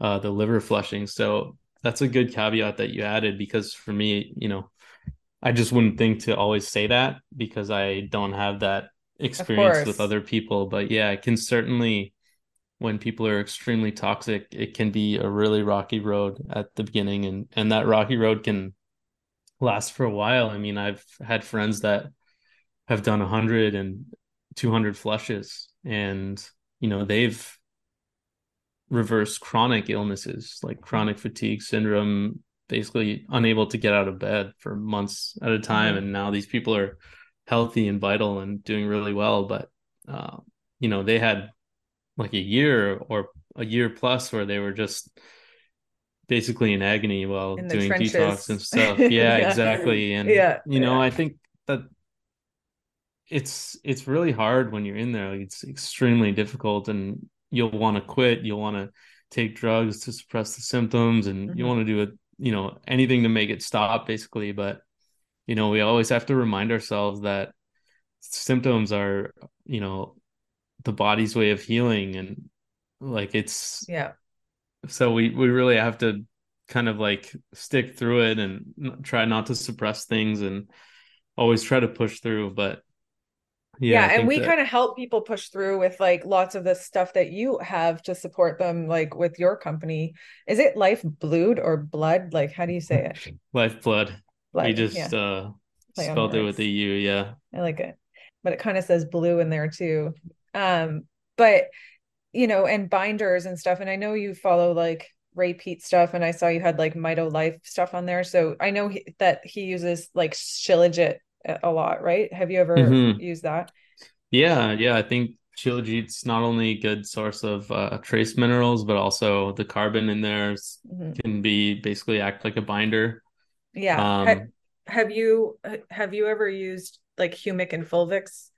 uh 0.00 0.18
the 0.18 0.30
liver 0.30 0.60
flushing. 0.60 1.06
So 1.06 1.56
that's 1.82 2.02
a 2.02 2.08
good 2.08 2.34
caveat 2.34 2.78
that 2.78 2.90
you 2.90 3.02
added 3.02 3.38
because 3.38 3.74
for 3.74 3.92
me 3.92 4.32
you 4.36 4.48
know 4.48 4.70
I 5.42 5.52
just 5.52 5.72
wouldn't 5.72 5.98
think 5.98 6.20
to 6.24 6.36
always 6.36 6.68
say 6.68 6.88
that 6.88 7.16
because 7.36 7.70
I 7.70 8.02
don't 8.02 8.32
have 8.34 8.60
that 8.60 8.90
experience 9.18 9.84
with 9.84 10.00
other 10.00 10.20
people. 10.20 10.66
But 10.66 10.90
yeah 10.90 11.10
it 11.10 11.22
can 11.22 11.36
certainly 11.36 12.14
when 12.78 12.98
people 12.98 13.26
are 13.26 13.40
extremely 13.40 13.92
toxic 13.92 14.48
it 14.52 14.74
can 14.74 14.90
be 14.90 15.18
a 15.18 15.28
really 15.28 15.62
rocky 15.62 16.00
road 16.00 16.38
at 16.50 16.74
the 16.76 16.84
beginning. 16.84 17.24
And 17.26 17.48
and 17.54 17.72
that 17.72 17.86
rocky 17.86 18.16
road 18.16 18.44
can 18.44 18.74
last 19.60 19.92
for 19.92 20.04
a 20.04 20.10
while. 20.10 20.50
I 20.50 20.58
mean, 20.58 20.78
I've 20.78 21.04
had 21.24 21.44
friends 21.44 21.80
that 21.80 22.06
have 22.88 23.02
done 23.02 23.20
100 23.20 23.74
and 23.74 24.06
200 24.56 24.96
flushes 24.96 25.68
and 25.84 26.42
you 26.80 26.88
know, 26.88 27.04
they've 27.04 27.58
reversed 28.88 29.40
chronic 29.40 29.90
illnesses 29.90 30.58
like 30.62 30.80
chronic 30.80 31.18
fatigue 31.18 31.62
syndrome, 31.62 32.40
basically 32.68 33.26
unable 33.28 33.66
to 33.66 33.78
get 33.78 33.92
out 33.92 34.08
of 34.08 34.18
bed 34.18 34.52
for 34.58 34.74
months 34.74 35.36
at 35.42 35.52
a 35.52 35.58
time 35.58 35.90
mm-hmm. 35.90 36.04
and 36.04 36.12
now 36.12 36.30
these 36.30 36.46
people 36.46 36.74
are 36.74 36.98
healthy 37.46 37.88
and 37.88 38.00
vital 38.00 38.40
and 38.40 38.64
doing 38.64 38.86
really 38.86 39.12
well, 39.12 39.44
but 39.44 39.68
uh, 40.08 40.38
you 40.78 40.88
know, 40.88 41.02
they 41.02 41.18
had 41.18 41.50
like 42.16 42.32
a 42.32 42.38
year 42.38 42.96
or 42.96 43.28
a 43.56 43.64
year 43.64 43.90
plus 43.90 44.32
where 44.32 44.46
they 44.46 44.58
were 44.58 44.72
just 44.72 45.10
basically 46.30 46.72
in 46.72 46.80
agony 46.80 47.26
while 47.26 47.56
in 47.56 47.66
doing 47.66 47.88
trenches. 47.88 48.14
detox 48.14 48.48
and 48.48 48.62
stuff. 48.70 48.98
Yeah, 48.98 49.08
yeah, 49.08 49.48
exactly. 49.48 50.14
And 50.14 50.30
yeah, 50.30 50.60
you 50.64 50.80
know, 50.80 50.94
yeah. 50.94 51.00
I 51.00 51.10
think 51.10 51.36
that 51.66 51.82
it's 53.28 53.76
it's 53.84 54.06
really 54.06 54.32
hard 54.32 54.72
when 54.72 54.84
you're 54.86 54.96
in 54.96 55.12
there. 55.12 55.32
Like 55.32 55.40
it's 55.40 55.64
extremely 55.64 56.32
difficult 56.32 56.88
and 56.88 57.28
you'll 57.50 57.70
want 57.70 57.96
to 57.96 58.00
quit, 58.00 58.42
you'll 58.42 58.60
want 58.60 58.76
to 58.76 58.90
take 59.30 59.56
drugs 59.56 60.00
to 60.00 60.12
suppress 60.12 60.54
the 60.54 60.62
symptoms 60.62 61.26
and 61.26 61.50
mm-hmm. 61.50 61.58
you 61.58 61.66
want 61.66 61.80
to 61.80 61.84
do 61.84 62.00
it, 62.00 62.10
you 62.38 62.52
know, 62.52 62.78
anything 62.86 63.24
to 63.24 63.28
make 63.28 63.50
it 63.50 63.62
stop 63.62 64.06
basically, 64.06 64.52
but 64.52 64.80
you 65.46 65.56
know, 65.56 65.68
we 65.70 65.80
always 65.80 66.10
have 66.10 66.26
to 66.26 66.36
remind 66.36 66.70
ourselves 66.70 67.22
that 67.22 67.52
symptoms 68.20 68.92
are, 68.92 69.34
you 69.64 69.80
know, 69.80 70.14
the 70.84 70.92
body's 70.92 71.34
way 71.34 71.50
of 71.50 71.60
healing 71.60 72.14
and 72.14 72.48
like 73.00 73.34
it's 73.34 73.84
yeah 73.88 74.12
so 74.88 75.12
we 75.12 75.30
we 75.30 75.48
really 75.48 75.76
have 75.76 75.98
to 75.98 76.24
kind 76.68 76.88
of 76.88 76.98
like 76.98 77.34
stick 77.52 77.98
through 77.98 78.22
it 78.22 78.38
and 78.38 79.00
try 79.02 79.24
not 79.24 79.46
to 79.46 79.54
suppress 79.54 80.04
things 80.04 80.40
and 80.40 80.70
always 81.36 81.62
try 81.62 81.80
to 81.80 81.88
push 81.88 82.20
through 82.20 82.50
but 82.50 82.82
yeah, 83.80 84.06
yeah 84.12 84.18
and 84.18 84.28
we 84.28 84.38
that... 84.38 84.46
kind 84.46 84.60
of 84.60 84.66
help 84.66 84.96
people 84.96 85.22
push 85.22 85.48
through 85.48 85.80
with 85.80 85.98
like 85.98 86.24
lots 86.24 86.54
of 86.54 86.64
the 86.64 86.74
stuff 86.74 87.14
that 87.14 87.30
you 87.30 87.58
have 87.58 88.02
to 88.02 88.14
support 88.14 88.58
them 88.58 88.86
like 88.86 89.16
with 89.16 89.38
your 89.38 89.56
company. 89.56 90.12
Is 90.46 90.58
it 90.58 90.76
life 90.76 91.02
blood 91.02 91.58
or 91.58 91.78
blood? 91.78 92.34
Like 92.34 92.52
how 92.52 92.66
do 92.66 92.74
you 92.74 92.82
say 92.82 93.06
it? 93.06 93.34
Life 93.54 93.82
blood, 93.82 94.14
blood 94.52 94.66
we 94.66 94.74
just 94.74 94.96
yeah. 94.96 95.06
uh 95.06 95.50
Play 95.94 96.04
spelled 96.04 96.34
it 96.34 96.42
with 96.42 96.58
a 96.58 96.64
u 96.64 96.90
yeah. 96.92 97.32
I 97.54 97.60
like 97.60 97.80
it 97.80 97.96
but 98.42 98.52
it 98.52 98.58
kind 98.58 98.78
of 98.78 98.84
says 98.84 99.04
blue 99.06 99.40
in 99.40 99.48
there 99.48 99.68
too. 99.68 100.14
Um 100.54 101.04
but 101.36 101.64
you 102.32 102.46
know, 102.46 102.66
and 102.66 102.90
binders 102.90 103.46
and 103.46 103.58
stuff. 103.58 103.80
And 103.80 103.90
I 103.90 103.96
know 103.96 104.14
you 104.14 104.34
follow 104.34 104.72
like 104.72 105.08
Ray 105.34 105.54
Peat 105.54 105.82
stuff, 105.82 106.14
and 106.14 106.24
I 106.24 106.30
saw 106.32 106.48
you 106.48 106.60
had 106.60 106.78
like 106.78 106.94
Mito 106.94 107.32
Life 107.32 107.56
stuff 107.64 107.94
on 107.94 108.06
there. 108.06 108.24
So 108.24 108.56
I 108.60 108.70
know 108.70 108.88
he, 108.88 109.04
that 109.18 109.40
he 109.44 109.62
uses 109.62 110.08
like 110.14 110.34
Shilajit 110.34 111.16
a 111.62 111.70
lot, 111.70 112.02
right? 112.02 112.32
Have 112.32 112.50
you 112.50 112.60
ever 112.60 112.76
mm-hmm. 112.76 113.20
used 113.20 113.44
that? 113.44 113.72
Yeah, 114.30 114.72
yeah. 114.72 114.96
I 114.96 115.02
think 115.02 115.32
Shilajit's 115.58 116.24
not 116.24 116.42
only 116.42 116.70
a 116.70 116.80
good 116.80 117.06
source 117.06 117.42
of 117.42 117.70
uh, 117.70 117.98
trace 118.02 118.36
minerals, 118.36 118.84
but 118.84 118.96
also 118.96 119.52
the 119.52 119.64
carbon 119.64 120.08
in 120.08 120.20
there 120.20 120.52
mm-hmm. 120.52 121.12
can 121.12 121.42
be 121.42 121.74
basically 121.74 122.20
act 122.20 122.44
like 122.44 122.56
a 122.56 122.62
binder. 122.62 123.22
Yeah. 123.74 124.20
Um, 124.20 124.26
have, 124.26 124.42
have 124.86 125.10
you 125.10 125.58
have 125.90 126.14
you 126.14 126.26
ever 126.26 126.48
used 126.48 126.98
like 127.18 127.34
humic 127.34 127.72
and 127.72 127.84
fulvix 127.84 128.49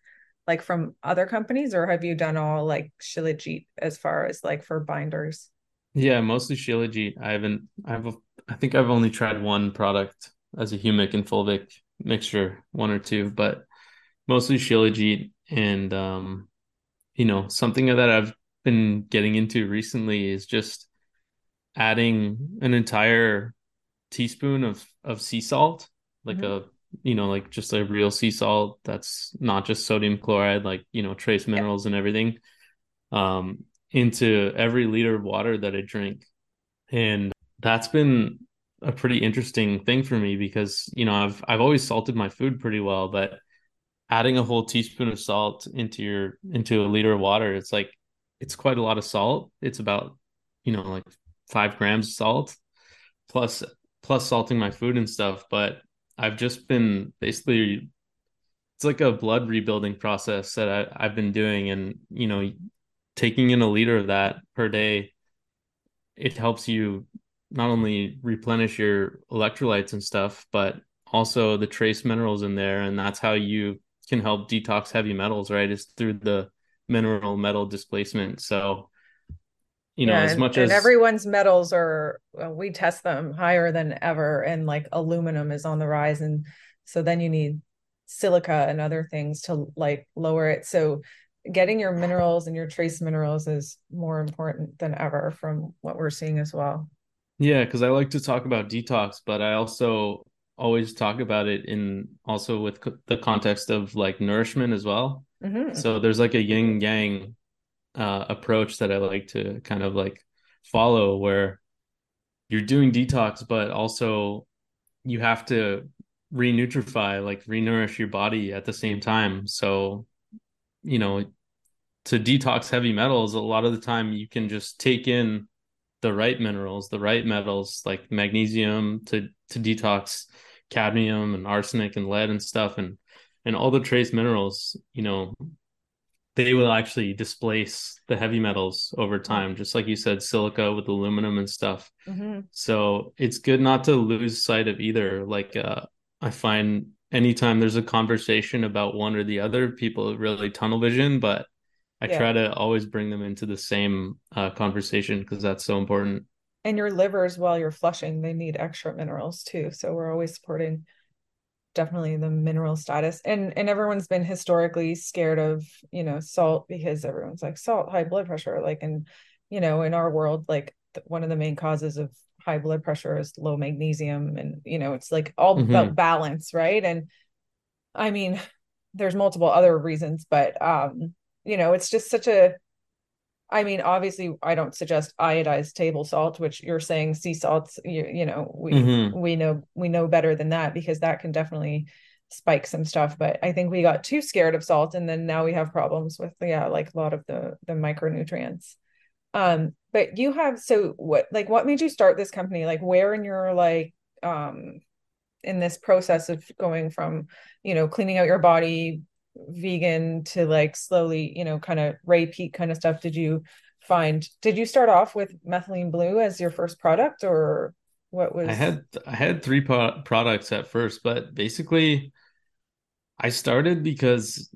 like 0.46 0.62
from 0.62 0.94
other 1.02 1.26
companies 1.26 1.74
or 1.74 1.87
have 1.87 2.05
you 2.05 2.14
done 2.14 2.37
all 2.37 2.64
like 2.64 2.92
shilajit 3.00 3.66
as 3.78 3.96
far 3.96 4.26
as 4.26 4.42
like 4.42 4.64
for 4.64 4.81
binders 4.81 5.50
Yeah, 5.94 6.20
mostly 6.20 6.57
Shilajit. 6.57 7.14
I 7.20 7.33
haven't. 7.33 7.68
I've. 7.85 8.07
I 8.48 8.55
think 8.55 8.74
I've 8.74 8.90
only 8.90 9.11
tried 9.11 9.42
one 9.42 9.72
product 9.72 10.31
as 10.57 10.72
a 10.72 10.78
humic 10.78 11.14
and 11.14 11.26
fulvic 11.26 11.72
mixture, 12.00 12.64
one 12.72 12.90
or 12.90 12.98
two, 12.98 13.31
but 13.31 13.64
mostly 14.26 14.57
Shilajit 14.57 15.31
and 15.50 15.92
um, 15.92 16.48
you 17.14 17.24
know, 17.24 17.48
something 17.48 17.87
that 17.87 18.11
I've 18.11 18.35
been 18.64 19.05
getting 19.09 19.35
into 19.35 19.68
recently 19.68 20.31
is 20.31 20.46
just 20.46 20.88
adding 21.76 22.59
an 22.62 22.74
entire 22.74 23.55
teaspoon 24.11 24.64
of 24.64 24.85
of 25.05 25.20
sea 25.20 25.42
salt, 25.42 25.88
like 26.24 26.38
mm-hmm. 26.38 26.66
a 26.66 26.70
you 27.02 27.14
know, 27.14 27.28
like 27.28 27.50
just 27.50 27.72
a 27.72 27.85
real 27.85 28.11
sea 28.11 28.31
salt 28.31 28.81
that's 28.85 29.37
not 29.40 29.64
just 29.64 29.87
sodium 29.87 30.18
chloride, 30.18 30.64
like 30.64 30.85
you 30.92 31.02
know, 31.02 31.14
trace 31.14 31.46
minerals 31.46 31.85
yeah. 31.85 31.88
and 31.88 31.96
everything, 31.96 32.38
um, 33.11 33.64
into 33.90 34.52
every 34.57 34.87
liter 34.87 35.14
of 35.14 35.22
water 35.22 35.59
that 35.59 35.74
I 35.74 35.83
drink, 35.83 36.24
and 36.90 37.33
that's 37.61 37.88
been 37.88 38.40
a 38.83 38.92
pretty 38.92 39.18
interesting 39.18 39.85
thing 39.85 40.02
for 40.02 40.18
me 40.18 40.37
because 40.37 40.92
you 40.94 41.05
know 41.05 41.14
I've 41.14 41.44
I've 41.46 41.61
always 41.61 41.87
salted 41.87 42.16
my 42.16 42.28
food 42.28 42.61
pretty 42.61 42.81
well, 42.81 43.09
but 43.09 43.38
adding 44.11 44.37
a 44.37 44.42
whole 44.42 44.64
teaspoon 44.64 45.09
of 45.09 45.18
salt 45.18 45.66
into 45.66 46.02
your 46.02 46.38
into 46.52 46.85
a 46.85 46.88
liter 46.88 47.12
of 47.12 47.20
water, 47.20 47.55
it's 47.55 47.72
like 47.72 47.90
it's 48.40 48.57
quite 48.57 48.78
a 48.78 48.83
lot 48.83 48.98
of 48.98 49.05
salt. 49.05 49.50
It's 49.61 49.78
about 49.78 50.16
you 50.64 50.72
know 50.72 50.83
like 50.83 51.05
five 51.48 51.78
grams 51.78 52.09
of 52.09 52.14
salt 52.14 52.57
plus 53.28 53.62
plus 54.02 54.26
salting 54.26 54.59
my 54.59 54.70
food 54.70 54.96
and 54.96 55.09
stuff. 55.09 55.44
But 55.50 55.78
I've 56.18 56.37
just 56.37 56.68
been 56.68 57.12
basically 57.20 57.88
it's 58.77 58.85
like 58.85 59.01
a 59.01 59.12
blood 59.12 59.48
rebuilding 59.48 59.96
process 59.96 60.55
that 60.57 60.68
I, 60.68 61.07
I've 61.07 61.14
been 61.14 61.33
doing, 61.33 61.70
and 61.70 62.01
you 62.11 62.27
know, 62.27 62.53
taking 63.16 63.51
in 63.51 63.62
a 63.62 63.68
liter 63.70 63.96
of 63.98 64.09
that 64.09 64.37
per 64.57 64.68
day, 64.68 65.12
it 66.16 66.37
helps 66.37 66.68
you 66.68 67.07
not 67.51 67.68
only 67.70 68.18
replenish 68.22 68.79
your 68.79 69.20
electrolytes 69.31 69.92
and 69.92 70.03
stuff, 70.03 70.46
but 70.53 70.81
also 71.07 71.57
the 71.57 71.66
trace 71.66 72.05
minerals 72.05 72.42
in 72.42 72.55
there, 72.55 72.83
and 72.83 72.98
that's 72.98 73.18
how 73.18 73.33
you 73.33 73.81
can 74.09 74.20
help 74.20 74.51
detox 74.51 74.90
heavy 74.90 75.12
metals, 75.12 75.51
right? 75.51 75.70
Is 75.70 75.87
through 75.96 76.14
the 76.14 76.48
mineral 76.88 77.37
metal 77.37 77.66
displacement. 77.66 78.40
So, 78.40 78.90
you 79.96 80.07
know, 80.07 80.14
yeah, 80.14 80.22
as 80.22 80.37
much 80.37 80.57
and, 80.57 80.64
as 80.64 80.70
and 80.70 80.76
everyone's 80.76 81.26
metals 81.26 81.72
are, 81.72 82.20
well, 82.33 82.52
we 82.52 82.70
test 82.70 83.02
them 83.02 83.33
higher 83.33 83.72
than 83.72 83.98
ever, 84.00 84.42
and 84.42 84.66
like 84.66 84.87
aluminum 84.92 85.52
is 85.52 85.64
on 85.64 85.78
the 85.78 85.87
rise, 85.87 86.20
and 86.20 86.46
so 86.85 87.02
then 87.02 87.20
you 87.20 87.28
need 87.28 87.61
silica 88.07 88.66
and 88.68 88.81
other 88.81 89.09
things 89.11 89.42
to 89.42 89.72
like 89.76 90.09
lower 90.16 90.48
it. 90.48 90.64
So, 90.64 91.02
getting 91.50 91.78
your 91.78 91.92
minerals 91.92 92.46
and 92.46 92.57
your 92.57 92.66
trace 92.66 93.00
minerals 93.00 93.46
is 93.46 93.78
more 93.92 94.20
important 94.20 94.78
than 94.78 94.94
ever 94.94 95.31
from 95.31 95.74
what 95.81 95.96
we're 95.96 96.11
seeing 96.11 96.38
as 96.38 96.55
well. 96.55 96.88
Yeah, 97.38 97.64
because 97.64 97.83
I 97.83 97.88
like 97.88 98.11
to 98.11 98.20
talk 98.20 98.44
about 98.44 98.70
detox, 98.70 99.20
but 99.24 99.42
I 99.42 99.55
also 99.55 100.24
always 100.57 100.94
talk 100.94 101.20
about 101.20 101.48
it 101.48 101.64
in 101.66 102.09
also 102.24 102.61
with 102.61 102.78
the 103.07 103.16
context 103.16 103.68
of 103.68 103.94
like 103.94 104.20
nourishment 104.20 104.72
as 104.72 104.85
well. 104.85 105.24
Mm-hmm. 105.44 105.74
So 105.74 105.98
there's 105.98 106.20
like 106.20 106.35
a 106.35 106.42
yin 106.42 106.81
yang 106.81 107.35
uh, 107.94 108.24
approach 108.28 108.78
that 108.78 108.92
I 108.92 108.98
like 108.98 109.28
to 109.28 109.61
kind 109.62 109.83
of 109.83 109.94
like 109.94 110.24
follow 110.64 111.16
where 111.16 111.61
you're 112.48 112.61
doing 112.61 112.92
detox, 112.92 113.46
but 113.46 113.70
also 113.70 114.46
you 115.05 115.20
have 115.20 115.46
to 115.46 115.88
renutrify, 116.33 117.24
like 117.24 117.44
renourish 117.44 117.98
your 117.98 118.09
body 118.09 118.52
at 118.52 118.64
the 118.64 118.72
same 118.72 119.00
time. 119.00 119.46
So, 119.46 120.07
you 120.83 120.98
know, 120.98 121.24
to 122.07 122.18
detox 122.18 122.70
heavy 122.70 122.92
metals, 122.92 123.35
a 123.35 123.40
lot 123.40 123.64
of 123.64 123.72
the 123.72 123.81
time 123.81 124.12
you 124.12 124.28
can 124.28 124.48
just 124.48 124.81
take 124.81 125.07
in 125.07 125.48
the 126.00 126.12
right 126.12 126.40
minerals, 126.40 126.88
the 126.88 126.98
right 126.98 127.24
metals 127.24 127.83
like 127.85 128.11
magnesium 128.11 129.02
to 129.07 129.28
to 129.50 129.61
detox 129.61 130.26
cadmium 130.70 131.35
and 131.35 131.46
arsenic 131.46 131.96
and 131.96 132.09
lead 132.09 132.31
and 132.31 132.42
stuff 132.42 132.78
and 132.78 132.98
and 133.44 133.57
all 133.57 133.70
the 133.70 133.81
trace 133.81 134.12
minerals, 134.12 134.76
you 134.92 135.02
know, 135.02 135.35
they 136.34 136.54
will 136.54 136.72
actually 136.72 137.12
displace 137.12 138.00
the 138.08 138.16
heavy 138.16 138.40
metals 138.40 138.94
over 138.96 139.18
time, 139.18 139.54
just 139.54 139.74
like 139.74 139.86
you 139.86 139.96
said, 139.96 140.22
silica 140.22 140.72
with 140.72 140.88
aluminum 140.88 141.38
and 141.38 141.48
stuff. 141.48 141.90
Mm-hmm. 142.06 142.40
So 142.50 143.12
it's 143.18 143.38
good 143.38 143.60
not 143.60 143.84
to 143.84 143.94
lose 143.94 144.42
sight 144.42 144.68
of 144.68 144.80
either. 144.80 145.24
Like 145.26 145.56
uh, 145.56 145.82
I 146.20 146.30
find 146.30 146.86
anytime 147.10 147.60
there's 147.60 147.76
a 147.76 147.82
conversation 147.82 148.64
about 148.64 148.94
one 148.94 149.14
or 149.14 149.24
the 149.24 149.40
other, 149.40 149.68
people 149.70 150.16
really 150.16 150.50
tunnel 150.50 150.80
vision, 150.80 151.20
but 151.20 151.46
I 152.00 152.06
yeah. 152.06 152.18
try 152.18 152.32
to 152.32 152.52
always 152.54 152.86
bring 152.86 153.10
them 153.10 153.22
into 153.22 153.44
the 153.44 153.56
same 153.56 154.18
uh, 154.34 154.50
conversation 154.50 155.20
because 155.20 155.42
that's 155.42 155.64
so 155.64 155.78
important. 155.78 156.24
And 156.64 156.78
your 156.78 156.90
livers, 156.90 157.36
while 157.36 157.58
you're 157.58 157.70
flushing, 157.70 158.22
they 158.22 158.32
need 158.32 158.56
extra 158.56 158.94
minerals 158.94 159.42
too. 159.42 159.70
So 159.72 159.92
we're 159.92 160.10
always 160.10 160.34
supporting 160.34 160.86
definitely 161.74 162.16
the 162.16 162.30
mineral 162.30 162.76
status. 162.76 163.20
And 163.24 163.56
and 163.56 163.68
everyone's 163.68 164.08
been 164.08 164.24
historically 164.24 164.94
scared 164.94 165.38
of 165.38 165.66
you 165.90 166.04
know 166.04 166.20
salt 166.20 166.68
because 166.68 167.04
everyone's 167.04 167.42
like 167.42 167.58
salt, 167.58 167.90
high 167.90 168.04
blood 168.04 168.26
pressure. 168.26 168.61
Like 168.62 168.82
and 168.82 169.06
you 169.50 169.61
know 169.61 169.82
in 169.82 169.94
our 169.94 170.11
world, 170.11 170.46
like 170.48 170.74
one 171.04 171.22
of 171.22 171.28
the 171.28 171.37
main 171.37 171.56
causes 171.56 171.96
of 171.96 172.11
high 172.44 172.58
blood 172.58 172.82
pressure 172.82 173.18
is 173.18 173.32
low 173.38 173.56
magnesium, 173.56 174.37
and 174.37 174.62
you 174.64 174.78
know 174.78 174.94
it's 174.94 175.12
like 175.12 175.32
all 175.38 175.56
mm-hmm. 175.56 175.70
about 175.70 175.94
balance, 175.94 176.54
right? 176.54 176.85
And 176.85 177.08
I 177.94 178.11
mean, 178.11 178.40
there's 178.94 179.14
multiple 179.14 179.50
other 179.50 179.76
reasons, 179.76 180.26
but 180.28 180.61
um 180.61 181.14
you 181.44 181.56
know 181.56 181.72
it's 181.72 181.90
just 181.90 182.11
such 182.11 182.28
a 182.28 182.54
I 183.52 183.64
mean, 183.64 183.82
obviously, 183.82 184.34
I 184.42 184.54
don't 184.54 184.74
suggest 184.74 185.14
iodized 185.20 185.74
table 185.74 186.04
salt, 186.04 186.40
which 186.40 186.62
you're 186.62 186.80
saying 186.80 187.14
sea 187.14 187.34
salts. 187.34 187.78
You, 187.84 188.08
you 188.12 188.26
know, 188.26 188.50
we 188.56 188.72
mm-hmm. 188.72 189.20
we 189.20 189.36
know 189.36 189.62
we 189.74 189.88
know 189.88 190.08
better 190.08 190.34
than 190.34 190.48
that 190.48 190.72
because 190.74 191.00
that 191.00 191.20
can 191.20 191.32
definitely 191.32 191.86
spike 192.30 192.66
some 192.66 192.84
stuff. 192.84 193.18
But 193.18 193.38
I 193.42 193.52
think 193.52 193.70
we 193.70 193.82
got 193.82 194.04
too 194.04 194.22
scared 194.22 194.54
of 194.54 194.64
salt, 194.64 194.94
and 194.94 195.08
then 195.08 195.26
now 195.26 195.44
we 195.44 195.52
have 195.52 195.72
problems 195.72 196.18
with 196.18 196.32
yeah, 196.40 196.66
like 196.68 196.94
a 196.94 196.98
lot 196.98 197.12
of 197.12 197.24
the 197.26 197.56
the 197.66 197.74
micronutrients. 197.74 198.74
Um, 199.34 199.74
but 199.92 200.18
you 200.18 200.32
have 200.32 200.58
so 200.58 200.94
what 200.96 201.26
like 201.30 201.48
what 201.48 201.66
made 201.66 201.80
you 201.80 201.90
start 201.90 202.16
this 202.16 202.30
company? 202.30 202.64
Like 202.64 202.80
where 202.80 203.12
in 203.12 203.22
your 203.22 203.52
like 203.52 203.94
um 204.22 204.80
in 205.44 205.60
this 205.60 205.76
process 205.76 206.28
of 206.28 206.44
going 206.58 206.90
from 206.90 207.26
you 207.62 207.74
know 207.74 207.86
cleaning 207.86 208.16
out 208.16 208.26
your 208.26 208.38
body 208.38 209.02
vegan 209.36 210.24
to 210.24 210.46
like 210.46 210.76
slowly, 210.76 211.36
you 211.36 211.44
know, 211.44 211.58
kind 211.58 211.80
of 211.80 211.96
Ray 212.04 212.26
kind 212.52 212.70
of 212.70 212.76
stuff 212.76 213.00
did 213.00 213.16
you 213.16 213.42
find? 213.80 214.26
Did 214.40 214.58
you 214.58 214.66
start 214.66 214.88
off 214.88 215.14
with 215.14 215.34
methylene 215.44 215.90
blue 215.90 216.20
as 216.20 216.40
your 216.40 216.50
first 216.50 216.78
product 216.78 217.24
or 217.24 217.74
what 218.10 218.34
was 218.34 218.48
I 218.48 218.52
had 218.52 218.84
I 219.06 219.14
had 219.14 219.42
three 219.42 219.62
pro- 219.62 220.02
products 220.04 220.52
at 220.52 220.68
first, 220.68 221.02
but 221.02 221.34
basically 221.34 222.12
I 223.18 223.30
started 223.30 223.82
because 223.82 224.50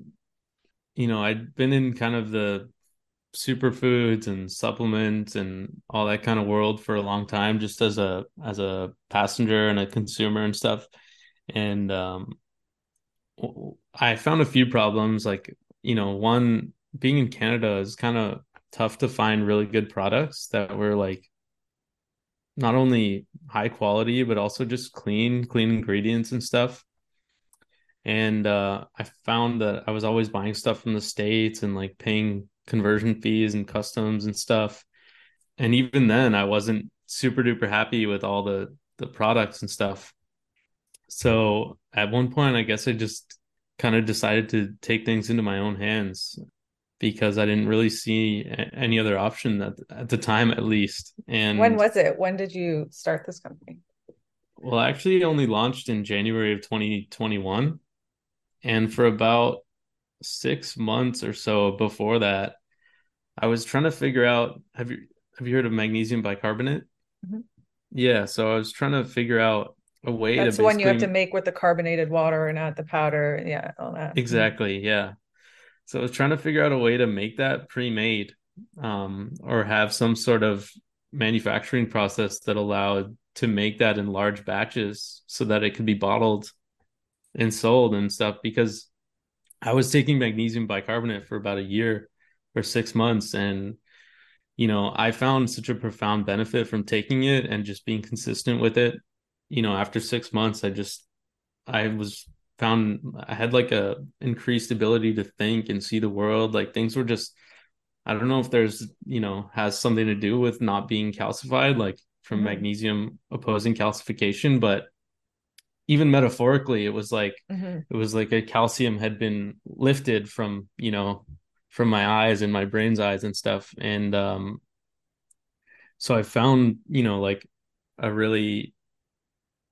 you 0.95 1.07
know, 1.07 1.23
I'd 1.23 1.53
been 1.55 1.73
in 1.73 1.93
kind 1.93 2.15
of 2.15 2.31
the 2.31 2.69
superfoods 3.35 4.25
and 4.25 4.51
supplements 4.51 5.35
and 5.35 5.81
all 5.89 6.07
that 6.07 6.23
kind 6.23 6.39
of 6.39 6.47
world 6.47 6.83
for 6.83 6.95
a 6.95 7.01
long 7.01 7.27
time 7.27 7.59
just 7.59 7.81
as 7.81 7.99
a 7.99 8.25
as 8.43 8.57
a 8.57 8.91
passenger 9.09 9.69
and 9.69 9.79
a 9.79 9.85
consumer 9.85 10.43
and 10.43 10.55
stuff 10.55 10.87
and 11.49 11.91
um 11.91 12.33
I 13.99 14.15
found 14.15 14.41
a 14.41 14.45
few 14.45 14.67
problems. 14.67 15.25
Like, 15.25 15.55
you 15.81 15.95
know, 15.95 16.11
one 16.11 16.73
being 16.97 17.17
in 17.17 17.29
Canada 17.29 17.77
is 17.77 17.95
kind 17.95 18.17
of 18.17 18.41
tough 18.71 18.99
to 18.99 19.07
find 19.07 19.45
really 19.45 19.65
good 19.65 19.89
products 19.89 20.47
that 20.47 20.77
were 20.77 20.95
like 20.95 21.27
not 22.55 22.75
only 22.75 23.25
high 23.47 23.69
quality, 23.69 24.23
but 24.23 24.37
also 24.37 24.65
just 24.65 24.93
clean, 24.93 25.45
clean 25.45 25.69
ingredients 25.69 26.31
and 26.31 26.43
stuff. 26.43 26.83
And 28.03 28.47
uh, 28.47 28.85
I 28.97 29.03
found 29.25 29.61
that 29.61 29.83
I 29.87 29.91
was 29.91 30.03
always 30.03 30.29
buying 30.29 30.53
stuff 30.53 30.81
from 30.81 30.93
the 30.93 31.01
States 31.01 31.61
and 31.63 31.75
like 31.75 31.97
paying 31.97 32.47
conversion 32.65 33.21
fees 33.21 33.53
and 33.53 33.67
customs 33.67 34.25
and 34.25 34.35
stuff. 34.35 34.83
And 35.57 35.75
even 35.75 36.07
then, 36.07 36.33
I 36.33 36.45
wasn't 36.45 36.91
super 37.05 37.43
duper 37.43 37.67
happy 37.67 38.05
with 38.05 38.23
all 38.23 38.43
the 38.43 38.75
the 38.97 39.07
products 39.07 39.61
and 39.61 39.69
stuff. 39.69 40.13
So 41.09 41.77
at 41.93 42.11
one 42.11 42.31
point, 42.31 42.55
I 42.55 42.63
guess 42.63 42.87
I 42.87 42.93
just 42.93 43.36
kind 43.77 43.95
of 43.95 44.05
decided 44.05 44.49
to 44.49 44.73
take 44.81 45.05
things 45.05 45.29
into 45.29 45.43
my 45.43 45.59
own 45.59 45.75
hands 45.75 46.39
because 46.99 47.37
I 47.37 47.45
didn't 47.45 47.67
really 47.67 47.89
see 47.89 48.49
any 48.73 48.99
other 48.99 49.17
option 49.17 49.61
at, 49.61 49.73
at 49.89 50.09
the 50.09 50.17
time, 50.17 50.51
at 50.51 50.63
least. 50.63 51.13
And 51.27 51.59
when 51.59 51.75
was 51.75 51.95
it? 51.95 52.17
When 52.17 52.37
did 52.37 52.53
you 52.53 52.87
start 52.89 53.23
this 53.25 53.39
company? 53.39 53.77
Well, 54.57 54.79
actually, 54.79 55.23
only 55.23 55.45
launched 55.45 55.89
in 55.89 56.03
January 56.03 56.53
of 56.53 56.61
2021. 56.61 57.79
And 58.63 58.93
for 58.93 59.05
about 59.05 59.59
six 60.23 60.77
months 60.77 61.23
or 61.23 61.33
so 61.33 61.71
before 61.71 62.19
that, 62.19 62.55
I 63.37 63.47
was 63.47 63.65
trying 63.65 63.83
to 63.83 63.91
figure 63.91 64.25
out 64.25 64.61
have 64.73 64.89
you 64.89 64.97
have 65.37 65.47
you 65.47 65.55
heard 65.55 65.67
of 65.67 65.71
magnesium 65.71 66.23
bicarbonate? 66.23 66.83
Mm-hmm. 67.25 67.41
Yeah, 67.91 68.25
so 68.25 68.51
I 68.51 68.55
was 68.55 68.71
trying 68.71 68.91
to 68.93 69.05
figure 69.05 69.39
out 69.39 69.76
a 70.05 70.11
way 70.11 70.37
That's 70.37 70.57
the 70.57 70.63
one 70.63 70.79
you 70.79 70.87
have 70.87 70.99
to 70.99 71.07
make 71.07 71.33
with 71.33 71.45
the 71.45 71.51
carbonated 71.51 72.09
water 72.09 72.47
and 72.47 72.57
add 72.57 72.75
the 72.75 72.83
powder. 72.83 73.43
Yeah, 73.45 73.71
all 73.79 73.93
that. 73.93 74.17
Exactly. 74.17 74.79
Yeah. 74.79 75.13
So 75.85 75.99
I 75.99 76.01
was 76.01 76.11
trying 76.11 76.31
to 76.31 76.37
figure 76.37 76.63
out 76.63 76.71
a 76.71 76.77
way 76.77 76.97
to 76.97 77.07
make 77.07 77.37
that 77.37 77.69
pre-made 77.69 78.33
um, 78.81 79.33
or 79.41 79.63
have 79.63 79.93
some 79.93 80.15
sort 80.15 80.43
of 80.43 80.69
manufacturing 81.11 81.89
process 81.89 82.39
that 82.41 82.57
allowed 82.57 83.17
to 83.35 83.47
make 83.47 83.79
that 83.79 83.97
in 83.97 84.07
large 84.07 84.45
batches 84.45 85.23
so 85.27 85.45
that 85.45 85.63
it 85.63 85.75
could 85.75 85.85
be 85.85 85.93
bottled 85.93 86.51
and 87.35 87.53
sold 87.53 87.95
and 87.95 88.11
stuff 88.11 88.37
because 88.43 88.87
I 89.61 89.73
was 89.73 89.91
taking 89.91 90.19
magnesium 90.19 90.67
bicarbonate 90.67 91.27
for 91.27 91.35
about 91.35 91.57
a 91.57 91.63
year 91.63 92.09
or 92.55 92.63
6 92.63 92.95
months 92.95 93.33
and 93.33 93.75
you 94.57 94.67
know, 94.67 94.91
I 94.95 95.11
found 95.11 95.49
such 95.51 95.69
a 95.69 95.75
profound 95.75 96.25
benefit 96.25 96.67
from 96.67 96.83
taking 96.83 97.23
it 97.23 97.45
and 97.45 97.63
just 97.63 97.85
being 97.85 98.01
consistent 98.01 98.59
with 98.59 98.77
it. 98.77 98.95
You 99.49 99.61
know, 99.61 99.75
after 99.75 99.99
6 99.99 100.33
months 100.33 100.63
I 100.63 100.69
just 100.69 101.05
I 101.65 101.87
was 101.87 102.27
found 102.59 102.99
I 103.27 103.33
had 103.33 103.53
like 103.53 103.71
a 103.71 103.97
increased 104.21 104.71
ability 104.71 105.15
to 105.15 105.23
think 105.23 105.69
and 105.69 105.83
see 105.83 105.99
the 105.99 106.09
world. 106.09 106.53
Like 106.53 106.73
things 106.73 106.95
were 106.95 107.03
just 107.03 107.33
I 108.05 108.13
don't 108.13 108.29
know 108.29 108.39
if 108.39 108.49
there's, 108.49 108.87
you 109.05 109.19
know, 109.19 109.49
has 109.53 109.77
something 109.77 110.05
to 110.05 110.15
do 110.15 110.39
with 110.39 110.61
not 110.61 110.87
being 110.87 111.11
calcified, 111.11 111.77
like 111.77 111.99
from 112.23 112.39
mm-hmm. 112.39 112.45
magnesium 112.45 113.19
opposing 113.31 113.75
calcification, 113.75 114.59
but 114.59 114.85
even 115.89 116.11
metaphorically, 116.11 116.85
it 116.85 116.93
was 116.93 117.11
like 117.11 117.35
mm-hmm. 117.51 117.79
it 117.89 117.95
was 117.95 118.13
like 118.15 118.31
a 118.31 118.41
calcium 118.41 118.97
had 118.97 119.19
been 119.19 119.55
lifted 119.65 120.29
from, 120.29 120.67
you 120.77 120.91
know, 120.91 121.25
from 121.69 121.89
my 121.89 122.07
eyes 122.07 122.41
and 122.41 122.51
my 122.51 122.65
brain's 122.65 122.99
eyes 122.99 123.23
and 123.23 123.35
stuff. 123.35 123.73
And 123.77 124.15
um 124.15 124.61
so 125.97 126.15
I 126.15 126.23
found, 126.23 126.77
you 126.87 127.03
know, 127.03 127.19
like 127.19 127.47
a 127.97 128.11
really 128.11 128.73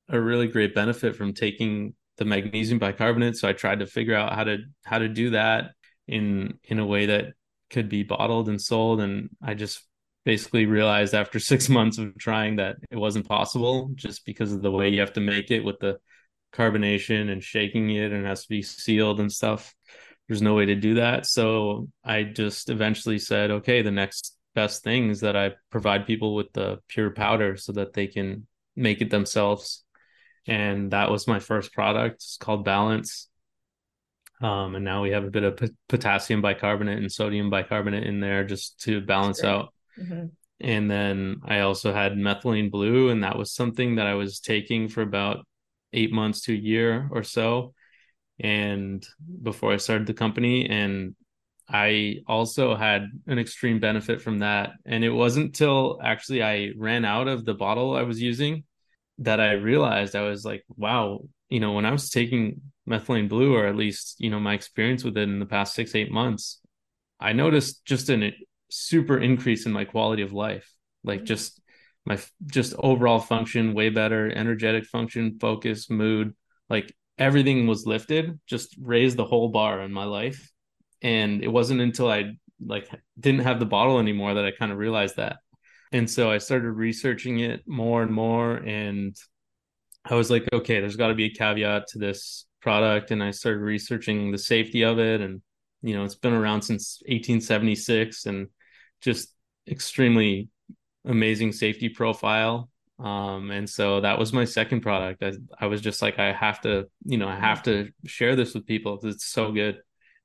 a 0.10 0.20
really 0.20 0.48
great 0.48 0.76
benefit 0.76 1.16
from 1.16 1.34
taking 1.34 1.94
the 2.18 2.26
magnesium 2.26 2.80
bicarbonate. 2.80 3.38
So 3.38 3.48
I 3.48 3.54
tried 3.54 3.80
to 3.80 3.86
figure 3.86 4.16
out 4.16 4.34
how 4.34 4.44
to 4.46 4.58
how 4.84 5.00
to 5.00 5.10
do 5.10 5.32
that 5.32 5.72
in 6.08 6.60
in 6.64 6.80
a 6.80 6.86
way 6.86 7.08
that 7.08 7.34
could 7.70 7.90
be 7.90 8.04
bottled 8.04 8.50
and 8.50 8.62
sold. 8.62 9.02
And 9.02 9.30
I 9.42 9.54
just 9.54 9.82
basically 10.24 10.66
realized 10.66 11.14
after 11.14 11.40
six 11.52 11.70
months 11.70 11.98
of 11.98 12.18
trying 12.18 12.58
that 12.58 12.78
it 12.92 12.98
wasn't 12.98 13.28
possible 13.28 13.92
just 13.96 14.26
because 14.26 14.52
of 14.52 14.62
the 14.62 14.72
way 14.72 14.90
you 14.90 15.00
have 15.00 15.14
to 15.14 15.22
make 15.22 15.52
it 15.52 15.64
with 15.64 15.80
the 15.80 16.00
carbonation 16.54 17.32
and 17.32 17.44
shaking 17.44 17.90
it 17.90 18.12
and 18.12 18.26
it 18.26 18.28
has 18.28 18.44
to 18.44 18.50
be 18.50 18.62
sealed 18.62 19.20
and 19.20 19.32
stuff. 19.32 19.74
There's 20.28 20.42
no 20.42 20.56
way 20.56 20.66
to 20.66 20.76
do 20.76 20.96
that. 20.96 21.26
So 21.26 21.88
I 22.04 22.24
just 22.24 22.70
eventually 22.70 23.20
said, 23.20 23.52
okay, 23.52 23.82
the 23.82 23.92
next 23.92 24.36
best 24.56 24.84
thing 24.84 25.10
is 25.10 25.20
that 25.20 25.36
I 25.36 25.52
provide 25.70 26.08
people 26.08 26.34
with 26.34 26.52
the 26.54 26.80
pure 26.88 27.12
powder 27.12 27.58
so 27.58 27.74
that 27.74 27.94
they 27.94 28.08
can 28.08 28.48
make 28.76 29.02
it 29.02 29.12
themselves. 29.12 29.85
And 30.48 30.92
that 30.92 31.10
was 31.10 31.28
my 31.28 31.40
first 31.40 31.74
product. 31.74 32.16
It's 32.16 32.38
called 32.38 32.66
Balance. 32.66 33.30
Um, 34.42 34.76
and 34.76 34.86
now 34.86 35.02
we 35.02 35.12
have 35.12 35.24
a 35.24 35.30
bit 35.30 35.44
of 35.44 35.58
p- 35.58 35.70
potassium 35.88 36.42
bicarbonate 36.42 37.00
and 37.00 37.12
sodium 37.12 37.50
bicarbonate 37.50 38.06
in 38.06 38.20
there 38.20 38.44
just 38.44 38.80
to 38.82 39.02
balance 39.02 39.44
out. 39.44 39.74
Mm-hmm. 40.00 40.26
And 40.60 40.92
then 40.92 41.42
I 41.44 41.60
also 41.62 41.94
had 41.94 42.14
methylene 42.14 42.72
blue, 42.72 43.10
and 43.10 43.24
that 43.24 43.38
was 43.38 43.54
something 43.54 43.96
that 43.96 44.08
I 44.08 44.14
was 44.16 44.40
taking 44.40 44.88
for 44.88 45.02
about 45.02 45.46
eight 45.94 46.12
months 46.12 46.42
to 46.42 46.54
a 46.54 46.58
year 46.58 47.10
or 47.12 47.24
so. 47.24 47.74
And 48.40 49.06
before 49.42 49.74
I 49.74 49.78
started 49.78 50.08
the 50.08 50.14
company, 50.14 50.70
and 50.70 51.16
I 51.68 52.18
also 52.28 52.76
had 52.76 53.08
an 53.28 53.40
extreme 53.40 53.80
benefit 53.80 54.22
from 54.22 54.40
that. 54.40 54.74
And 54.86 55.04
it 55.04 55.10
wasn't 55.10 55.56
till 55.56 56.00
actually 56.04 56.44
I 56.44 56.72
ran 56.78 57.06
out 57.06 57.28
of 57.28 57.46
the 57.46 57.54
bottle 57.54 57.96
I 57.96 58.04
was 58.04 58.22
using 58.22 58.64
that 59.20 59.40
I 59.40 59.54
realized 59.54 60.16
I 60.16 60.22
was 60.22 60.44
like, 60.44 60.64
wow, 60.76 61.22
you 61.50 61.60
know, 61.60 61.74
when 61.74 61.86
I 61.86 61.92
was 61.92 62.10
taking 62.10 62.62
methylene 62.88 63.30
blue, 63.30 63.56
or 63.56 63.66
at 63.68 63.76
least, 63.76 64.16
you 64.20 64.30
know, 64.30 64.40
my 64.40 64.54
experience 64.54 65.04
with 65.04 65.18
it 65.18 65.24
in 65.24 65.40
the 65.40 65.46
past 65.46 65.74
six, 65.74 65.96
eight 65.96 66.12
months, 66.12 66.60
I 67.20 67.34
noticed 67.34 67.86
just 67.86 68.10
a 68.10 68.34
super 68.70 69.18
increase 69.18 69.66
in 69.66 69.72
my 69.72 69.86
quality 69.86 70.22
of 70.22 70.34
life. 70.34 70.70
Like 71.04 71.20
mm-hmm. 71.20 71.26
just 71.26 71.62
my 72.06 72.20
just 72.46 72.74
overall 72.78 73.20
function 73.20 73.74
way 73.74 73.90
better, 73.90 74.30
energetic 74.30 74.86
function, 74.86 75.40
focus, 75.40 75.90
mood, 75.90 76.36
like 76.70 76.94
everything 77.18 77.68
was 77.68 77.86
lifted, 77.86 78.40
just 78.46 78.76
raised 78.80 79.18
the 79.18 79.26
whole 79.26 79.50
bar 79.50 79.82
in 79.82 79.92
my 79.92 80.04
life. 80.04 80.52
And 81.02 81.44
it 81.44 81.48
wasn't 81.48 81.82
until 81.82 82.10
I 82.10 82.34
like 82.64 82.90
didn't 83.20 83.42
have 83.42 83.60
the 83.60 83.66
bottle 83.66 84.00
anymore 84.00 84.36
that 84.36 84.46
I 84.46 84.52
kind 84.52 84.72
of 84.72 84.78
realized 84.78 85.18
that. 85.18 85.38
And 85.92 86.10
so 86.10 86.30
I 86.32 86.40
started 86.40 86.72
researching 86.72 87.40
it 87.40 87.68
more 87.68 88.04
and 88.04 88.12
more 88.12 88.56
and 88.56 89.16
I 90.08 90.16
was 90.16 90.30
like, 90.30 90.48
okay, 90.54 90.80
there's 90.80 90.96
got 90.96 91.08
to 91.08 91.16
be 91.16 91.26
a 91.26 91.30
caveat 91.34 91.88
to 91.90 92.00
this 92.00 92.46
product. 92.62 93.12
And 93.12 93.24
I 93.24 93.32
started 93.32 93.60
researching 93.60 94.32
the 94.32 94.38
safety 94.38 94.84
of 94.84 95.00
it. 95.00 95.22
And, 95.22 95.42
you 95.82 95.96
know, 95.96 96.04
it's 96.04 96.16
been 96.16 96.34
around 96.34 96.62
since 96.62 97.02
1876 97.08 98.26
and 98.28 98.48
just 99.02 99.34
extremely 99.68 100.50
amazing 101.06 101.54
safety 101.54 101.90
profile. 101.90 102.70
Um, 103.00 103.52
and 103.52 103.70
so 103.70 104.02
that 104.02 104.20
was 104.20 104.32
my 104.32 104.46
second 104.46 104.82
product. 104.82 105.24
I, 105.24 105.34
I 105.60 105.66
was 105.68 105.82
just 105.82 106.02
like, 106.02 106.20
I 106.20 106.32
have 106.32 106.62
to, 106.62 106.88
you 107.04 107.18
know, 107.18 107.28
I 107.28 107.36
have 107.36 107.64
to 107.64 107.90
share 108.06 108.36
this 108.36 108.54
with 108.54 108.66
people. 108.66 109.00
It's 109.04 109.26
so 109.26 109.52
good. 109.52 109.80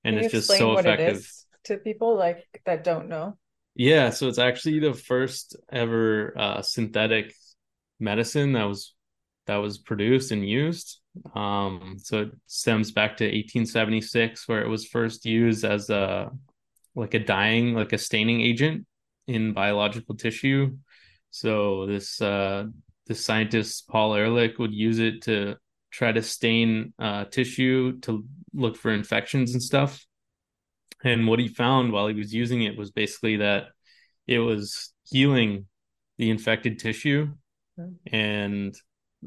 And 0.04 0.16
Can 0.16 0.24
it's 0.24 0.32
just 0.32 0.48
so 0.48 0.78
effective 0.78 1.26
to 1.64 1.78
people 1.78 2.16
like 2.16 2.46
that 2.66 2.84
don't 2.84 3.08
know. 3.08 3.36
Yeah. 3.74 4.10
So 4.10 4.28
it's 4.28 4.38
actually 4.38 4.80
the 4.80 4.94
first 4.94 5.56
ever 5.70 6.36
uh, 6.36 6.62
synthetic 6.62 7.34
medicine 7.98 8.52
that 8.52 8.64
was 8.64 8.94
that 9.46 9.56
was 9.56 9.78
produced 9.78 10.32
and 10.32 10.48
used. 10.48 11.00
Um, 11.34 11.96
so 11.98 12.22
it 12.22 12.30
stems 12.46 12.92
back 12.92 13.16
to 13.18 13.24
1876, 13.24 14.46
where 14.46 14.62
it 14.62 14.68
was 14.68 14.86
first 14.86 15.24
used 15.24 15.64
as 15.64 15.90
a 15.90 16.30
like 16.94 17.14
a 17.14 17.18
dyeing, 17.18 17.74
like 17.74 17.92
a 17.92 17.98
staining 17.98 18.40
agent 18.40 18.86
in 19.26 19.52
biological 19.52 20.16
tissue. 20.16 20.76
So 21.30 21.86
this 21.86 22.20
uh, 22.20 22.66
this 23.06 23.24
scientist 23.24 23.88
Paul 23.88 24.14
Ehrlich 24.14 24.58
would 24.58 24.74
use 24.74 24.98
it 24.98 25.22
to 25.22 25.56
try 25.90 26.12
to 26.12 26.22
stain 26.22 26.92
uh, 26.98 27.24
tissue 27.24 27.98
to 28.00 28.24
look 28.54 28.76
for 28.76 28.92
infections 28.92 29.52
and 29.52 29.62
stuff. 29.62 30.04
And 31.02 31.26
what 31.26 31.38
he 31.38 31.48
found 31.48 31.92
while 31.92 32.08
he 32.08 32.14
was 32.14 32.32
using 32.32 32.62
it 32.62 32.76
was 32.76 32.90
basically 32.90 33.36
that 33.38 33.68
it 34.26 34.38
was 34.38 34.92
healing 35.04 35.66
the 36.18 36.30
infected 36.30 36.78
tissue. 36.78 37.32
And 38.12 38.74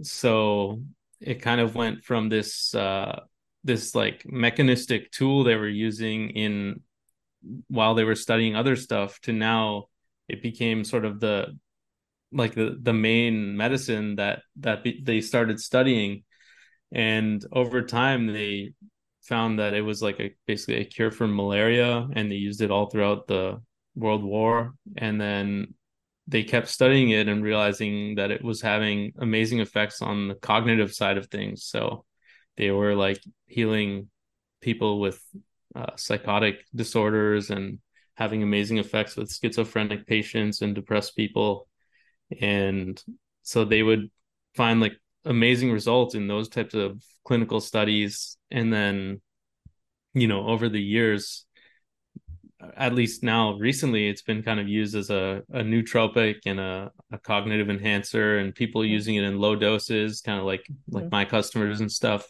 so 0.02 0.82
it 1.20 1.42
kind 1.42 1.62
of 1.62 1.76
went 1.76 2.04
from 2.04 2.30
this 2.30 2.76
uh 2.76 3.22
this 3.64 3.96
like 3.96 4.24
mechanistic 4.26 5.12
tool 5.12 5.44
they 5.44 5.56
were 5.56 5.70
using 5.70 6.30
in 6.32 6.82
while 7.68 7.96
they 7.96 8.04
were 8.04 8.16
studying 8.16 8.56
other 8.56 8.76
stuff 8.76 9.20
to 9.22 9.32
now 9.32 9.86
it 10.28 10.42
became 10.42 10.84
sort 10.84 11.06
of 11.06 11.20
the 11.20 11.58
like 12.32 12.56
the 12.56 12.78
the 12.82 12.94
main 12.94 13.56
medicine 13.56 14.16
that 14.16 14.42
that 14.58 14.84
be, 14.84 15.02
they 15.04 15.22
started 15.22 15.60
studying. 15.60 16.24
And 16.92 17.44
over 17.52 17.82
time 17.82 18.28
they 18.28 18.74
found 19.24 19.60
that 19.60 19.74
it 19.74 19.82
was 19.82 20.02
like 20.02 20.20
a 20.20 20.36
basically 20.48 20.82
a 20.82 20.86
cure 20.86 21.12
for 21.12 21.28
malaria 21.28 22.08
and 22.14 22.32
they 22.32 22.36
used 22.36 22.62
it 22.62 22.72
all 22.72 22.90
throughout 22.90 23.28
the 23.28 23.62
world 23.96 24.24
war 24.24 24.74
and 24.98 25.20
then 25.20 25.74
they 26.28 26.44
kept 26.44 26.68
studying 26.68 27.10
it 27.10 27.28
and 27.28 27.44
realizing 27.44 28.16
that 28.16 28.32
it 28.32 28.44
was 28.44 28.62
having 28.62 29.14
amazing 29.20 29.60
effects 29.60 30.02
on 30.02 30.30
the 30.30 30.36
cognitive 30.36 30.94
side 30.94 31.18
of 31.18 31.28
things. 31.28 31.66
So 31.66 32.06
they 32.56 32.72
were 32.72 32.96
like 32.96 33.22
healing 33.48 34.10
people 34.62 35.00
with 35.00 35.22
uh, 35.76 35.96
psychotic 35.98 36.66
disorders 36.74 37.50
and 37.50 37.80
having 38.16 38.42
amazing 38.42 38.78
effects 38.78 39.16
with 39.16 39.34
schizophrenic 39.34 40.08
patients 40.08 40.62
and 40.62 40.74
depressed 40.74 41.16
people. 41.16 41.68
And 42.40 43.02
so 43.42 43.66
they 43.66 43.84
would 43.84 44.10
find 44.56 44.80
like 44.80 44.94
amazing 45.26 45.72
results 45.72 46.16
in 46.16 46.28
those 46.28 46.50
types 46.50 46.74
of 46.74 47.02
clinical 47.24 47.62
studies. 47.62 48.38
And 48.52 48.72
then, 48.72 49.22
you 50.14 50.28
know, 50.28 50.48
over 50.48 50.70
the 50.70 50.82
years, 50.82 51.46
at 52.78 52.94
least 52.94 53.24
now 53.24 53.54
recently 53.54 54.08
it's 54.08 54.22
been 54.22 54.44
kind 54.44 54.60
of 54.60 54.68
used 54.68 54.96
as 54.96 55.10
a, 55.10 55.42
a 55.52 55.62
nootropic 55.62 56.36
and 56.46 56.60
a, 56.60 56.92
a 57.12 57.18
cognitive 57.18 57.70
enhancer 57.70 58.38
and 58.38 58.56
people 58.56 58.82
mm-hmm. 58.82 58.92
using 58.92 59.16
it 59.16 59.24
in 59.24 59.38
low 59.38 59.56
doses 59.56 60.22
kind 60.22 60.40
of 60.40 60.46
like 60.46 60.66
like 60.90 61.06
mm-hmm. 61.06 61.16
my 61.16 61.26
customers 61.26 61.82
and 61.82 61.92
stuff 61.92 62.26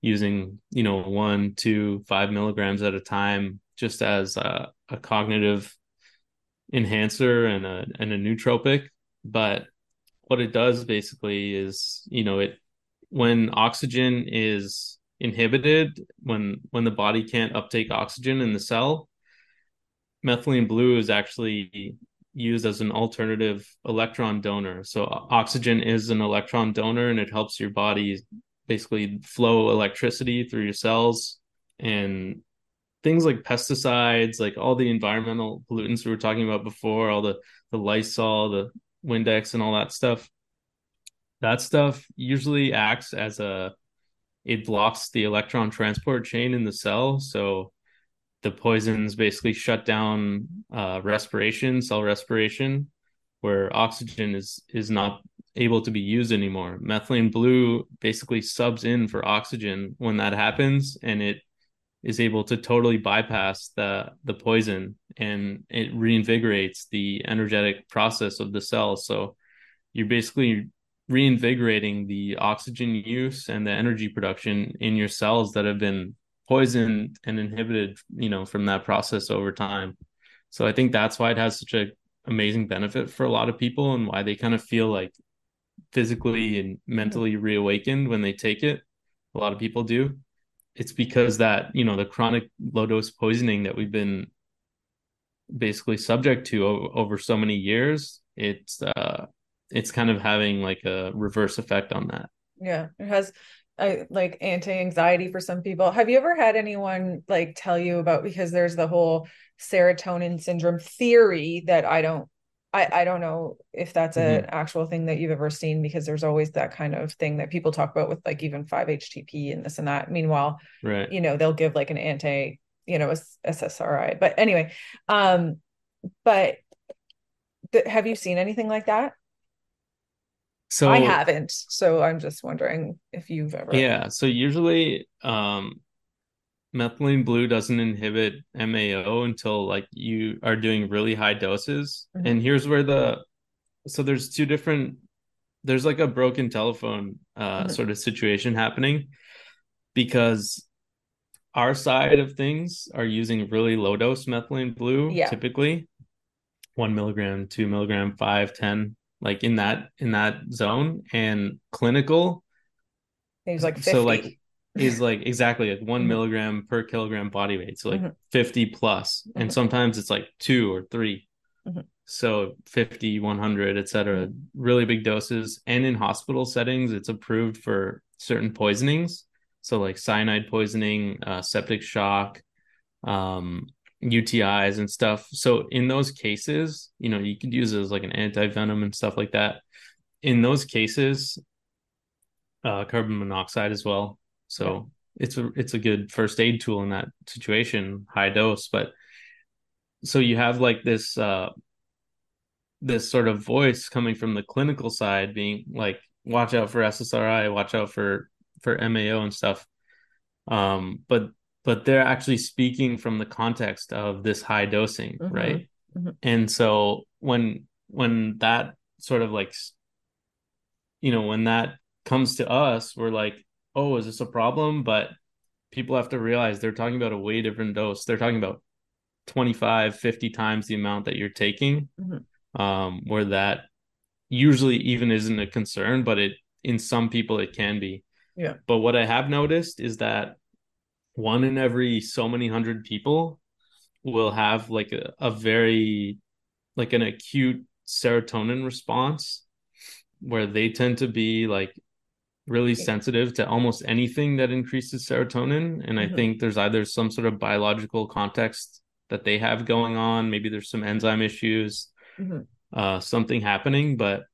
using 0.00 0.58
you 0.70 0.82
know 0.82 1.02
one 1.02 1.54
two 1.54 2.02
five 2.06 2.30
milligrams 2.30 2.82
at 2.82 2.94
a 2.94 3.00
time 3.00 3.60
just 3.76 4.02
as 4.02 4.36
a, 4.36 4.70
a 4.88 4.96
cognitive 4.96 5.74
enhancer 6.72 7.46
and 7.46 7.66
a 7.66 7.86
and 7.98 8.12
a 8.12 8.18
nootropic 8.18 8.88
but 9.24 9.66
what 10.26 10.40
it 10.40 10.52
does 10.52 10.84
basically 10.84 11.54
is 11.54 12.02
you 12.06 12.24
know 12.24 12.38
it 12.38 12.58
when 13.08 13.50
oxygen 13.52 14.24
is 14.26 14.98
inhibited 15.20 16.00
when 16.22 16.56
when 16.70 16.84
the 16.84 16.90
body 16.90 17.24
can't 17.24 17.56
uptake 17.56 17.90
oxygen 17.90 18.40
in 18.40 18.52
the 18.52 18.60
cell 18.60 19.08
methylene 20.24 20.68
blue 20.68 20.98
is 20.98 21.08
actually 21.08 21.96
used 22.36 22.66
as 22.66 22.82
an 22.82 22.92
alternative 22.92 23.66
electron 23.86 24.42
donor. 24.42 24.84
So 24.84 25.04
oxygen 25.04 25.80
is 25.80 26.10
an 26.10 26.20
electron 26.20 26.72
donor 26.72 27.08
and 27.08 27.18
it 27.18 27.32
helps 27.32 27.58
your 27.58 27.70
body 27.70 28.18
basically 28.66 29.20
flow 29.24 29.70
electricity 29.70 30.44
through 30.44 30.64
your 30.64 30.74
cells 30.74 31.38
and 31.78 32.42
things 33.02 33.24
like 33.24 33.42
pesticides, 33.42 34.38
like 34.38 34.58
all 34.58 34.74
the 34.74 34.90
environmental 34.90 35.64
pollutants 35.70 36.04
we 36.04 36.10
were 36.10 36.18
talking 36.18 36.46
about 36.46 36.62
before, 36.62 37.08
all 37.08 37.22
the 37.22 37.36
the 37.70 37.78
Lysol, 37.78 38.50
the 38.50 38.70
Windex 39.06 39.54
and 39.54 39.62
all 39.62 39.74
that 39.74 39.92
stuff. 39.92 40.28
That 41.40 41.60
stuff 41.60 42.04
usually 42.16 42.72
acts 42.72 43.12
as 43.12 43.40
a 43.40 43.74
it 44.44 44.64
blocks 44.64 45.10
the 45.10 45.24
electron 45.24 45.70
transport 45.70 46.24
chain 46.24 46.54
in 46.54 46.64
the 46.64 46.72
cell. 46.72 47.18
So 47.18 47.72
the 48.42 48.52
poisons 48.52 49.16
basically 49.16 49.52
shut 49.52 49.84
down 49.84 50.48
uh, 50.72 51.00
respiration, 51.02 51.82
cell 51.82 52.02
respiration, 52.02 52.88
where 53.40 53.74
oxygen 53.76 54.34
is 54.34 54.62
is 54.72 54.90
not 54.90 55.20
able 55.56 55.80
to 55.82 55.90
be 55.90 56.00
used 56.00 56.32
anymore. 56.32 56.78
Methylene 56.80 57.32
blue 57.32 57.88
basically 58.00 58.42
subs 58.42 58.84
in 58.84 59.08
for 59.08 59.26
oxygen 59.26 59.96
when 59.98 60.18
that 60.18 60.32
happens, 60.32 60.96
and 61.02 61.22
it 61.22 61.38
is 62.06 62.20
able 62.20 62.44
to 62.44 62.56
totally 62.56 62.96
bypass 62.96 63.72
the 63.74 64.12
the 64.22 64.32
poison 64.32 64.94
and 65.16 65.64
it 65.68 65.92
reinvigorates 65.92 66.86
the 66.92 67.20
energetic 67.26 67.88
process 67.88 68.38
of 68.38 68.52
the 68.52 68.60
cell. 68.60 68.96
So 68.96 69.34
you're 69.92 70.06
basically 70.06 70.68
reinvigorating 71.08 72.06
the 72.06 72.36
oxygen 72.36 72.94
use 72.94 73.48
and 73.48 73.66
the 73.66 73.72
energy 73.72 74.08
production 74.08 74.74
in 74.80 74.94
your 74.94 75.08
cells 75.08 75.52
that 75.52 75.64
have 75.64 75.80
been 75.80 76.14
poisoned 76.48 77.16
and 77.24 77.40
inhibited, 77.40 77.98
you 78.14 78.28
know, 78.28 78.46
from 78.46 78.66
that 78.66 78.84
process 78.84 79.28
over 79.28 79.50
time. 79.50 79.96
So 80.50 80.64
I 80.64 80.70
think 80.70 80.92
that's 80.92 81.18
why 81.18 81.32
it 81.32 81.38
has 81.38 81.58
such 81.58 81.74
a 81.74 81.86
amazing 82.28 82.68
benefit 82.68 83.10
for 83.10 83.24
a 83.24 83.30
lot 83.30 83.48
of 83.48 83.58
people 83.58 83.94
and 83.94 84.06
why 84.06 84.22
they 84.22 84.36
kind 84.36 84.54
of 84.54 84.62
feel 84.62 84.86
like 84.86 85.12
physically 85.92 86.60
and 86.60 86.78
mentally 86.86 87.34
reawakened 87.34 88.06
when 88.06 88.22
they 88.22 88.32
take 88.32 88.62
it. 88.62 88.80
A 89.34 89.38
lot 89.38 89.52
of 89.52 89.58
people 89.58 89.82
do. 89.82 90.18
It's 90.76 90.92
because 90.92 91.38
that, 91.38 91.74
you 91.74 91.84
know, 91.84 91.96
the 91.96 92.04
chronic 92.04 92.50
low 92.72 92.86
dose 92.86 93.10
poisoning 93.10 93.64
that 93.64 93.76
we've 93.76 93.92
been 93.92 94.28
basically 95.56 95.96
subject 95.96 96.48
to 96.48 96.66
over 96.66 97.18
so 97.18 97.36
many 97.36 97.54
years, 97.54 98.20
it's 98.36 98.82
uh 98.82 99.26
it's 99.70 99.90
kind 99.90 100.10
of 100.10 100.20
having 100.20 100.62
like 100.62 100.84
a 100.84 101.10
reverse 101.14 101.58
effect 101.58 101.92
on 101.92 102.08
that. 102.08 102.28
Yeah, 102.60 102.88
it 102.98 103.06
has 103.06 103.32
I 103.78 104.06
like 104.08 104.38
anti-anxiety 104.40 105.30
for 105.30 105.40
some 105.40 105.62
people. 105.62 105.90
Have 105.90 106.08
you 106.08 106.16
ever 106.18 106.34
had 106.34 106.56
anyone 106.56 107.22
like 107.28 107.54
tell 107.56 107.78
you 107.78 107.98
about 107.98 108.22
because 108.22 108.50
there's 108.50 108.76
the 108.76 108.88
whole 108.88 109.28
serotonin 109.60 110.40
syndrome 110.40 110.78
theory 110.78 111.64
that 111.66 111.84
I 111.84 112.02
don't 112.02 112.28
I, 112.76 113.00
I 113.00 113.04
don't 113.04 113.20
know 113.22 113.56
if 113.72 113.94
that's 113.94 114.18
mm-hmm. 114.18 114.44
an 114.44 114.46
actual 114.50 114.84
thing 114.84 115.06
that 115.06 115.18
you've 115.18 115.30
ever 115.30 115.48
seen 115.48 115.80
because 115.80 116.04
there's 116.04 116.24
always 116.24 116.50
that 116.52 116.72
kind 116.72 116.94
of 116.94 117.12
thing 117.14 117.38
that 117.38 117.50
people 117.50 117.72
talk 117.72 117.90
about 117.90 118.10
with 118.10 118.20
like 118.26 118.42
even 118.42 118.66
5-HTP 118.66 119.52
and 119.52 119.64
this 119.64 119.78
and 119.78 119.88
that. 119.88 120.10
Meanwhile, 120.10 120.58
right. 120.82 121.10
you 121.10 121.22
know, 121.22 121.36
they'll 121.36 121.54
give 121.54 121.74
like 121.74 121.90
an 121.90 121.96
anti, 121.96 122.58
you 122.84 122.98
know, 122.98 123.12
SSRI. 123.46 124.20
But 124.20 124.34
anyway, 124.36 124.72
um, 125.08 125.56
but 126.22 126.56
th- 127.72 127.86
have 127.86 128.06
you 128.06 128.14
seen 128.14 128.36
anything 128.36 128.68
like 128.68 128.86
that? 128.86 129.14
So 130.68 130.90
I 130.90 130.98
haven't. 130.98 131.52
So 131.52 132.02
I'm 132.02 132.18
just 132.18 132.44
wondering 132.44 132.98
if 133.12 133.30
you've 133.30 133.54
ever. 133.54 133.74
Yeah. 133.74 134.08
So 134.08 134.26
usually, 134.26 135.08
um, 135.22 135.80
methylene 136.76 137.24
blue 137.24 137.46
doesn't 137.46 137.80
inhibit 137.80 138.34
MAO 138.54 139.22
until 139.22 139.66
like 139.66 139.86
you 139.92 140.38
are 140.42 140.56
doing 140.56 140.88
really 140.88 141.14
high 141.14 141.34
doses. 141.34 142.06
Mm-hmm. 142.16 142.26
And 142.26 142.42
here's 142.42 142.68
where 142.68 142.82
the 142.82 143.24
so 143.86 144.02
there's 144.02 144.30
two 144.30 144.46
different 144.46 144.96
there's 145.64 145.84
like 145.84 145.98
a 145.98 146.06
broken 146.06 146.50
telephone 146.50 147.18
uh 147.36 147.60
mm-hmm. 147.60 147.68
sort 147.70 147.90
of 147.90 147.98
situation 147.98 148.54
happening 148.54 149.08
because 149.94 150.64
our 151.54 151.74
side 151.74 152.18
of 152.18 152.34
things 152.34 152.88
are 152.94 153.04
using 153.04 153.48
really 153.50 153.76
low 153.76 153.96
dose 153.96 154.26
methylene 154.26 154.76
blue 154.76 155.10
yeah. 155.10 155.28
typically 155.28 155.88
one 156.74 156.94
milligram 156.94 157.48
two 157.48 157.66
milligram 157.66 158.16
five 158.16 158.54
ten 158.54 158.94
like 159.20 159.42
in 159.42 159.56
that 159.56 159.88
in 159.98 160.12
that 160.12 160.36
zone 160.52 161.02
and 161.12 161.58
clinical 161.72 162.44
he's 163.44 163.64
like 163.64 163.76
50. 163.76 163.90
so 163.90 164.04
like 164.04 164.38
is 164.78 165.00
like 165.08 165.22
exactly 165.26 165.70
like 165.70 165.80
one 165.80 166.02
mm-hmm. 166.02 166.08
milligram 166.08 166.66
per 166.68 166.82
kilogram 166.82 167.30
body 167.30 167.58
weight 167.58 167.78
so 167.78 167.90
like 167.90 168.00
mm-hmm. 168.00 168.10
50 168.32 168.66
plus. 168.66 169.22
Mm-hmm. 169.28 169.42
and 169.42 169.52
sometimes 169.52 169.98
it's 169.98 170.10
like 170.10 170.28
two 170.38 170.72
or 170.72 170.82
3 170.90 171.26
mm-hmm. 171.68 171.80
so 172.04 172.52
50 172.66 173.20
100 173.20 173.78
etc 173.78 174.26
mm-hmm. 174.26 174.38
really 174.54 174.84
big 174.84 175.04
doses 175.04 175.60
and 175.66 175.84
in 175.84 175.94
hospital 175.94 176.44
settings 176.44 176.92
it's 176.92 177.08
approved 177.08 177.58
for 177.58 178.02
certain 178.18 178.52
poisonings 178.52 179.24
so 179.62 179.80
like 179.80 179.98
cyanide 179.98 180.48
poisoning 180.48 181.18
uh, 181.24 181.42
septic 181.42 181.82
shock 181.82 182.40
um, 183.04 183.66
UTIs 184.02 184.78
and 184.78 184.90
stuff. 184.90 185.26
So 185.30 185.66
in 185.70 185.88
those 185.88 186.10
cases, 186.12 186.90
you 186.98 187.08
know, 187.08 187.18
you 187.18 187.38
could 187.38 187.52
use 187.52 187.72
it 187.72 187.80
as 187.80 187.90
like 187.90 188.02
an 188.04 188.12
anti-venom 188.12 188.82
and 188.82 188.94
stuff 188.94 189.16
like 189.16 189.32
that. 189.32 189.62
In 190.22 190.42
those 190.42 190.64
cases, 190.64 191.38
uh, 192.64 192.84
carbon 192.84 193.18
monoxide 193.18 193.72
as 193.72 193.84
well. 193.84 194.18
So 194.48 194.90
it's 195.16 195.36
a 195.36 195.50
it's 195.56 195.74
a 195.74 195.78
good 195.78 196.10
first 196.12 196.40
aid 196.40 196.60
tool 196.60 196.82
in 196.82 196.90
that 196.90 197.08
situation, 197.26 198.06
high 198.08 198.30
dose. 198.30 198.68
But 198.68 198.92
so 200.04 200.18
you 200.18 200.36
have 200.36 200.60
like 200.60 200.82
this 200.82 201.16
uh 201.16 201.50
this 202.82 203.10
sort 203.10 203.28
of 203.28 203.42
voice 203.42 203.88
coming 203.88 204.14
from 204.14 204.34
the 204.34 204.42
clinical 204.42 204.90
side 204.90 205.34
being 205.34 205.64
like 205.72 205.98
watch 206.24 206.54
out 206.54 206.70
for 206.70 206.80
SSRI, 206.82 207.52
watch 207.52 207.74
out 207.74 207.90
for 207.90 208.30
for 208.62 208.76
MAO 208.76 209.22
and 209.22 209.34
stuff. 209.34 209.66
Um, 210.48 211.00
but 211.08 211.30
but 211.64 211.84
they're 211.84 212.02
actually 212.02 212.38
speaking 212.38 212.96
from 212.96 213.18
the 213.18 213.26
context 213.26 213.92
of 213.92 214.22
this 214.22 214.42
high 214.42 214.66
dosing, 214.66 215.18
mm-hmm. 215.18 215.34
right? 215.34 215.68
Mm-hmm. 215.96 216.10
And 216.22 216.50
so 216.50 217.02
when 217.20 217.64
when 217.88 218.38
that 218.38 218.74
sort 218.98 219.22
of 219.22 219.32
like 219.32 219.54
you 221.00 221.12
know, 221.12 221.22
when 221.22 221.44
that 221.44 221.74
comes 222.04 222.36
to 222.36 222.48
us, 222.48 222.96
we're 222.96 223.10
like, 223.10 223.34
"Oh, 223.76 223.96
is 223.96 224.06
this 224.06 224.20
a 224.20 224.26
problem?" 224.26 224.82
But 224.82 225.10
people 225.70 225.96
have 225.96 226.08
to 226.08 226.18
realize 226.18 226.58
they're 226.58 226.72
talking 226.72 226.96
about 226.96 227.12
a 227.12 227.18
way 227.18 227.42
different 227.42 227.74
dose. 227.74 228.04
They're 228.04 228.16
talking 228.16 228.38
about 228.38 228.62
25, 229.28 229.96
50 229.96 230.30
times 230.30 230.66
the 230.66 230.74
amount 230.74 231.04
that 231.04 231.16
you're 231.16 231.28
taking. 231.28 231.88
Mm-hmm. 232.00 232.60
Um, 232.60 233.02
where 233.06 233.26
that 233.26 233.66
usually 234.30 234.76
even 234.78 235.10
isn't 235.10 235.38
a 235.38 235.46
concern, 235.46 236.02
but 236.04 236.18
it 236.18 236.32
in 236.64 236.78
some 236.78 237.10
people 237.10 237.38
it 237.38 237.54
can 237.54 237.78
be. 237.78 238.02
Yeah. 238.34 238.54
But 238.66 238.78
what 238.78 238.96
I 238.96 239.06
have 239.06 239.28
noticed 239.28 239.78
is 239.78 239.98
that 239.98 240.36
one 241.14 241.44
in 241.44 241.58
every 241.58 242.00
so 242.00 242.28
many 242.28 242.48
hundred 242.48 242.84
people 242.84 243.40
will 244.02 244.30
have 244.30 244.70
like 244.70 244.92
a, 244.92 245.12
a 245.18 245.30
very 245.30 246.18
like 246.76 246.92
an 246.92 247.02
acute 247.02 247.64
serotonin 247.86 248.64
response 248.64 249.44
where 250.20 250.46
they 250.46 250.70
tend 250.70 250.98
to 250.98 251.08
be 251.08 251.46
like 251.46 251.74
really 252.46 252.74
sensitive 252.74 253.34
to 253.34 253.46
almost 253.46 253.82
anything 253.86 254.36
that 254.36 254.50
increases 254.50 255.06
serotonin 255.06 255.82
and 255.86 255.98
mm-hmm. 255.98 256.12
i 256.12 256.16
think 256.16 256.38
there's 256.38 256.58
either 256.58 256.84
some 256.84 257.10
sort 257.10 257.26
of 257.26 257.38
biological 257.38 258.06
context 258.06 258.82
that 259.10 259.24
they 259.24 259.38
have 259.38 259.66
going 259.66 259.96
on 259.96 260.30
maybe 260.30 260.48
there's 260.48 260.70
some 260.70 260.84
enzyme 260.84 261.22
issues 261.22 261.88
mm-hmm. 262.18 262.40
uh, 262.72 263.00
something 263.00 263.40
happening 263.40 263.96
but 263.96 264.24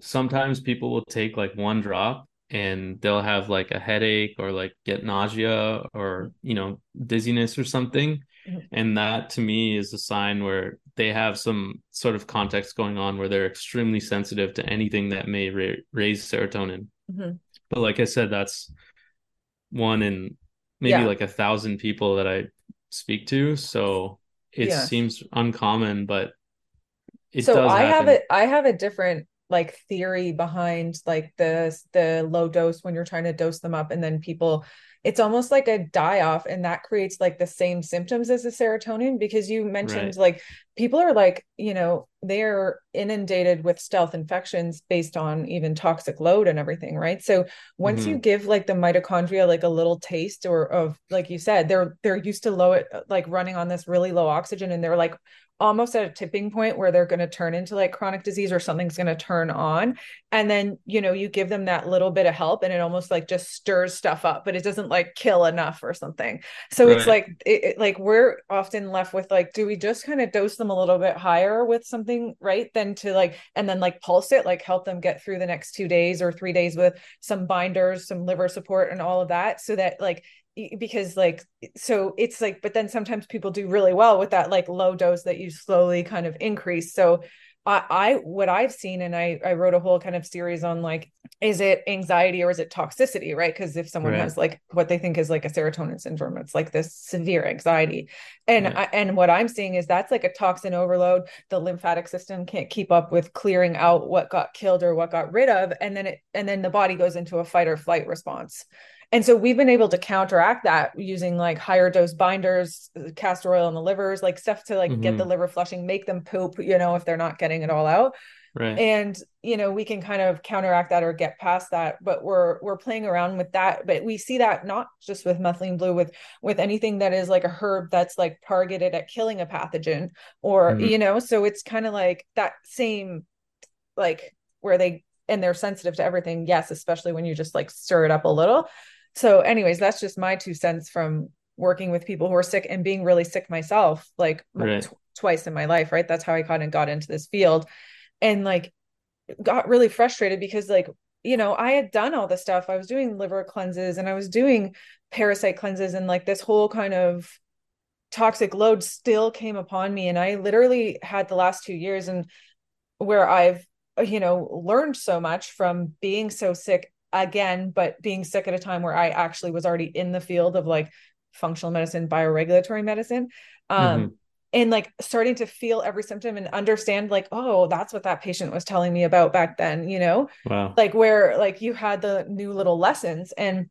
sometimes 0.00 0.60
people 0.60 0.90
will 0.90 1.04
take 1.04 1.36
like 1.36 1.54
one 1.54 1.80
drop 1.80 2.26
and 2.50 3.00
they'll 3.00 3.22
have 3.22 3.48
like 3.48 3.70
a 3.70 3.78
headache 3.78 4.34
or 4.38 4.52
like 4.52 4.74
get 4.84 5.04
nausea 5.04 5.82
or 5.94 6.32
you 6.42 6.54
know 6.54 6.80
dizziness 7.06 7.58
or 7.58 7.64
something 7.64 8.20
mm-hmm. 8.48 8.58
and 8.72 8.98
that 8.98 9.30
to 9.30 9.40
me 9.40 9.76
is 9.76 9.92
a 9.92 9.98
sign 9.98 10.44
where 10.44 10.78
they 10.96 11.12
have 11.12 11.38
some 11.38 11.82
sort 11.90 12.14
of 12.14 12.26
context 12.26 12.76
going 12.76 12.98
on 12.98 13.16
where 13.16 13.28
they're 13.28 13.46
extremely 13.46 14.00
sensitive 14.00 14.52
to 14.54 14.66
anything 14.66 15.08
that 15.08 15.28
may 15.28 15.48
ra- 15.48 15.80
raise 15.92 16.28
serotonin 16.30 16.86
mm-hmm. 17.12 17.32
but 17.70 17.80
like 17.80 18.00
i 18.00 18.04
said 18.04 18.30
that's 18.30 18.72
one 19.70 20.02
in 20.02 20.36
maybe 20.80 20.90
yeah. 20.90 21.06
like 21.06 21.20
a 21.20 21.28
thousand 21.28 21.78
people 21.78 22.16
that 22.16 22.26
i 22.26 22.44
speak 22.90 23.26
to 23.26 23.56
so 23.56 24.18
it 24.52 24.68
yeah. 24.68 24.84
seems 24.84 25.22
uncommon 25.32 26.06
but 26.06 26.32
it 27.32 27.44
so 27.44 27.66
i 27.68 27.82
happen. 27.82 27.92
have 27.92 28.08
it 28.08 28.22
i 28.30 28.44
have 28.44 28.66
a 28.66 28.72
different 28.72 29.26
like 29.48 29.76
theory 29.88 30.32
behind 30.32 30.96
like 31.06 31.32
the 31.36 31.76
the 31.92 32.26
low 32.28 32.48
dose 32.48 32.82
when 32.82 32.94
you're 32.94 33.04
trying 33.04 33.24
to 33.24 33.32
dose 33.32 33.60
them 33.60 33.74
up 33.74 33.90
and 33.90 34.02
then 34.02 34.18
people 34.18 34.64
it's 35.04 35.20
almost 35.20 35.50
like 35.50 35.66
a 35.66 35.86
die 35.86 36.20
off 36.20 36.46
and 36.46 36.64
that 36.64 36.84
creates 36.84 37.20
like 37.20 37.38
the 37.38 37.46
same 37.46 37.82
symptoms 37.82 38.30
as 38.30 38.42
the 38.42 38.50
serotonin 38.50 39.18
because 39.18 39.50
you 39.50 39.64
mentioned 39.64 40.16
right. 40.16 40.16
like 40.16 40.42
people 40.76 41.00
are 41.00 41.12
like 41.12 41.44
you 41.56 41.74
know 41.74 42.06
they're 42.22 42.78
inundated 42.94 43.64
with 43.64 43.80
stealth 43.80 44.14
infections 44.14 44.82
based 44.88 45.16
on 45.16 45.46
even 45.46 45.74
toxic 45.74 46.20
load 46.20 46.46
and 46.46 46.58
everything 46.58 46.96
right 46.96 47.22
so 47.22 47.44
once 47.78 48.02
mm-hmm. 48.02 48.10
you 48.10 48.18
give 48.18 48.46
like 48.46 48.66
the 48.66 48.72
mitochondria 48.72 49.46
like 49.46 49.64
a 49.64 49.68
little 49.68 49.98
taste 49.98 50.46
or 50.46 50.70
of 50.70 50.98
like 51.10 51.30
you 51.30 51.38
said 51.38 51.68
they're 51.68 51.96
they're 52.02 52.16
used 52.16 52.44
to 52.44 52.50
low 52.50 52.72
it 52.72 52.86
like 53.08 53.26
running 53.28 53.56
on 53.56 53.68
this 53.68 53.88
really 53.88 54.12
low 54.12 54.28
oxygen 54.28 54.70
and 54.70 54.82
they're 54.82 54.96
like 54.96 55.16
almost 55.62 55.94
at 55.94 56.04
a 56.04 56.10
tipping 56.10 56.50
point 56.50 56.76
where 56.76 56.90
they're 56.90 57.06
going 57.06 57.20
to 57.20 57.28
turn 57.28 57.54
into 57.54 57.76
like 57.76 57.92
chronic 57.92 58.24
disease 58.24 58.50
or 58.50 58.58
something's 58.58 58.96
going 58.96 59.06
to 59.06 59.14
turn 59.14 59.48
on 59.48 59.96
and 60.32 60.50
then 60.50 60.76
you 60.86 61.00
know 61.00 61.12
you 61.12 61.28
give 61.28 61.48
them 61.48 61.66
that 61.66 61.88
little 61.88 62.10
bit 62.10 62.26
of 62.26 62.34
help 62.34 62.64
and 62.64 62.72
it 62.72 62.80
almost 62.80 63.12
like 63.12 63.28
just 63.28 63.48
stirs 63.52 63.94
stuff 63.94 64.24
up 64.24 64.44
but 64.44 64.56
it 64.56 64.64
doesn't 64.64 64.88
like 64.88 65.14
kill 65.14 65.44
enough 65.44 65.78
or 65.84 65.94
something 65.94 66.42
so 66.72 66.88
right. 66.88 66.96
it's 66.96 67.06
like 67.06 67.28
it, 67.46 67.62
it, 67.64 67.78
like 67.78 67.96
we're 68.00 68.38
often 68.50 68.90
left 68.90 69.14
with 69.14 69.30
like 69.30 69.52
do 69.52 69.64
we 69.64 69.76
just 69.76 70.04
kind 70.04 70.20
of 70.20 70.32
dose 70.32 70.56
them 70.56 70.70
a 70.70 70.76
little 70.76 70.98
bit 70.98 71.16
higher 71.16 71.64
with 71.64 71.84
something 71.84 72.34
right 72.40 72.68
then 72.74 72.96
to 72.96 73.12
like 73.12 73.38
and 73.54 73.68
then 73.68 73.78
like 73.78 74.00
pulse 74.00 74.32
it 74.32 74.44
like 74.44 74.62
help 74.62 74.84
them 74.84 75.00
get 75.00 75.22
through 75.22 75.38
the 75.38 75.46
next 75.46 75.76
2 75.76 75.86
days 75.86 76.20
or 76.20 76.32
3 76.32 76.52
days 76.52 76.76
with 76.76 76.94
some 77.20 77.46
binders 77.46 78.08
some 78.08 78.26
liver 78.26 78.48
support 78.48 78.90
and 78.90 79.00
all 79.00 79.20
of 79.20 79.28
that 79.28 79.60
so 79.60 79.76
that 79.76 80.00
like 80.00 80.24
because 80.78 81.16
like 81.16 81.42
so 81.76 82.14
it's 82.18 82.40
like 82.40 82.60
but 82.60 82.74
then 82.74 82.88
sometimes 82.88 83.26
people 83.26 83.50
do 83.50 83.68
really 83.68 83.94
well 83.94 84.18
with 84.18 84.30
that 84.30 84.50
like 84.50 84.68
low 84.68 84.94
dose 84.94 85.22
that 85.22 85.38
you 85.38 85.50
slowly 85.50 86.02
kind 86.02 86.26
of 86.26 86.36
increase 86.40 86.92
so 86.92 87.22
I, 87.64 87.82
I 87.90 88.14
what 88.14 88.48
I've 88.48 88.72
seen, 88.72 89.02
and 89.02 89.14
I 89.14 89.40
I 89.44 89.52
wrote 89.52 89.74
a 89.74 89.80
whole 89.80 90.00
kind 90.00 90.16
of 90.16 90.26
series 90.26 90.64
on 90.64 90.82
like, 90.82 91.12
is 91.40 91.60
it 91.60 91.82
anxiety 91.86 92.42
or 92.42 92.50
is 92.50 92.58
it 92.58 92.70
toxicity, 92.70 93.36
right? 93.36 93.54
Because 93.54 93.76
if 93.76 93.88
someone 93.88 94.12
right. 94.12 94.20
has 94.20 94.36
like 94.36 94.60
what 94.70 94.88
they 94.88 94.98
think 94.98 95.16
is 95.16 95.30
like 95.30 95.44
a 95.44 95.48
serotonin 95.48 96.00
syndrome, 96.00 96.38
it's 96.38 96.54
like 96.54 96.72
this 96.72 96.94
severe 96.94 97.44
anxiety, 97.44 98.08
and 98.48 98.66
I, 98.66 98.88
and 98.92 99.16
what 99.16 99.30
I'm 99.30 99.46
seeing 99.46 99.76
is 99.76 99.86
that's 99.86 100.10
like 100.10 100.24
a 100.24 100.32
toxin 100.32 100.74
overload. 100.74 101.22
The 101.50 101.60
lymphatic 101.60 102.08
system 102.08 102.46
can't 102.46 102.68
keep 102.68 102.90
up 102.90 103.12
with 103.12 103.32
clearing 103.32 103.76
out 103.76 104.08
what 104.08 104.30
got 104.30 104.54
killed 104.54 104.82
or 104.82 104.94
what 104.96 105.12
got 105.12 105.32
rid 105.32 105.48
of, 105.48 105.72
and 105.80 105.96
then 105.96 106.08
it 106.08 106.18
and 106.34 106.48
then 106.48 106.62
the 106.62 106.70
body 106.70 106.96
goes 106.96 107.14
into 107.14 107.38
a 107.38 107.44
fight 107.44 107.68
or 107.68 107.76
flight 107.76 108.08
response. 108.08 108.64
And 109.12 109.24
so 109.24 109.36
we've 109.36 109.58
been 109.58 109.68
able 109.68 109.90
to 109.90 109.98
counteract 109.98 110.64
that 110.64 110.98
using 110.98 111.36
like 111.36 111.58
higher 111.58 111.90
dose 111.90 112.14
binders, 112.14 112.90
castor 113.14 113.54
oil 113.54 113.68
in 113.68 113.74
the 113.74 113.82
livers, 113.82 114.22
like 114.22 114.38
stuff 114.38 114.64
to 114.64 114.76
like 114.76 114.90
mm-hmm. 114.90 115.02
get 115.02 115.18
the 115.18 115.24
mm-hmm. 115.24 115.30
liver 115.30 115.48
flushing, 115.48 115.86
make 115.86 116.06
them 116.06 116.22
poop, 116.22 116.58
you 116.58 116.78
know, 116.78 116.94
if 116.94 117.04
they're 117.04 117.18
not 117.18 117.38
getting 117.38 117.60
it 117.60 117.68
all 117.68 117.86
out. 117.86 118.14
Right. 118.54 118.78
And 118.78 119.16
you 119.42 119.56
know, 119.56 119.70
we 119.70 119.84
can 119.84 120.02
kind 120.02 120.20
of 120.20 120.42
counteract 120.42 120.90
that 120.90 121.02
or 121.02 121.12
get 121.12 121.38
past 121.38 121.70
that, 121.70 121.96
but 122.02 122.22
we're 122.22 122.58
we're 122.60 122.76
playing 122.76 123.06
around 123.06 123.38
with 123.38 123.52
that. 123.52 123.86
But 123.86 124.04
we 124.04 124.18
see 124.18 124.38
that 124.38 124.66
not 124.66 124.88
just 125.00 125.24
with 125.24 125.38
methylene 125.38 125.78
blue, 125.78 125.94
with 125.94 126.12
with 126.42 126.58
anything 126.58 126.98
that 126.98 127.14
is 127.14 127.30
like 127.30 127.44
a 127.44 127.48
herb 127.48 127.90
that's 127.90 128.18
like 128.18 128.38
targeted 128.46 128.94
at 128.94 129.08
killing 129.08 129.40
a 129.40 129.46
pathogen, 129.46 130.10
or 130.42 130.72
mm-hmm. 130.72 130.84
you 130.84 130.98
know, 130.98 131.18
so 131.18 131.44
it's 131.44 131.62
kind 131.62 131.86
of 131.86 131.94
like 131.94 132.26
that 132.36 132.52
same 132.64 133.24
like 133.96 134.34
where 134.60 134.76
they 134.76 135.04
and 135.28 135.42
they're 135.42 135.54
sensitive 135.54 135.96
to 135.96 136.04
everything. 136.04 136.46
Yes, 136.46 136.70
especially 136.70 137.12
when 137.12 137.24
you 137.24 137.34
just 137.34 137.54
like 137.54 137.70
stir 137.70 138.04
it 138.04 138.10
up 138.10 138.26
a 138.26 138.28
little 138.28 138.68
so 139.14 139.40
anyways 139.40 139.78
that's 139.78 140.00
just 140.00 140.18
my 140.18 140.36
two 140.36 140.54
cents 140.54 140.88
from 140.88 141.28
working 141.56 141.90
with 141.90 142.06
people 142.06 142.28
who 142.28 142.34
are 142.34 142.42
sick 142.42 142.66
and 142.68 142.84
being 142.84 143.04
really 143.04 143.24
sick 143.24 143.50
myself 143.50 144.10
like 144.18 144.44
right. 144.54 144.82
t- 144.82 144.88
twice 145.16 145.46
in 145.46 145.54
my 145.54 145.66
life 145.66 145.92
right? 145.92 146.08
That's 146.08 146.24
how 146.24 146.34
i 146.34 146.42
kind 146.42 146.62
of 146.62 146.70
got 146.70 146.88
into 146.88 147.06
this 147.06 147.26
field. 147.26 147.66
And 148.20 148.44
like 148.44 148.72
got 149.42 149.68
really 149.68 149.88
frustrated 149.88 150.40
because 150.40 150.68
like 150.68 150.88
you 151.22 151.36
know 151.36 151.54
i 151.54 151.72
had 151.72 151.90
done 151.90 152.14
all 152.14 152.26
the 152.26 152.36
stuff. 152.36 152.66
I 152.68 152.76
was 152.76 152.86
doing 152.86 153.18
liver 153.18 153.44
cleanses 153.44 153.98
and 153.98 154.08
i 154.08 154.14
was 154.14 154.28
doing 154.28 154.74
parasite 155.10 155.56
cleanses 155.56 155.94
and 155.94 156.06
like 156.06 156.26
this 156.26 156.40
whole 156.40 156.68
kind 156.68 156.94
of 156.94 157.30
toxic 158.10 158.54
load 158.54 158.82
still 158.82 159.30
came 159.30 159.56
upon 159.56 159.92
me. 159.92 160.08
And 160.08 160.18
i 160.18 160.36
literally 160.36 160.98
had 161.02 161.28
the 161.28 161.36
last 161.36 161.64
2 161.64 161.74
years 161.74 162.08
and 162.08 162.26
where 162.98 163.28
i've 163.28 163.66
you 164.04 164.20
know 164.20 164.62
learned 164.64 164.96
so 164.96 165.20
much 165.20 165.52
from 165.52 165.94
being 166.00 166.30
so 166.30 166.54
sick 166.54 166.91
again, 167.12 167.70
but 167.70 168.00
being 168.00 168.24
sick 168.24 168.48
at 168.48 168.54
a 168.54 168.58
time 168.58 168.82
where 168.82 168.96
I 168.96 169.08
actually 169.08 169.50
was 169.50 169.66
already 169.66 169.84
in 169.84 170.12
the 170.12 170.20
field 170.20 170.56
of 170.56 170.66
like 170.66 170.90
functional 171.32 171.70
medicine, 171.70 172.08
bioregulatory 172.08 172.84
medicine. 172.84 173.28
Um, 173.70 174.00
mm-hmm. 174.00 174.14
And 174.54 174.70
like 174.70 174.92
starting 175.00 175.36
to 175.36 175.46
feel 175.46 175.80
every 175.80 176.02
symptom 176.02 176.36
and 176.36 176.46
understand, 176.48 177.10
like, 177.10 177.26
oh, 177.32 177.68
that's 177.68 177.92
what 177.92 178.02
that 178.02 178.20
patient 178.20 178.52
was 178.52 178.64
telling 178.64 178.92
me 178.92 179.04
about 179.04 179.32
back 179.32 179.56
then, 179.56 179.88
you 179.88 179.98
know? 179.98 180.28
Wow. 180.44 180.74
Like, 180.76 180.92
where 180.92 181.38
like 181.38 181.62
you 181.62 181.72
had 181.72 182.02
the 182.02 182.26
new 182.28 182.52
little 182.52 182.78
lessons. 182.78 183.32
And 183.32 183.70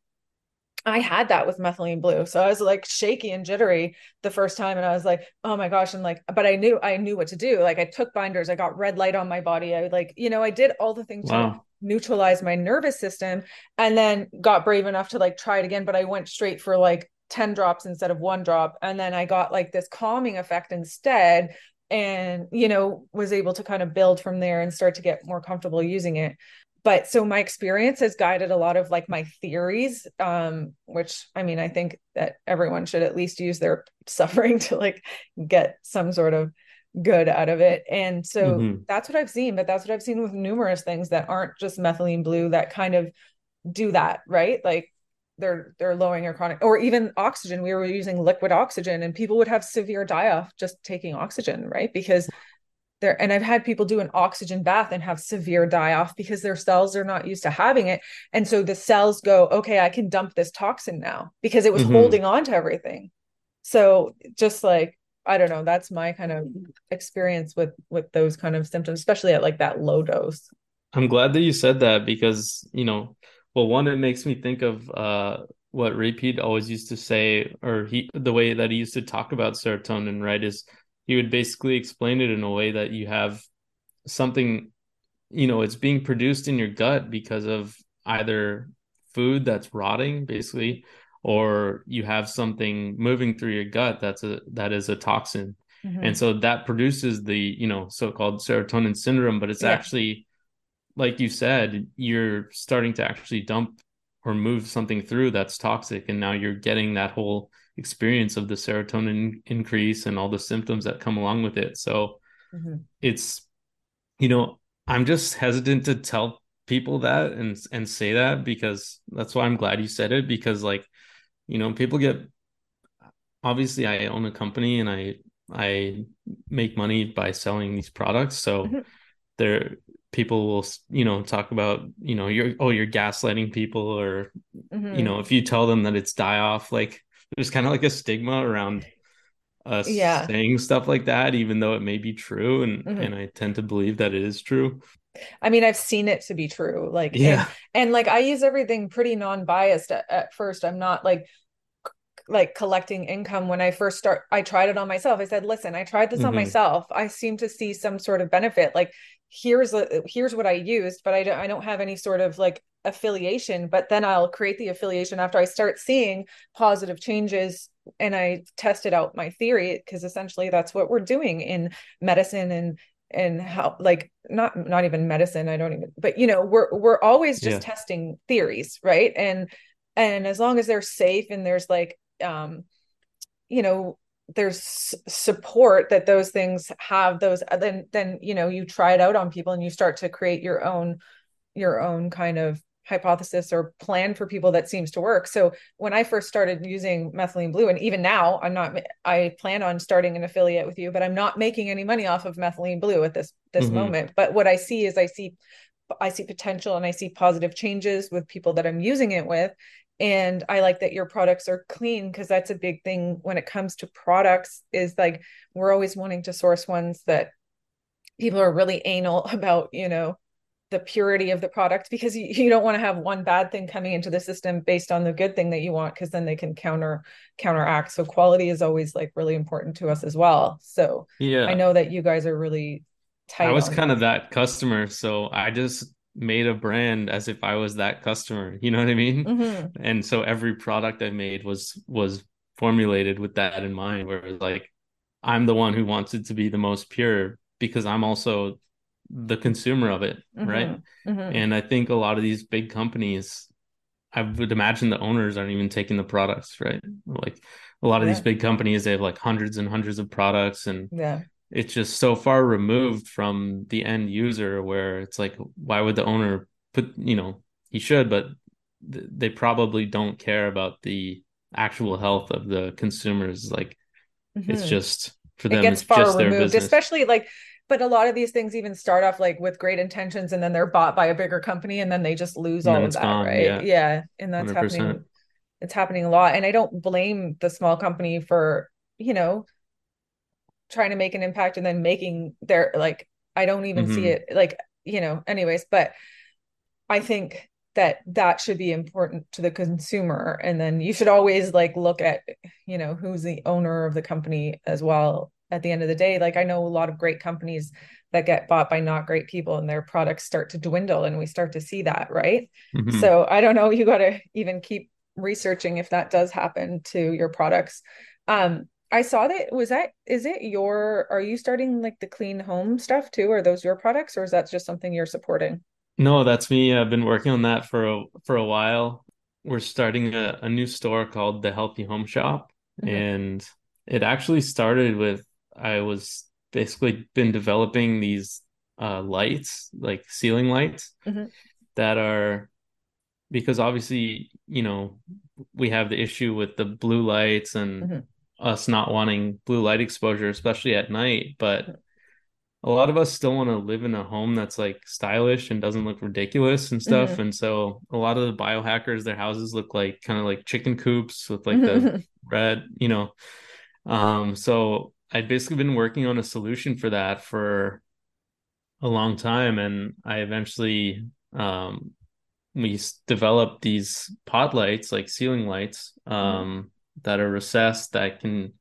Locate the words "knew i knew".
6.55-7.15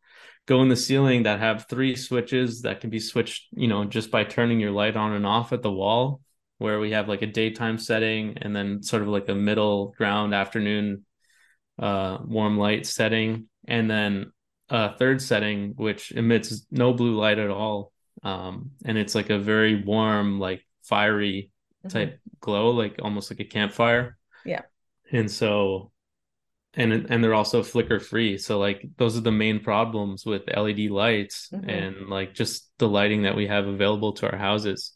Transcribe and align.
go 0.46 0.62
in 0.62 0.68
the 0.68 0.76
ceiling 0.76 1.24
that 1.24 1.40
have 1.40 1.66
three 1.68 1.96
switches 1.96 2.62
that 2.62 2.80
can 2.80 2.90
be 2.90 3.00
switched, 3.00 3.48
you 3.52 3.68
know, 3.68 3.84
just 3.84 4.10
by 4.10 4.24
turning 4.24 4.60
your 4.60 4.70
light 4.72 4.96
on 4.96 5.12
and 5.12 5.26
off 5.26 5.52
at 5.52 5.62
the 5.62 5.72
wall. 5.72 6.20
Where 6.58 6.78
we 6.78 6.90
have 6.90 7.08
like 7.08 7.22
a 7.22 7.26
daytime 7.26 7.78
setting 7.78 8.36
and 8.42 8.54
then 8.54 8.82
sort 8.82 9.00
of 9.00 9.08
like 9.08 9.30
a 9.30 9.34
middle 9.34 9.94
ground 9.96 10.34
afternoon 10.34 11.06
uh, 11.78 12.18
warm 12.22 12.58
light 12.58 12.84
setting, 12.84 13.48
and 13.66 13.90
then 13.90 14.32
a 14.70 14.96
third 14.96 15.20
setting 15.20 15.72
which 15.76 16.12
emits 16.12 16.66
no 16.70 16.92
blue 16.92 17.16
light 17.16 17.38
at 17.38 17.50
all 17.50 17.92
um, 18.22 18.70
and 18.84 18.96
it's 18.96 19.14
like 19.14 19.30
a 19.30 19.38
very 19.38 19.82
warm 19.82 20.38
like 20.38 20.64
fiery 20.82 21.50
mm-hmm. 21.84 21.88
type 21.88 22.10
mm-hmm. 22.10 22.36
glow 22.40 22.70
like 22.70 22.96
almost 23.02 23.30
like 23.30 23.40
a 23.40 23.44
campfire 23.44 24.16
yeah 24.44 24.62
and 25.12 25.30
so 25.30 25.90
and 26.74 26.92
and 26.92 27.22
they're 27.22 27.34
also 27.34 27.62
flicker 27.62 27.98
free 27.98 28.38
so 28.38 28.58
like 28.58 28.86
those 28.96 29.16
are 29.16 29.22
the 29.22 29.32
main 29.32 29.58
problems 29.58 30.24
with 30.24 30.42
led 30.56 30.78
lights 30.78 31.48
mm-hmm. 31.52 31.68
and 31.68 32.08
like 32.08 32.32
just 32.32 32.70
the 32.78 32.88
lighting 32.88 33.22
that 33.22 33.36
we 33.36 33.46
have 33.46 33.66
available 33.66 34.12
to 34.12 34.30
our 34.30 34.38
houses 34.38 34.92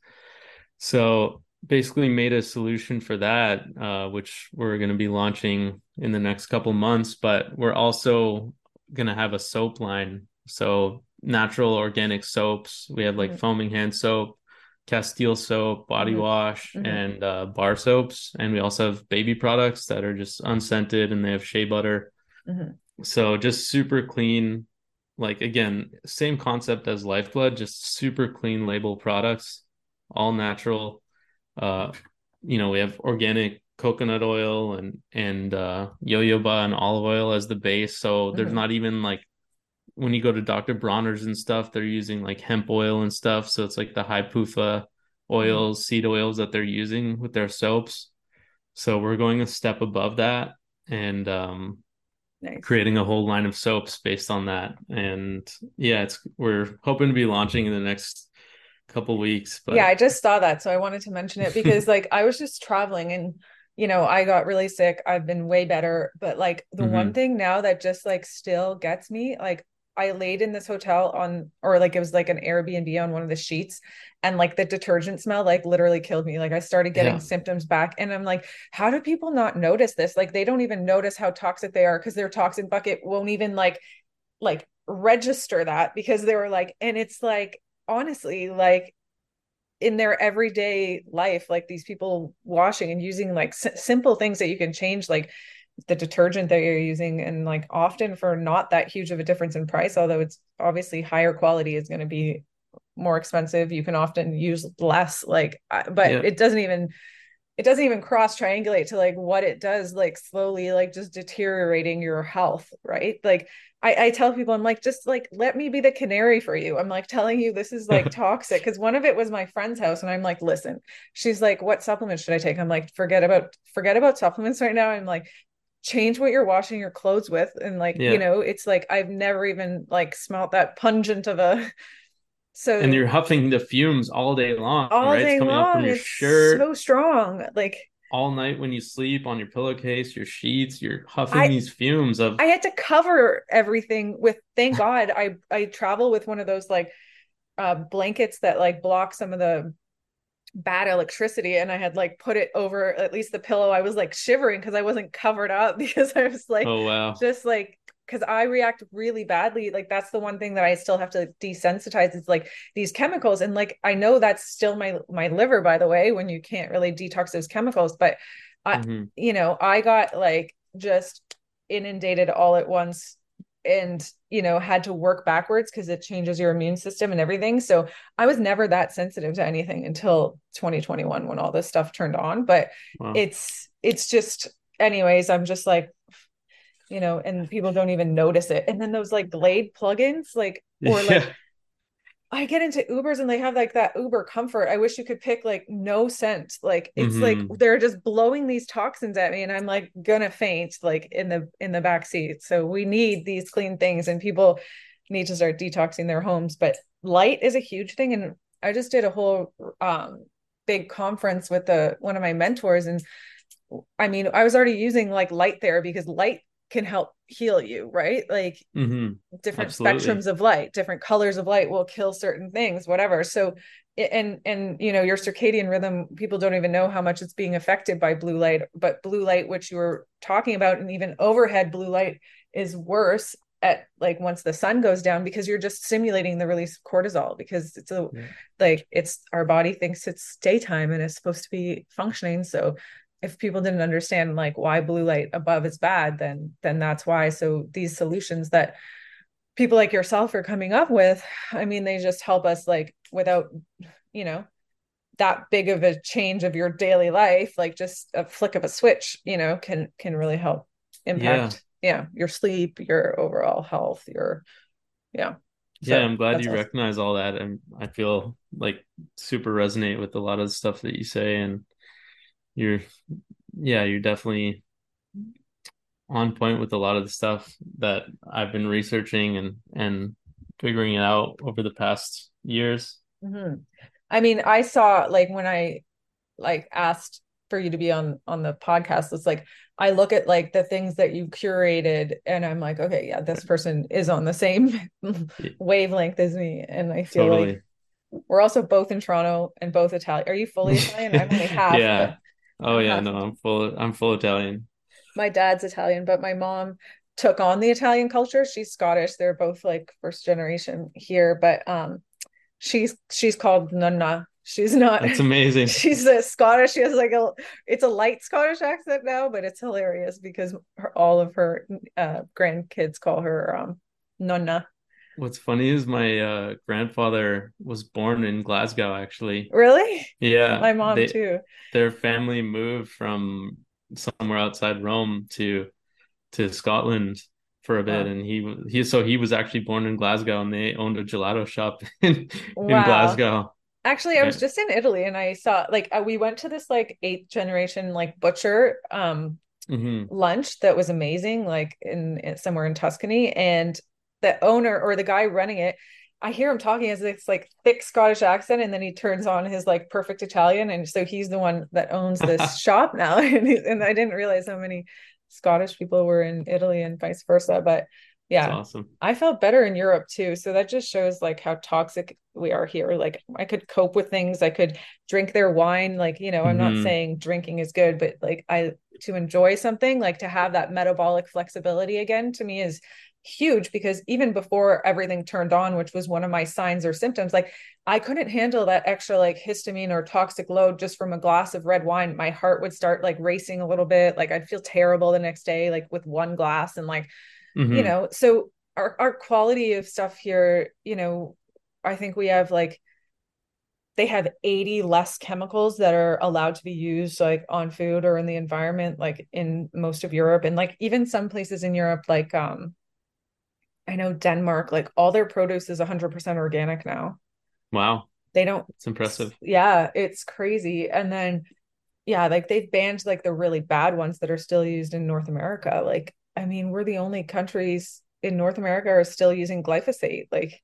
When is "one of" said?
73.13-73.29, 118.79-119.05, 146.27-146.47, 212.01-212.23, 386.07-386.31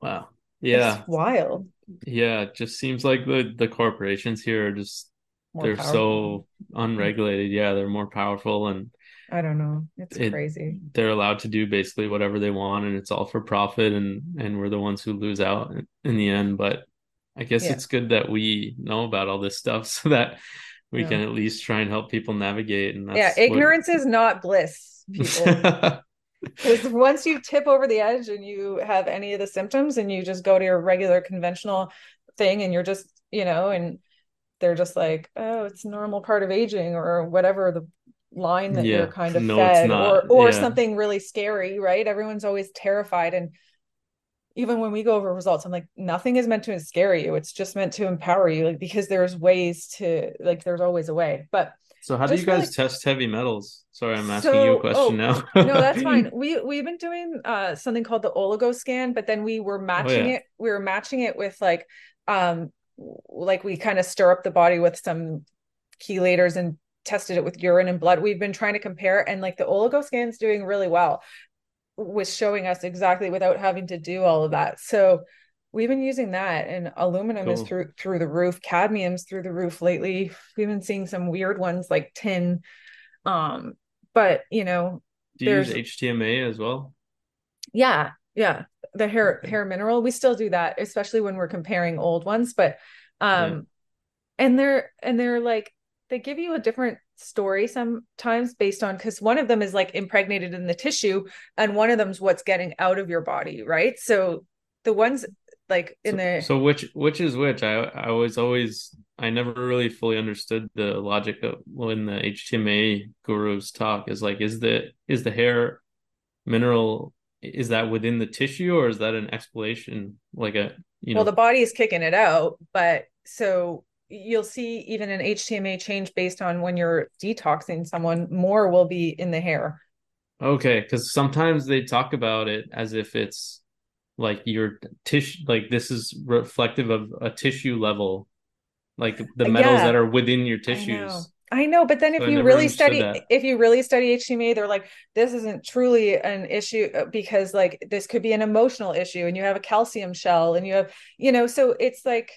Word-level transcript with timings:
wow. 0.00 0.28
Yeah. 0.60 1.02
wild. 1.06 1.68
Yeah. 2.06 2.42
It 2.42 2.54
just 2.54 2.78
seems 2.78 3.04
like 3.04 3.24
the, 3.24 3.52
the 3.56 3.68
corporations 3.68 4.42
here 4.42 4.68
are 4.68 4.72
just, 4.72 5.10
more 5.54 5.64
they're 5.64 5.76
powerful. 5.76 5.92
so 5.92 6.46
unregulated. 6.74 7.50
Yeah. 7.50 7.72
They're 7.74 7.88
more 7.88 8.10
powerful 8.10 8.68
and, 8.68 8.90
I 9.30 9.42
don't 9.42 9.58
know. 9.58 9.86
It's 9.96 10.16
it, 10.16 10.30
crazy. 10.30 10.78
They're 10.94 11.10
allowed 11.10 11.40
to 11.40 11.48
do 11.48 11.66
basically 11.66 12.08
whatever 12.08 12.38
they 12.38 12.50
want 12.50 12.86
and 12.86 12.96
it's 12.96 13.10
all 13.10 13.26
for 13.26 13.40
profit 13.40 13.92
and 13.92 14.22
and 14.40 14.58
we're 14.58 14.70
the 14.70 14.78
ones 14.78 15.02
who 15.02 15.12
lose 15.12 15.40
out 15.40 15.74
in 16.04 16.16
the 16.16 16.30
end, 16.30 16.56
but 16.56 16.84
I 17.36 17.44
guess 17.44 17.64
yeah. 17.64 17.72
it's 17.72 17.86
good 17.86 18.08
that 18.10 18.28
we 18.28 18.74
know 18.78 19.04
about 19.04 19.28
all 19.28 19.38
this 19.38 19.58
stuff 19.58 19.86
so 19.86 20.08
that 20.10 20.38
we 20.90 21.02
yeah. 21.02 21.08
can 21.08 21.20
at 21.20 21.30
least 21.30 21.62
try 21.62 21.80
and 21.80 21.90
help 21.90 22.10
people 22.10 22.34
navigate 22.34 22.96
and 22.96 23.14
Yeah, 23.14 23.34
ignorance 23.36 23.88
what... 23.88 23.96
is 23.98 24.06
not 24.06 24.42
bliss, 24.42 25.04
people. 25.12 26.00
Because 26.40 26.84
once 26.84 27.26
you 27.26 27.40
tip 27.40 27.66
over 27.66 27.88
the 27.88 27.98
edge 27.98 28.28
and 28.28 28.44
you 28.44 28.76
have 28.76 29.08
any 29.08 29.32
of 29.32 29.40
the 29.40 29.46
symptoms 29.48 29.98
and 29.98 30.10
you 30.10 30.22
just 30.22 30.44
go 30.44 30.56
to 30.56 30.64
your 30.64 30.80
regular 30.80 31.20
conventional 31.20 31.90
thing 32.36 32.62
and 32.62 32.72
you're 32.72 32.84
just, 32.84 33.10
you 33.32 33.44
know, 33.44 33.70
and 33.70 33.98
they're 34.60 34.76
just 34.76 34.94
like, 34.94 35.30
oh, 35.36 35.64
it's 35.64 35.84
normal 35.84 36.20
part 36.20 36.42
of 36.44 36.52
aging 36.52 36.94
or 36.94 37.24
whatever 37.24 37.72
the 37.72 37.88
line 38.32 38.74
that 38.74 38.84
yeah. 38.84 38.98
you're 38.98 39.06
kind 39.06 39.36
of 39.36 39.42
no, 39.42 39.56
fed 39.56 39.90
or 39.90 40.22
or 40.28 40.50
yeah. 40.50 40.60
something 40.60 40.96
really 40.96 41.18
scary 41.18 41.78
right? 41.78 42.06
Everyone's 42.06 42.44
always 42.44 42.70
terrified. 42.72 43.34
And 43.34 43.50
even 44.54 44.80
when 44.80 44.90
we 44.90 45.04
go 45.04 45.14
over 45.14 45.32
results 45.32 45.64
i'm 45.64 45.70
like 45.70 45.86
nothing 45.96 46.36
is 46.36 46.46
meant 46.46 46.64
to 46.64 46.78
scare 46.80 47.14
you. 47.14 47.34
It's 47.34 47.52
just 47.52 47.76
meant 47.76 47.94
to 47.94 48.06
empower 48.06 48.48
you 48.48 48.66
like 48.66 48.78
because 48.78 49.08
there's 49.08 49.36
ways 49.36 49.88
to 49.98 50.32
like 50.40 50.64
there's 50.64 50.80
always 50.80 51.08
a 51.08 51.14
way. 51.14 51.48
But 51.50 51.72
so 52.02 52.16
how 52.16 52.26
do 52.26 52.34
you 52.34 52.44
guys 52.44 52.62
really... 52.62 52.72
test 52.72 53.04
heavy 53.04 53.26
metals? 53.26 53.84
Sorry 53.92 54.16
i'm 54.16 54.30
asking 54.30 54.52
so, 54.52 54.64
you 54.64 54.76
a 54.76 54.80
question 54.80 55.20
oh, 55.20 55.42
now. 55.54 55.62
no 55.62 55.80
that's 55.80 56.02
fine. 56.02 56.30
We 56.32 56.60
we've 56.60 56.84
been 56.84 56.98
doing 56.98 57.40
uh 57.44 57.74
something 57.74 58.04
called 58.04 58.22
the 58.22 58.30
oligo 58.30 58.74
scan 58.74 59.12
but 59.12 59.26
then 59.26 59.42
we 59.42 59.58
were 59.60 59.78
matching 59.78 60.26
oh, 60.26 60.28
yeah. 60.28 60.34
it 60.36 60.42
we 60.58 60.70
were 60.70 60.80
matching 60.80 61.20
it 61.20 61.36
with 61.36 61.56
like 61.60 61.86
um 62.28 62.72
like 63.28 63.64
we 63.64 63.76
kind 63.76 63.98
of 63.98 64.04
stir 64.04 64.30
up 64.30 64.42
the 64.44 64.50
body 64.50 64.78
with 64.78 64.96
some 64.96 65.44
chelators 66.00 66.56
and 66.56 66.78
tested 67.08 67.36
it 67.36 67.44
with 67.44 67.62
urine 67.62 67.88
and 67.88 67.98
blood. 67.98 68.20
We've 68.20 68.38
been 68.38 68.52
trying 68.52 68.74
to 68.74 68.78
compare, 68.78 69.28
and 69.28 69.40
like 69.40 69.56
the 69.56 69.64
oligo 69.64 70.04
scan's 70.04 70.38
doing 70.38 70.64
really 70.64 70.88
well 70.88 71.22
was 71.96 72.34
showing 72.34 72.66
us 72.66 72.84
exactly 72.84 73.30
without 73.30 73.58
having 73.58 73.88
to 73.88 73.98
do 73.98 74.22
all 74.22 74.44
of 74.44 74.52
that. 74.52 74.78
So 74.78 75.22
we've 75.72 75.88
been 75.88 76.02
using 76.02 76.32
that, 76.32 76.68
and 76.68 76.92
aluminum 76.96 77.46
cool. 77.46 77.54
is 77.54 77.62
through 77.62 77.92
through 77.98 78.18
the 78.18 78.28
roof. 78.28 78.60
Cadmium's 78.60 79.24
through 79.24 79.42
the 79.42 79.52
roof 79.52 79.82
lately. 79.82 80.30
We've 80.56 80.68
been 80.68 80.82
seeing 80.82 81.06
some 81.06 81.28
weird 81.28 81.58
ones 81.58 81.88
like 81.90 82.12
tin. 82.14 82.60
Um, 83.24 83.74
but 84.14 84.42
you 84.50 84.64
know, 84.64 85.02
do 85.38 85.46
you 85.46 85.54
use 85.56 85.72
HTMA 85.72 86.48
as 86.48 86.58
well? 86.58 86.94
Yeah, 87.72 88.12
yeah. 88.34 88.64
The 88.94 89.08
hair 89.08 89.38
okay. 89.38 89.50
hair 89.50 89.64
mineral. 89.64 90.02
We 90.02 90.10
still 90.10 90.34
do 90.34 90.50
that, 90.50 90.80
especially 90.80 91.20
when 91.20 91.36
we're 91.36 91.48
comparing 91.48 91.98
old 91.98 92.24
ones. 92.24 92.54
But 92.54 92.78
um, 93.20 93.50
yeah. 93.50 93.60
and 94.38 94.58
they're 94.58 94.92
and 95.02 95.18
they're 95.18 95.40
like 95.40 95.72
they 96.10 96.18
give 96.18 96.38
you 96.38 96.54
a 96.54 96.58
different 96.58 96.98
story 97.16 97.66
sometimes 97.66 98.54
based 98.54 98.82
on 98.82 98.96
because 98.96 99.20
one 99.20 99.38
of 99.38 99.48
them 99.48 99.62
is 99.62 99.74
like 99.74 99.94
impregnated 99.94 100.54
in 100.54 100.66
the 100.66 100.74
tissue 100.74 101.24
and 101.56 101.74
one 101.74 101.90
of 101.90 101.98
them's 101.98 102.20
what's 102.20 102.42
getting 102.42 102.74
out 102.78 102.98
of 102.98 103.10
your 103.10 103.20
body 103.20 103.62
right? 103.62 103.98
So 103.98 104.44
the 104.84 104.92
ones 104.92 105.24
like 105.68 105.98
in 106.04 106.12
so, 106.12 106.16
the 106.16 106.40
so 106.40 106.58
which 106.58 106.86
which 106.94 107.20
is 107.20 107.36
which? 107.36 107.62
I 107.62 107.82
i 107.82 108.10
was 108.10 108.38
always 108.38 108.96
i 109.18 109.28
never 109.28 109.52
really 109.52 109.90
fully 109.90 110.16
understood 110.16 110.70
the 110.74 110.94
logic 110.94 111.42
of 111.42 111.56
when 111.66 112.06
the 112.06 112.12
htma 112.12 113.02
gurus 113.26 113.70
talk 113.70 114.08
is 114.08 114.22
like 114.22 114.40
is 114.40 114.60
the 114.60 114.92
is 115.08 115.24
the 115.24 115.30
hair 115.30 115.82
mineral 116.46 117.12
is 117.42 117.68
that 117.68 117.90
within 117.90 118.18
the 118.18 118.26
tissue 118.26 118.76
or 118.76 118.88
is 118.88 118.98
that 118.98 119.14
an 119.14 119.32
explanation? 119.32 120.18
Like 120.34 120.54
a 120.54 120.72
you 121.00 121.14
know 121.14 121.18
well 121.18 121.24
the 121.24 121.32
body 121.32 121.60
is 121.60 121.72
kicking 121.72 122.02
it 122.02 122.14
out 122.14 122.58
but 122.72 123.04
so 123.24 123.84
you'll 124.08 124.44
see 124.44 124.80
even 124.80 125.10
an 125.10 125.20
HTMA 125.20 125.80
change 125.80 126.14
based 126.14 126.40
on 126.40 126.62
when 126.62 126.76
you're 126.76 127.08
detoxing 127.22 127.86
someone, 127.86 128.28
more 128.30 128.70
will 128.70 128.86
be 128.86 129.08
in 129.10 129.30
the 129.30 129.40
hair. 129.40 129.80
Okay, 130.40 130.80
because 130.80 131.12
sometimes 131.12 131.66
they 131.66 131.82
talk 131.82 132.12
about 132.12 132.48
it 132.48 132.68
as 132.72 132.92
if 132.92 133.16
it's 133.16 133.60
like 134.16 134.42
your 134.44 134.78
tissue, 135.04 135.44
like 135.46 135.68
this 135.68 135.90
is 135.90 136.14
reflective 136.24 136.90
of 136.90 137.12
a 137.20 137.30
tissue 137.30 137.76
level, 137.76 138.28
like 138.96 139.18
the 139.36 139.48
metals 139.48 139.78
yeah, 139.78 139.86
that 139.86 139.94
are 139.94 140.06
within 140.06 140.46
your 140.46 140.58
tissues. 140.58 140.88
I 140.90 141.06
know. 141.06 141.22
I 141.50 141.64
know, 141.64 141.86
but 141.86 141.98
then 141.98 142.14
if 142.14 142.22
so 142.22 142.28
you 142.28 142.42
really 142.42 142.68
study, 142.68 143.02
if 143.30 143.42
you 143.42 143.56
really 143.56 143.82
study 143.82 144.16
HTMA, 144.18 144.54
they're 144.54 144.68
like, 144.68 144.86
this 145.14 145.32
isn't 145.32 145.64
truly 145.64 146.20
an 146.20 146.44
issue 146.44 146.90
uh, 146.94 147.06
because 147.06 147.54
like 147.54 147.82
this 147.90 148.06
could 148.06 148.22
be 148.22 148.34
an 148.34 148.42
emotional 148.42 148.92
issue, 148.92 149.26
and 149.26 149.34
you 149.36 149.42
have 149.42 149.56
a 149.56 149.60
calcium 149.60 150.12
shell, 150.12 150.56
and 150.56 150.66
you 150.66 150.74
have, 150.74 150.92
you 151.16 151.32
know, 151.32 151.46
so 151.46 151.74
it's 151.80 152.04
like 152.04 152.32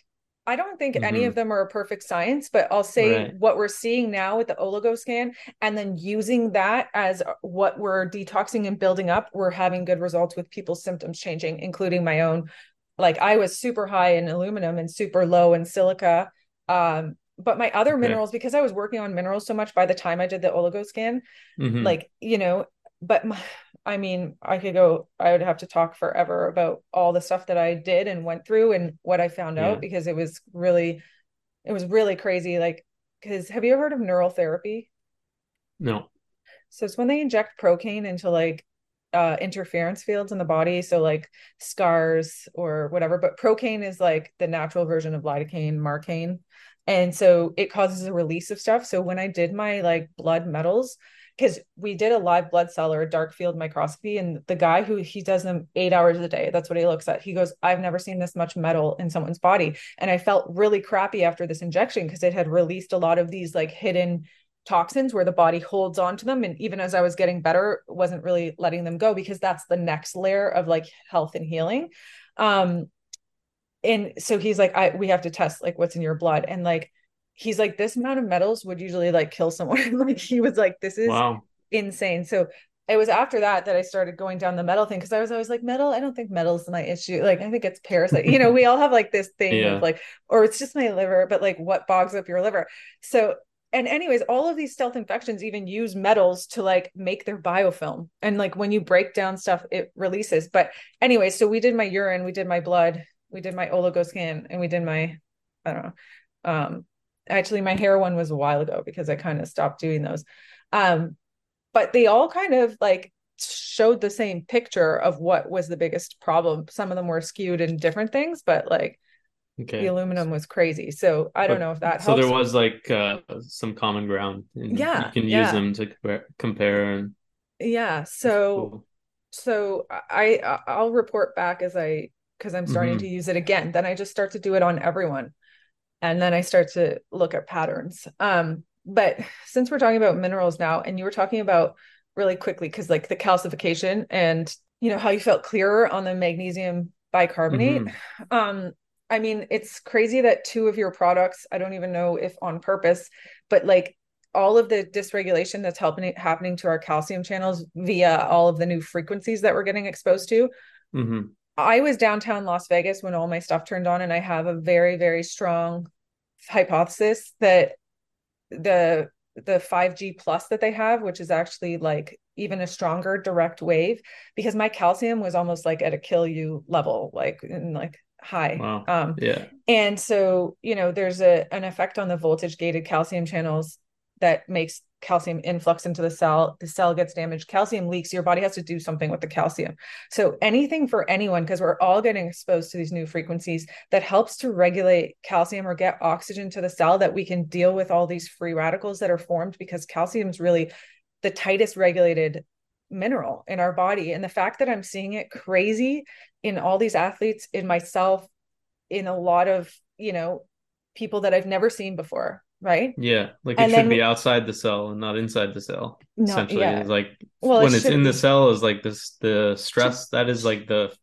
I 0.52 0.58
don't 0.58 0.78
think 0.78 0.96
mm-hmm. 0.96 1.06
any 1.06 1.24
of 1.24 1.34
them 1.34 1.50
are 1.54 1.62
a 1.62 1.68
perfect 1.68 2.04
science, 2.04 2.50
but 2.52 2.68
I'll 2.72 2.84
say 2.84 3.16
right. 3.16 3.36
what 3.38 3.56
we're 3.56 3.70
seeing 3.70 4.12
now 4.12 4.38
with 4.38 4.48
the 4.48 4.56
oligo 4.56 4.98
scan 4.98 5.32
and 5.62 5.78
then 5.78 5.98
using 5.98 6.52
that 6.52 6.90
as 6.94 7.24
what 7.40 7.80
we're 7.80 8.10
detoxing 8.10 8.68
and 8.68 8.78
building 8.78 9.10
up, 9.10 9.30
we're 9.34 9.50
having 9.50 9.86
good 9.86 10.02
results 10.02 10.36
with 10.36 10.50
people's 10.50 10.84
symptoms 10.84 11.22
changing, 11.22 11.60
including 11.60 12.04
my 12.04 12.20
own. 12.20 12.50
Like 12.98 13.18
I 13.20 13.38
was 13.38 13.58
super 13.58 13.88
high 13.88 14.16
in 14.16 14.28
aluminum 14.28 14.78
and 14.78 14.92
super 14.92 15.26
low 15.26 15.54
in 15.54 15.64
silica. 15.64 16.34
Um, 16.68 17.16
but 17.40 17.58
my 17.58 17.72
other 17.72 17.94
okay. 17.94 18.02
minerals, 18.02 18.32
because 18.32 18.54
I 18.54 18.60
was 18.60 18.74
working 18.74 19.00
on 19.00 19.16
minerals 19.16 19.46
so 19.46 19.54
much 19.54 19.74
by 19.74 19.86
the 19.86 19.96
time 19.96 20.20
I 20.20 20.28
did 20.28 20.42
the 20.42 20.50
oligo 20.50 20.86
scan, 20.86 21.22
mm-hmm. 21.58 21.84
like, 21.84 22.12
you 22.20 22.38
know, 22.38 22.66
but 23.02 23.26
my, 23.26 23.38
I 23.86 23.98
mean, 23.98 24.36
I 24.42 24.60
could 24.60 24.74
go, 24.74 25.08
I 25.20 25.32
would 25.32 25.42
have 25.42 25.58
to 25.58 25.68
talk 25.68 25.96
forever 25.96 26.48
about 26.48 26.84
all 26.94 27.14
the 27.14 27.22
stuff 27.22 27.48
that 27.48 27.58
I 27.58 27.74
did 27.74 28.08
and 28.08 28.24
went 28.24 28.46
through 28.46 28.74
and 28.74 28.98
what 29.02 29.20
I 29.20 29.28
found 29.28 29.58
yeah. 29.58 29.70
out 29.70 29.82
because 29.82 30.08
it 30.08 30.16
was 30.16 30.42
really, 30.54 31.02
it 31.66 31.74
was 31.74 31.86
really 31.86 32.16
crazy. 32.16 32.60
Like, 32.60 32.86
because 33.22 33.50
have 33.50 33.64
you 33.64 33.74
ever 33.74 33.84
heard 33.84 33.94
of 33.94 34.00
neural 34.00 34.30
therapy? 34.30 34.90
No. 35.80 36.10
So 36.70 36.86
it's 36.86 36.98
when 36.98 37.08
they 37.08 37.22
inject 37.22 37.60
procaine 37.60 38.06
into 38.06 38.30
like 38.30 38.64
uh, 39.14 39.38
interference 39.42 40.04
fields 40.04 40.32
in 40.32 40.38
the 40.38 40.46
body. 40.46 40.82
So 40.82 41.02
like 41.02 41.28
scars 41.60 42.48
or 42.54 42.88
whatever. 42.90 43.18
But 43.18 43.40
procaine 43.40 43.84
is 43.84 44.00
like 44.00 44.34
the 44.40 44.48
natural 44.48 44.86
version 44.86 45.16
of 45.16 45.24
lidocaine, 45.24 45.78
marcaine. 45.78 46.40
And 46.88 47.14
so 47.14 47.54
it 47.58 47.72
causes 47.72 48.06
a 48.06 48.14
release 48.14 48.52
of 48.52 48.60
stuff. 48.60 48.86
So 48.86 49.02
when 49.02 49.20
I 49.20 49.28
did 49.28 49.54
my 49.54 49.82
like 49.82 50.10
blood 50.18 50.48
metals, 50.48 50.98
because 51.42 51.60
we 51.76 51.96
did 51.96 52.12
a 52.12 52.20
live 52.20 52.52
blood 52.52 52.70
cell 52.70 52.94
or 52.94 53.02
a 53.02 53.10
dark 53.10 53.34
field 53.34 53.58
microscopy 53.58 54.20
and 54.20 54.44
the 54.46 54.56
guy 54.56 54.84
who 54.84 54.98
he 54.98 55.24
does 55.24 55.42
them 55.42 55.68
eight 55.76 55.92
hours 55.92 56.20
a 56.20 56.28
day. 56.28 56.52
That's 56.54 56.70
what 56.70 56.78
he 56.78 56.86
looks 56.86 57.08
at. 57.08 57.24
He 57.24 57.34
goes 57.34 57.52
i've 57.64 57.80
never 57.80 57.98
seen 57.98 58.20
this 58.20 58.36
much 58.36 58.56
metal 58.56 58.96
in 59.00 59.10
someone's 59.10 59.40
body. 59.40 59.76
And 59.98 60.12
i 60.12 60.20
felt 60.20 60.52
really 60.54 60.82
crappy 60.82 61.24
after 61.24 61.48
this 61.48 61.64
injection 61.64 62.06
because 62.06 62.22
it 62.22 62.34
had 62.34 62.48
released 62.48 62.94
a 62.94 62.98
lot 62.98 63.18
of 63.18 63.32
these 63.32 63.56
like 63.56 63.72
hidden 63.72 64.26
toxins 64.68 65.16
where 65.16 65.26
the 65.26 65.32
body 65.32 65.58
holds 65.58 65.98
on 65.98 66.16
to 66.18 66.26
them. 66.26 66.44
And 66.44 66.62
even 66.62 66.80
as 66.80 66.94
i 66.94 67.02
was 67.02 67.16
getting 67.16 67.42
better 67.42 67.82
wasn't 67.88 68.24
really 68.24 68.54
letting 68.60 68.84
them 68.84 69.00
go 69.00 69.16
because 69.16 69.40
that's 69.40 69.66
the 69.66 69.78
next 69.78 70.16
layer 70.16 70.48
of 70.48 70.68
like 70.68 70.86
health 71.10 71.34
and 71.34 71.46
healing. 71.46 71.90
Um 72.38 72.86
and 73.84 74.14
so 74.20 74.38
he's 74.38 74.60
like 74.60 74.76
i 74.76 74.96
we 74.96 75.08
have 75.08 75.24
to 75.24 75.32
test 75.32 75.64
like 75.64 75.80
what's 75.80 75.96
in 75.96 76.04
your 76.04 76.16
blood. 76.16 76.46
And 76.48 76.64
like 76.64 76.92
he's 77.42 77.58
like 77.58 77.78
this 77.78 77.96
amount 77.96 78.20
of 78.20 78.26
metals 78.26 78.64
would 78.64 78.80
usually 78.80 79.12
like 79.12 79.32
kill 79.32 79.50
someone 79.50 79.98
like 79.98 80.20
he 80.20 80.40
was 80.40 80.58
like 80.58 80.80
this 80.80 80.98
is 80.98 81.10
wow. 81.10 81.42
insane 81.72 82.24
so 82.24 82.48
it 82.88 82.98
was 82.98 83.10
after 83.10 83.40
that 83.40 83.66
that 83.66 83.76
I 83.78 83.84
started 83.84 84.18
going 84.18 84.38
down 84.38 84.58
the 84.58 84.64
metal 84.64 84.86
thing 84.86 85.00
because 85.00 85.14
I 85.14 85.22
was 85.22 85.32
always 85.32 85.50
like 85.50 85.64
metal. 85.64 85.94
I 85.94 86.02
don't 86.02 86.14
think 86.14 86.30
metal's 86.30 86.64
is 86.64 86.70
my 86.70 86.84
issue. 86.84 87.24
Like 87.24 87.40
I 87.40 87.50
think 87.50 87.64
it's 87.64 87.80
parasite. 87.80 88.26
you 88.26 88.38
know, 88.38 88.52
we 88.58 88.66
all 88.66 88.78
have 88.78 88.92
like 88.92 89.14
this 89.14 89.30
thing 89.38 89.56
yeah. 89.56 89.76
of 89.76 89.82
like, 89.82 90.02
or 90.28 90.44
it's 90.44 90.60
just 90.60 90.76
my 90.76 90.92
liver. 90.92 91.26
But 91.30 91.42
like, 91.42 91.58
what 91.58 91.88
bogs 91.88 92.16
up 92.16 92.28
your 92.28 92.42
liver? 92.42 92.68
So 93.02 93.36
and 93.74 93.88
anyways 93.88 94.22
all 94.24 94.50
of 94.50 94.58
these 94.58 94.74
stealth 94.74 94.96
infections 94.96 95.44
even 95.44 95.68
use 95.68 95.96
metals 95.96 96.48
to 96.48 96.64
like 96.64 96.92
make 96.96 97.26
their 97.26 97.38
biofilm 97.38 98.10
and 98.22 98.38
like 98.38 98.56
when 98.56 98.72
you 98.72 98.82
break 98.82 99.14
down 99.14 99.38
stuff 99.38 99.64
it 99.72 99.92
releases 99.96 100.50
but 100.50 100.72
anyway 101.00 101.30
so 101.30 101.48
we 101.48 101.60
did 101.60 101.76
my 101.76 101.84
urine 101.84 102.24
we 102.24 102.32
did 102.32 102.48
my 102.48 102.60
blood 102.60 103.04
we 103.30 103.42
did 103.42 103.56
my 103.56 103.68
oligo 103.68 104.06
scan 104.06 104.48
and 104.50 104.60
we 104.60 104.68
did 104.68 104.84
my 104.84 105.18
i 105.66 105.74
don't 105.74 105.84
know 105.84 105.94
um 106.44 106.86
actually 107.30 107.62
my 107.62 107.76
hair 107.76 107.98
one 107.98 108.16
was 108.16 108.32
a 108.32 108.36
while 108.36 108.62
ago 108.62 108.82
because 108.86 109.10
i 109.10 109.16
kind 109.16 109.40
of 109.40 109.48
stopped 109.48 109.80
doing 109.80 110.02
those 110.02 110.24
um 110.72 111.16
but 111.74 111.94
they 111.94 112.08
all 112.08 112.30
kind 112.30 112.54
of 112.54 112.76
like 112.82 113.12
showed 113.40 114.02
the 114.02 114.10
same 114.10 114.44
picture 114.44 114.96
of 114.96 115.20
what 115.20 115.50
was 115.50 115.68
the 115.68 115.78
biggest 115.78 116.20
problem 116.20 116.66
some 116.70 116.92
of 116.92 116.96
them 116.96 117.08
were 117.08 117.22
skewed 117.22 117.62
in 117.62 117.78
different 117.78 118.12
things 118.12 118.44
but 118.46 118.70
like 118.70 119.00
Okay. 119.60 119.82
The 119.82 119.88
aluminum 119.88 120.30
was 120.30 120.46
crazy. 120.46 120.92
So 120.92 121.32
I 121.36 121.48
don't 121.48 121.60
know 121.60 121.72
if 121.72 121.82
that 121.82 122.02
so 122.02 122.12
helps. 122.12 122.22
there 122.24 122.32
was 122.32 122.54
like 122.54 122.90
uh, 122.90 123.20
some 123.42 123.76
common 123.76 124.08
ground. 124.08 124.46
yeah. 124.54 125.08
You 125.08 125.12
can 125.12 125.24
use 125.24 125.32
yeah. 125.32 125.52
them 125.52 125.74
to 125.74 125.86
compare, 125.88 126.26
compare 126.40 126.94
and 126.94 127.16
yeah. 127.60 128.04
So 128.06 128.70
cool. 128.70 128.86
so 129.32 129.86
I 129.90 130.60
I'll 130.68 130.92
report 130.92 131.36
back 131.36 131.62
as 131.62 131.76
I 131.76 132.10
because 132.38 132.56
I'm 132.56 132.66
starting 132.66 132.94
mm-hmm. 132.94 133.06
to 133.06 133.08
use 133.08 133.28
it 133.28 133.36
again. 133.36 133.72
Then 133.72 133.86
I 133.86 133.94
just 133.94 134.12
start 134.12 134.32
to 134.32 134.40
do 134.40 134.56
it 134.56 134.64
on 134.64 134.80
everyone. 134.80 135.32
And 136.02 136.22
then 136.22 136.34
I 136.34 136.42
start 136.42 136.74
to 136.74 137.00
look 137.12 137.34
at 137.34 137.48
patterns. 137.48 138.08
Um, 138.20 138.64
but 138.86 139.20
since 139.46 139.70
we're 139.70 139.80
talking 139.80 139.98
about 139.98 140.18
minerals 140.18 140.60
now, 140.60 140.82
and 140.82 140.98
you 140.98 141.06
were 141.06 141.12
talking 141.12 141.40
about 141.40 141.76
really 142.16 142.36
quickly, 142.36 142.68
because 142.68 142.90
like 142.90 143.08
the 143.08 143.16
calcification 143.16 144.06
and 144.10 144.54
you 144.80 144.90
know 144.90 144.98
how 144.98 145.12
you 145.12 145.20
felt 145.20 145.44
clearer 145.44 145.88
on 145.88 146.04
the 146.04 146.16
magnesium 146.16 146.92
bicarbonate. 147.12 147.84
Mm-hmm. 147.84 148.38
Um, 148.38 148.72
I 149.10 149.20
mean, 149.20 149.46
it's 149.52 149.80
crazy 149.80 150.22
that 150.22 150.46
two 150.46 150.68
of 150.68 150.78
your 150.78 150.92
products, 150.92 151.46
I 151.52 151.58
don't 151.58 151.74
even 151.74 151.92
know 151.92 152.16
if 152.16 152.36
on 152.42 152.60
purpose, 152.60 153.10
but 153.50 153.66
like 153.66 153.96
all 154.34 154.58
of 154.58 154.70
the 154.70 154.86
dysregulation 154.86 155.62
that's 155.62 155.78
helping 155.78 156.14
happening 156.16 156.56
to 156.58 156.68
our 156.68 156.80
calcium 156.80 157.22
channels 157.22 157.66
via 157.76 158.26
all 158.30 158.48
of 158.48 158.58
the 158.58 158.66
new 158.66 158.82
frequencies 158.82 159.42
that 159.42 159.54
we're 159.54 159.64
getting 159.64 159.86
exposed 159.86 160.30
to. 160.30 160.50
Mm-hmm. 160.96 161.22
I 161.58 161.82
was 161.82 161.98
downtown 161.98 162.46
Las 162.46 162.68
Vegas 162.68 163.04
when 163.04 163.14
all 163.14 163.28
my 163.28 163.40
stuff 163.40 163.66
turned 163.66 163.88
on, 163.88 164.02
and 164.02 164.12
I 164.12 164.20
have 164.20 164.48
a 164.48 164.56
very, 164.56 164.98
very 164.98 165.24
strong 165.24 165.88
hypothesis 166.50 167.34
that 167.40 167.74
the 168.50 169.10
the 169.36 169.60
5G 169.60 170.18
plus 170.18 170.48
that 170.48 170.60
they 170.60 170.72
have, 170.72 171.02
which 171.02 171.20
is 171.20 171.32
actually 171.32 171.78
like 171.78 172.20
even 172.36 172.62
a 172.62 172.68
stronger 172.68 173.18
direct 173.18 173.62
wave, 173.62 174.02
because 174.36 174.56
my 174.56 174.70
calcium 174.70 175.20
was 175.20 175.36
almost 175.36 175.66
like 175.66 175.82
at 175.82 175.94
a 175.94 175.98
kill 175.98 176.28
you 176.28 176.64
level, 176.68 177.12
like 177.14 177.44
in 177.44 177.74
like 177.74 177.98
high. 178.22 178.58
Wow. 178.60 178.84
Um, 178.88 179.16
yeah. 179.18 179.46
And 179.68 180.00
so, 180.00 180.58
you 180.62 180.76
know, 180.76 180.92
there's 180.92 181.22
a 181.22 181.52
an 181.54 181.64
effect 181.64 182.00
on 182.00 182.08
the 182.08 182.18
voltage 182.18 182.58
gated 182.58 182.86
calcium 182.86 183.26
channels 183.26 183.78
that 184.20 184.48
makes 184.50 184.82
calcium 185.02 185.42
influx 185.44 185.86
into 185.86 186.02
the 186.02 186.10
cell. 186.10 186.58
The 186.60 186.68
cell 186.68 186.94
gets 186.94 187.14
damaged, 187.14 187.48
calcium 187.48 187.88
leaks. 187.88 188.14
Your 188.14 188.24
body 188.24 188.42
has 188.42 188.56
to 188.56 188.62
do 188.62 188.80
something 188.80 189.10
with 189.10 189.22
the 189.22 189.28
calcium. 189.28 189.76
So 190.12 190.38
anything 190.42 190.88
for 190.88 191.10
anyone, 191.10 191.44
because 191.44 191.60
we're 191.60 191.80
all 191.80 192.02
getting 192.02 192.28
exposed 192.28 192.72
to 192.72 192.78
these 192.78 192.92
new 192.92 193.06
frequencies 193.06 193.68
that 193.92 194.04
helps 194.04 194.38
to 194.38 194.52
regulate 194.52 195.18
calcium 195.24 195.68
or 195.68 195.76
get 195.76 195.98
oxygen 196.02 196.50
to 196.52 196.62
the 196.62 196.70
cell 196.70 197.00
that 197.00 197.14
we 197.14 197.26
can 197.26 197.46
deal 197.46 197.74
with 197.74 197.92
all 197.92 198.08
these 198.08 198.28
free 198.28 198.54
radicals 198.54 199.00
that 199.00 199.12
are 199.12 199.18
formed 199.18 199.58
because 199.58 199.86
calcium 199.86 200.30
is 200.30 200.40
really 200.40 200.72
the 201.24 201.32
tightest 201.32 201.76
regulated 201.76 202.46
mineral 202.90 203.44
in 203.48 203.60
our 203.60 203.74
body. 203.74 204.12
And 204.12 204.24
the 204.24 204.30
fact 204.30 204.60
that 204.60 204.70
I'm 204.70 204.84
seeing 204.84 205.14
it 205.14 205.32
crazy 205.32 206.06
in 206.44 206.58
all 206.58 206.78
these 206.78 206.96
athletes, 206.96 207.48
in 207.54 207.66
myself, 207.68 208.28
in 208.90 209.08
a 209.08 209.18
lot 209.18 209.48
of, 209.48 209.74
you 209.98 210.14
know, 210.14 210.44
people 210.96 211.22
that 211.22 211.34
I've 211.34 211.46
never 211.46 211.70
seen 211.70 211.96
before. 211.96 212.44
Right. 212.62 212.94
Yeah. 212.98 213.32
Like 213.44 213.58
it 213.58 213.64
and 213.64 213.72
should 213.72 213.78
then, 213.80 213.90
be 213.90 214.02
outside 214.02 214.46
the 214.46 214.54
cell 214.54 214.90
and 214.90 215.00
not 215.00 215.18
inside 215.18 215.54
the 215.54 215.62
cell. 215.62 216.00
No, 216.16 216.32
essentially. 216.32 216.62
Yeah. 216.62 216.80
It's 216.80 216.90
like 216.90 217.18
well, 217.42 217.64
when 217.64 217.74
it 217.74 217.78
it's 217.78 217.86
in 217.86 218.02
be. 218.02 218.08
the 218.08 218.14
cell 218.14 218.52
is 218.52 218.62
like 218.62 218.84
this 218.84 219.18
the 219.20 219.56
stress 219.58 220.10
that 220.10 220.30
is 220.30 220.46
like 220.46 220.68
the 220.68 220.94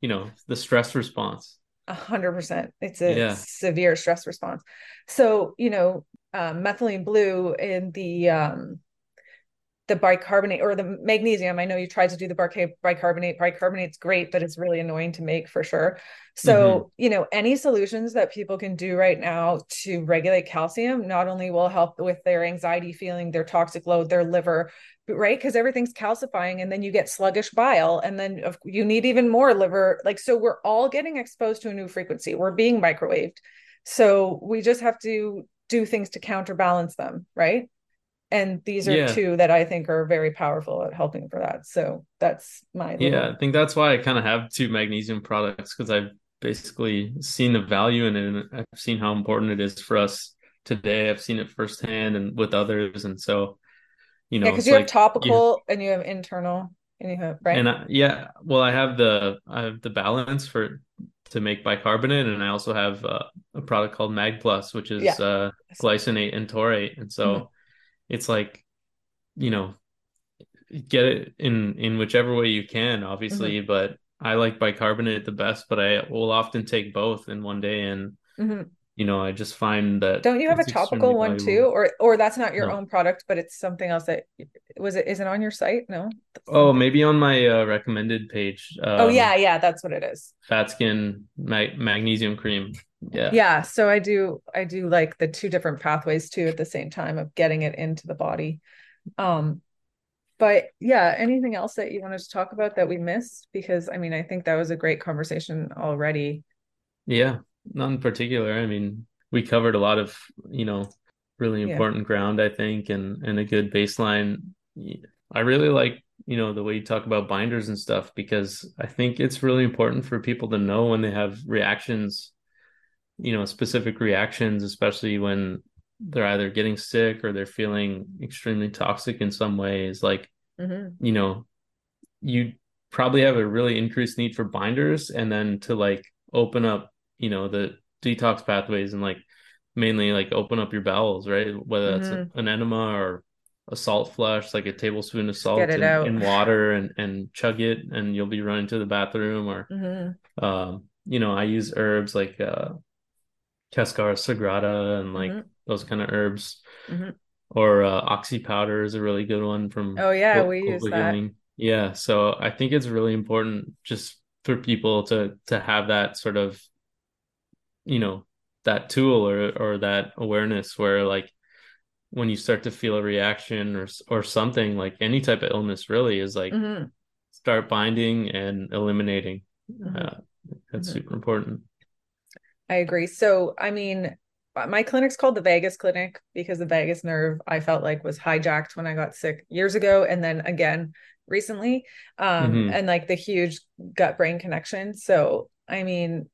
you 0.00 0.08
know, 0.08 0.30
the 0.48 0.56
stress 0.56 0.94
response. 0.94 1.58
A 1.86 1.94
hundred 1.94 2.32
percent. 2.32 2.72
It's 2.80 3.02
a 3.02 3.16
yeah. 3.16 3.34
severe 3.34 3.96
stress 3.96 4.26
response. 4.26 4.62
So, 5.08 5.54
you 5.58 5.70
know, 5.70 6.04
um, 6.32 6.62
methylene 6.62 7.04
blue 7.04 7.54
in 7.54 7.90
the 7.92 8.30
um 8.30 8.80
the 9.90 9.96
bicarbonate 9.96 10.60
or 10.60 10.76
the 10.76 10.84
magnesium. 11.02 11.58
I 11.58 11.64
know 11.64 11.76
you 11.76 11.88
tried 11.88 12.10
to 12.10 12.16
do 12.16 12.28
the 12.28 12.70
bicarbonate. 12.80 13.40
Bicarbonate's 13.40 13.98
great, 13.98 14.30
but 14.30 14.40
it's 14.40 14.56
really 14.56 14.78
annoying 14.78 15.10
to 15.12 15.22
make 15.22 15.48
for 15.48 15.64
sure. 15.64 15.98
So, 16.36 16.54
mm-hmm. 16.54 16.88
you 16.96 17.10
know, 17.10 17.26
any 17.32 17.56
solutions 17.56 18.12
that 18.12 18.32
people 18.32 18.56
can 18.56 18.76
do 18.76 18.94
right 18.94 19.18
now 19.18 19.58
to 19.82 20.04
regulate 20.04 20.46
calcium 20.46 21.08
not 21.08 21.26
only 21.26 21.50
will 21.50 21.68
help 21.68 21.98
with 21.98 22.18
their 22.24 22.44
anxiety 22.44 22.92
feeling, 22.92 23.32
their 23.32 23.42
toxic 23.42 23.84
load, 23.84 24.08
their 24.08 24.22
liver, 24.22 24.70
right? 25.08 25.36
Because 25.36 25.56
everything's 25.56 25.92
calcifying 25.92 26.62
and 26.62 26.70
then 26.70 26.84
you 26.84 26.92
get 26.92 27.08
sluggish 27.08 27.50
bile 27.50 27.98
and 27.98 28.16
then 28.16 28.44
you 28.64 28.84
need 28.84 29.04
even 29.04 29.28
more 29.28 29.52
liver. 29.54 30.00
Like, 30.04 30.20
so 30.20 30.36
we're 30.36 30.60
all 30.64 30.88
getting 30.88 31.16
exposed 31.16 31.62
to 31.62 31.70
a 31.70 31.74
new 31.74 31.88
frequency. 31.88 32.36
We're 32.36 32.52
being 32.52 32.80
microwaved. 32.80 33.38
So 33.84 34.38
we 34.40 34.62
just 34.62 34.82
have 34.82 35.00
to 35.00 35.48
do 35.68 35.84
things 35.84 36.10
to 36.10 36.20
counterbalance 36.20 36.94
them, 36.94 37.26
right? 37.34 37.68
And 38.30 38.62
these 38.64 38.88
are 38.88 38.96
yeah. 38.96 39.06
two 39.06 39.36
that 39.36 39.50
i 39.50 39.64
think 39.64 39.88
are 39.88 40.04
very 40.06 40.30
powerful 40.30 40.84
at 40.84 40.94
helping 40.94 41.28
for 41.28 41.40
that 41.40 41.66
so 41.66 42.04
that's 42.18 42.64
my 42.74 42.92
little... 42.92 43.10
yeah 43.10 43.30
i 43.30 43.36
think 43.36 43.52
that's 43.52 43.74
why 43.74 43.92
i 43.92 43.98
kind 43.98 44.18
of 44.18 44.24
have 44.24 44.48
two 44.50 44.68
magnesium 44.68 45.20
products 45.20 45.74
because 45.74 45.90
i've 45.90 46.10
basically 46.40 47.12
seen 47.20 47.52
the 47.52 47.60
value 47.60 48.06
in 48.06 48.16
it 48.16 48.24
and 48.24 48.44
i've 48.52 48.78
seen 48.78 48.98
how 48.98 49.12
important 49.12 49.50
it 49.50 49.60
is 49.60 49.80
for 49.80 49.96
us 49.96 50.34
today 50.64 51.10
i've 51.10 51.20
seen 51.20 51.38
it 51.38 51.50
firsthand 51.50 52.16
and 52.16 52.38
with 52.38 52.54
others 52.54 53.04
and 53.04 53.20
so 53.20 53.58
you 54.30 54.38
know 54.38 54.50
because 54.50 54.66
yeah, 54.66 54.74
you 54.74 54.78
like, 54.78 54.90
have 54.90 54.90
topical 54.90 55.60
and 55.68 55.82
you 55.82 55.90
have 55.90 56.02
internal 56.02 56.70
and 57.00 57.10
you 57.10 57.16
have 57.16 57.38
right 57.42 57.58
and 57.58 57.68
I, 57.68 57.84
yeah 57.88 58.28
well 58.42 58.62
i 58.62 58.70
have 58.70 58.96
the 58.96 59.38
i 59.46 59.62
have 59.62 59.80
the 59.82 59.90
balance 59.90 60.46
for 60.46 60.80
to 61.30 61.40
make 61.40 61.62
bicarbonate 61.62 62.26
and 62.26 62.42
i 62.42 62.48
also 62.48 62.74
have 62.74 63.04
uh, 63.04 63.24
a 63.54 63.60
product 63.60 63.94
called 63.94 64.12
mag 64.12 64.40
plus 64.40 64.72
which 64.72 64.90
is 64.90 65.02
yeah. 65.02 65.14
uh, 65.14 65.50
glycinate 65.80 66.34
and 66.34 66.48
taurate 66.48 66.92
and 66.96 67.12
so 67.12 67.26
mm-hmm 67.26 67.44
it's 68.10 68.28
like 68.28 68.62
you 69.36 69.50
know 69.50 69.74
get 70.88 71.04
it 71.04 71.34
in 71.38 71.78
in 71.78 71.96
whichever 71.96 72.34
way 72.34 72.48
you 72.48 72.66
can 72.66 73.02
obviously 73.02 73.58
mm-hmm. 73.58 73.66
but 73.66 73.96
i 74.20 74.34
like 74.34 74.58
bicarbonate 74.58 75.24
the 75.24 75.32
best 75.32 75.66
but 75.68 75.80
i 75.80 76.02
will 76.10 76.30
often 76.30 76.66
take 76.66 76.92
both 76.92 77.28
in 77.28 77.42
one 77.42 77.60
day 77.60 77.82
and 77.82 78.12
mm-hmm. 78.38 78.62
You 78.96 79.06
know 79.06 79.20
i 79.20 79.32
just 79.32 79.56
find 79.56 80.02
that 80.02 80.22
don't 80.22 80.40
you 80.40 80.48
have 80.48 80.58
a 80.58 80.64
topical 80.64 81.16
one 81.16 81.38
too? 81.38 81.60
Or 81.60 81.90
or 82.00 82.16
that's 82.16 82.36
not 82.36 82.54
your 82.54 82.68
no. 82.68 82.74
own 82.74 82.86
product 82.86 83.24
but 83.28 83.38
it's 83.38 83.58
something 83.58 83.88
else 83.88 84.04
that 84.04 84.24
was 84.76 84.96
it 84.96 85.06
is 85.06 85.20
it 85.20 85.26
on 85.26 85.40
your 85.40 85.50
site? 85.50 85.88
No? 85.88 86.10
Oh 86.48 86.72
maybe 86.72 87.02
on 87.02 87.18
my 87.18 87.46
uh, 87.46 87.64
recommended 87.64 88.28
page 88.28 88.76
um, 88.82 89.00
oh 89.00 89.08
yeah 89.08 89.34
yeah 89.36 89.58
that's 89.58 89.82
what 89.82 89.92
it 89.92 90.02
is. 90.02 90.34
Fat 90.48 90.70
skin 90.70 91.24
magnesium 91.36 92.36
cream. 92.36 92.72
Yeah. 93.10 93.30
Yeah 93.32 93.62
so 93.62 93.88
i 93.88 93.98
do 93.98 94.42
i 94.54 94.64
do 94.64 94.88
like 94.88 95.16
the 95.18 95.28
two 95.28 95.48
different 95.48 95.80
pathways 95.80 96.28
too 96.28 96.48
at 96.48 96.56
the 96.56 96.64
same 96.64 96.90
time 96.90 97.16
of 97.18 97.34
getting 97.34 97.62
it 97.62 97.76
into 97.76 98.06
the 98.06 98.14
body. 98.14 98.60
Um 99.16 99.62
but 100.38 100.64
yeah 100.80 101.14
anything 101.16 101.54
else 101.54 101.74
that 101.74 101.92
you 101.92 102.02
wanted 102.02 102.18
to 102.18 102.28
talk 102.28 102.52
about 102.52 102.76
that 102.76 102.88
we 102.88 102.98
missed? 102.98 103.48
Because 103.52 103.88
i 103.88 103.96
mean 103.96 104.12
i 104.12 104.22
think 104.22 104.44
that 104.44 104.56
was 104.56 104.70
a 104.70 104.76
great 104.76 105.00
conversation 105.00 105.70
already. 105.76 106.42
Yeah 107.06 107.38
none 107.72 107.94
in 107.94 108.00
particular 108.00 108.52
i 108.52 108.66
mean 108.66 109.06
we 109.30 109.42
covered 109.42 109.74
a 109.74 109.80
lot 109.80 109.98
of 109.98 110.16
you 110.50 110.64
know 110.64 110.88
really 111.38 111.62
important 111.62 112.02
yeah. 112.02 112.06
ground 112.06 112.40
i 112.40 112.48
think 112.48 112.88
and 112.90 113.22
and 113.22 113.38
a 113.38 113.44
good 113.44 113.72
baseline 113.72 114.38
i 115.32 115.40
really 115.40 115.68
like 115.68 116.02
you 116.26 116.36
know 116.36 116.52
the 116.52 116.62
way 116.62 116.74
you 116.74 116.84
talk 116.84 117.06
about 117.06 117.28
binders 117.28 117.68
and 117.68 117.78
stuff 117.78 118.14
because 118.14 118.72
i 118.78 118.86
think 118.86 119.20
it's 119.20 119.42
really 119.42 119.64
important 119.64 120.04
for 120.04 120.20
people 120.20 120.48
to 120.48 120.58
know 120.58 120.86
when 120.86 121.00
they 121.00 121.10
have 121.10 121.38
reactions 121.46 122.32
you 123.18 123.32
know 123.32 123.44
specific 123.44 124.00
reactions 124.00 124.62
especially 124.62 125.18
when 125.18 125.62
they're 126.00 126.26
either 126.26 126.50
getting 126.50 126.76
sick 126.76 127.24
or 127.24 127.32
they're 127.32 127.46
feeling 127.46 128.06
extremely 128.22 128.68
toxic 128.68 129.20
in 129.20 129.30
some 129.30 129.56
ways 129.56 130.02
like 130.02 130.30
mm-hmm. 130.60 131.04
you 131.04 131.12
know 131.12 131.46
you 132.22 132.52
probably 132.90 133.22
have 133.22 133.36
a 133.36 133.46
really 133.46 133.78
increased 133.78 134.18
need 134.18 134.34
for 134.34 134.44
binders 134.44 135.10
and 135.10 135.30
then 135.30 135.60
to 135.60 135.74
like 135.74 136.04
open 136.32 136.64
up 136.64 136.90
you 137.20 137.30
know 137.30 137.48
the 137.48 137.76
detox 138.02 138.44
pathways 138.44 138.92
and 138.92 139.02
like 139.02 139.18
mainly 139.76 140.10
like 140.10 140.32
open 140.32 140.58
up 140.58 140.72
your 140.72 140.82
bowels 140.82 141.28
right 141.28 141.54
whether 141.66 141.98
that's 141.98 142.10
mm-hmm. 142.10 142.38
an 142.38 142.48
enema 142.48 142.94
or 142.94 143.22
a 143.68 143.76
salt 143.76 144.14
flush 144.14 144.52
like 144.52 144.66
a 144.66 144.72
tablespoon 144.72 145.28
of 145.28 145.36
salt 145.36 145.60
in, 145.60 146.16
in, 146.16 146.20
water 146.20 146.72
and 146.72 146.92
and 146.96 147.32
chug 147.32 147.60
it 147.60 147.78
and 147.92 148.16
you'll 148.16 148.26
be 148.26 148.40
running 148.40 148.66
to 148.66 148.78
the 148.78 148.86
bathroom 148.86 149.46
or 149.46 149.68
mm-hmm. 149.70 150.44
um, 150.44 150.84
you 151.06 151.20
know 151.20 151.32
i 151.32 151.44
use 151.44 151.72
herbs 151.76 152.14
like 152.14 152.40
uh 152.40 152.70
cascara 153.72 154.14
sagrada 154.14 155.00
and 155.00 155.14
like 155.14 155.30
mm-hmm. 155.30 155.48
those 155.66 155.84
kind 155.84 156.02
of 156.02 156.08
herbs 156.10 156.60
mm-hmm. 156.88 157.10
or 157.50 157.84
uh, 157.84 158.00
oxy 158.00 158.40
powder 158.40 158.82
is 158.82 158.94
a 158.94 159.00
really 159.00 159.24
good 159.24 159.44
one 159.44 159.70
from 159.70 159.96
oh 159.98 160.10
yeah 160.10 160.42
we 160.42 160.62
use 160.62 160.82
that 160.82 161.30
yeah 161.56 161.92
so 161.92 162.34
i 162.40 162.50
think 162.50 162.72
it's 162.72 162.86
really 162.86 163.14
important 163.14 163.72
just 163.84 164.16
for 164.44 164.56
people 164.56 165.04
to 165.04 165.38
to 165.46 165.60
have 165.60 165.88
that 165.88 166.16
sort 166.16 166.36
of 166.36 166.60
you 167.84 167.98
know 167.98 168.24
that 168.64 168.90
tool 168.90 169.28
or 169.28 169.50
or 169.50 169.78
that 169.78 170.12
awareness 170.16 170.78
where 170.78 171.04
like 171.04 171.30
when 172.10 172.28
you 172.28 172.36
start 172.36 172.64
to 172.64 172.70
feel 172.70 172.96
a 172.96 173.02
reaction 173.02 173.76
or 173.76 173.88
or 174.08 174.22
something 174.22 174.76
like 174.76 174.96
any 175.00 175.20
type 175.20 175.42
of 175.42 175.50
illness 175.50 175.88
really 175.88 176.18
is 176.18 176.36
like 176.36 176.52
mm-hmm. 176.52 176.84
start 177.30 177.68
binding 177.68 178.30
and 178.30 178.72
eliminating 178.72 179.42
mm-hmm. 179.70 179.96
uh, 179.96 180.14
that's 180.72 180.88
mm-hmm. 180.88 180.98
super 180.98 181.14
important 181.14 181.60
i 182.68 182.74
agree 182.74 183.06
so 183.06 183.54
i 183.58 183.70
mean 183.70 184.16
my 184.68 184.82
clinic's 184.82 185.16
called 185.16 185.36
the 185.36 185.40
vagus 185.40 185.76
clinic 185.76 186.20
because 186.34 186.58
the 186.58 186.66
vagus 186.66 187.04
nerve 187.04 187.40
i 187.46 187.60
felt 187.60 187.82
like 187.82 188.04
was 188.04 188.18
hijacked 188.18 188.76
when 188.76 188.86
i 188.86 188.94
got 188.94 189.14
sick 189.14 189.46
years 189.48 189.74
ago 189.74 190.04
and 190.04 190.22
then 190.22 190.40
again 190.40 190.92
recently 191.28 191.84
um 192.18 192.52
mm-hmm. 192.52 192.72
and 192.72 192.86
like 192.86 193.06
the 193.06 193.14
huge 193.14 193.60
gut 193.94 194.18
brain 194.18 194.38
connection 194.38 194.92
so 194.92 195.48
i 195.68 195.82
mean 195.84 196.28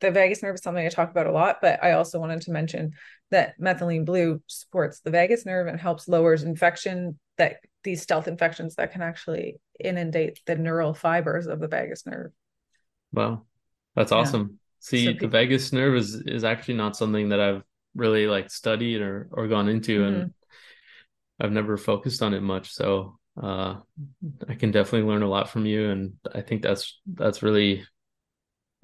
the 0.00 0.10
vagus 0.10 0.42
nerve 0.42 0.54
is 0.54 0.62
something 0.62 0.84
I 0.84 0.90
talk 0.90 1.10
about 1.10 1.26
a 1.26 1.32
lot, 1.32 1.58
but 1.60 1.82
I 1.82 1.92
also 1.92 2.20
wanted 2.20 2.42
to 2.42 2.52
mention 2.52 2.92
that 3.30 3.58
methylene 3.60 4.04
blue 4.04 4.42
supports 4.46 5.00
the 5.00 5.10
vagus 5.10 5.44
nerve 5.44 5.66
and 5.66 5.80
helps 5.80 6.08
lowers 6.08 6.42
infection 6.42 7.18
that 7.36 7.56
these 7.84 8.02
stealth 8.02 8.28
infections 8.28 8.76
that 8.76 8.92
can 8.92 9.02
actually 9.02 9.60
inundate 9.78 10.40
the 10.46 10.56
neural 10.56 10.94
fibers 10.94 11.46
of 11.46 11.60
the 11.60 11.68
vagus 11.68 12.06
nerve. 12.06 12.32
Wow. 13.12 13.44
That's 13.94 14.12
awesome. 14.12 14.50
Yeah. 14.50 14.56
See, 14.80 15.04
so 15.06 15.12
people, 15.12 15.28
the 15.28 15.32
vagus 15.32 15.72
nerve 15.72 15.96
is 15.96 16.14
is 16.14 16.44
actually 16.44 16.74
not 16.74 16.96
something 16.96 17.30
that 17.30 17.40
I've 17.40 17.62
really 17.94 18.26
like 18.26 18.50
studied 18.50 19.00
or 19.00 19.28
or 19.32 19.48
gone 19.48 19.68
into 19.68 20.00
mm-hmm. 20.00 20.14
and 20.14 20.34
I've 21.40 21.52
never 21.52 21.76
focused 21.76 22.22
on 22.22 22.34
it 22.34 22.42
much. 22.42 22.72
So 22.72 23.18
uh 23.40 23.76
I 24.48 24.54
can 24.54 24.70
definitely 24.70 25.08
learn 25.08 25.22
a 25.22 25.28
lot 25.28 25.48
from 25.50 25.66
you 25.66 25.90
and 25.90 26.14
I 26.32 26.42
think 26.42 26.62
that's 26.62 27.00
that's 27.06 27.42
really 27.42 27.84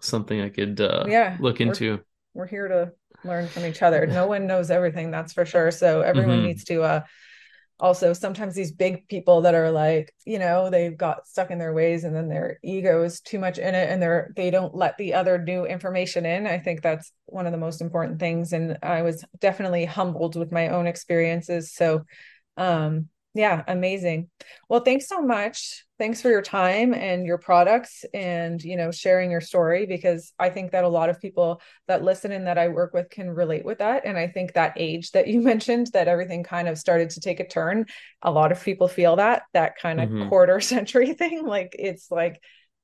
something 0.01 0.40
I 0.40 0.49
could 0.49 0.80
uh, 0.80 1.05
yeah 1.09 1.36
look 1.40 1.61
into. 1.61 1.92
We're, 2.34 2.42
we're, 2.42 2.47
here 2.47 2.68
to 2.68 2.92
learn 3.24 3.49
from 3.49 3.64
each 3.64 3.82
other. 3.82 4.07
No 4.07 4.26
one 4.26 4.47
knows 4.47 4.70
everything, 4.70 5.11
that's 5.11 5.32
for 5.32 5.45
sure. 5.45 5.70
So 5.70 6.03
everyone 6.03 6.38
mm-hmm. 6.38 6.47
needs 6.47 6.64
to 6.64 6.82
uh 6.82 7.01
also 7.80 8.12
sometimes 8.12 8.55
these 8.55 8.70
big 8.70 9.09
people 9.09 9.42
that 9.42 9.55
are 9.55 9.70
like 9.70 10.14
you 10.24 10.38
know 10.38 10.70
they've 10.70 10.97
got 10.97 11.26
stuck 11.26 11.51
in 11.51 11.59
their 11.59 11.72
ways 11.72 12.05
and 12.05 12.14
then 12.14 12.28
their 12.28 12.59
ego 12.62 13.03
is 13.03 13.20
too 13.20 13.38
much 13.38 13.59
in 13.59 13.74
it 13.74 13.90
and 13.90 14.01
they're 14.01 14.32
they 14.36 14.51
don't 14.51 14.76
let 14.76 14.97
the 14.97 15.14
other 15.14 15.38
new 15.38 15.66
information 15.66 16.24
in 16.24 16.47
i 16.47 16.59
think 16.59 16.82
that's 16.82 17.11
one 17.26 17.47
of 17.47 17.53
the 17.53 17.59
most 17.59 17.80
important 17.80 18.20
things 18.20 18.53
and 18.53 18.78
i 18.82 19.03
was 19.03 19.24
definitely 19.40 19.84
humbled 19.84 20.36
with 20.36 20.53
my 20.53 20.68
own 20.68 20.86
experiences 20.86 21.72
so 21.74 22.05
um 22.57 23.09
yeah, 23.37 23.64
amazing. 23.66 24.30
Well, 24.68 24.80
thanks 24.80 25.09
so 25.09 25.20
much. 25.20 25.85
Thanks 25.99 26.22
for 26.22 26.28
your 26.28 26.41
time 26.41 26.95
and 26.95 27.26
your 27.26 27.37
products 27.37 28.05
and, 28.14 28.62
you 28.62 28.76
know, 28.76 28.93
sharing 28.93 29.28
your 29.28 29.41
story 29.41 29.87
because 29.87 30.32
I 30.39 30.51
think 30.51 30.70
that 30.70 30.85
a 30.85 30.89
lot 30.89 31.09
of 31.09 31.20
people 31.20 31.61
that 31.89 32.05
listen 32.05 32.30
and 32.30 32.47
that 32.47 32.59
I 32.59 32.68
work 32.68 32.95
with 32.95 33.11
can 33.11 33.28
relate 33.28 33.64
with 33.64 33.78
that. 33.78 34.05
And 34.05 34.16
I 34.16 34.28
think 34.28 34.53
that 34.53 34.74
age 34.76 35.11
that 35.12 35.26
you 35.26 35.41
mentioned 35.43 35.89
that 35.95 36.07
everything 36.07 36.45
kind 36.45 36.68
of 36.68 36.78
started 36.78 37.11
to 37.11 37.20
take 37.20 37.41
a 37.41 37.49
turn, 37.49 37.87
a 38.22 38.30
lot 38.30 38.53
of 38.53 38.62
people 38.62 38.87
feel 38.87 39.16
that 39.16 39.43
that 39.53 39.78
kind 39.78 40.01
of 40.01 40.09
mm-hmm. 40.09 40.28
quarter 40.28 40.61
century 40.61 41.12
thing 41.14 41.45
like 41.45 41.74
it's 41.76 42.12
like 42.12 42.41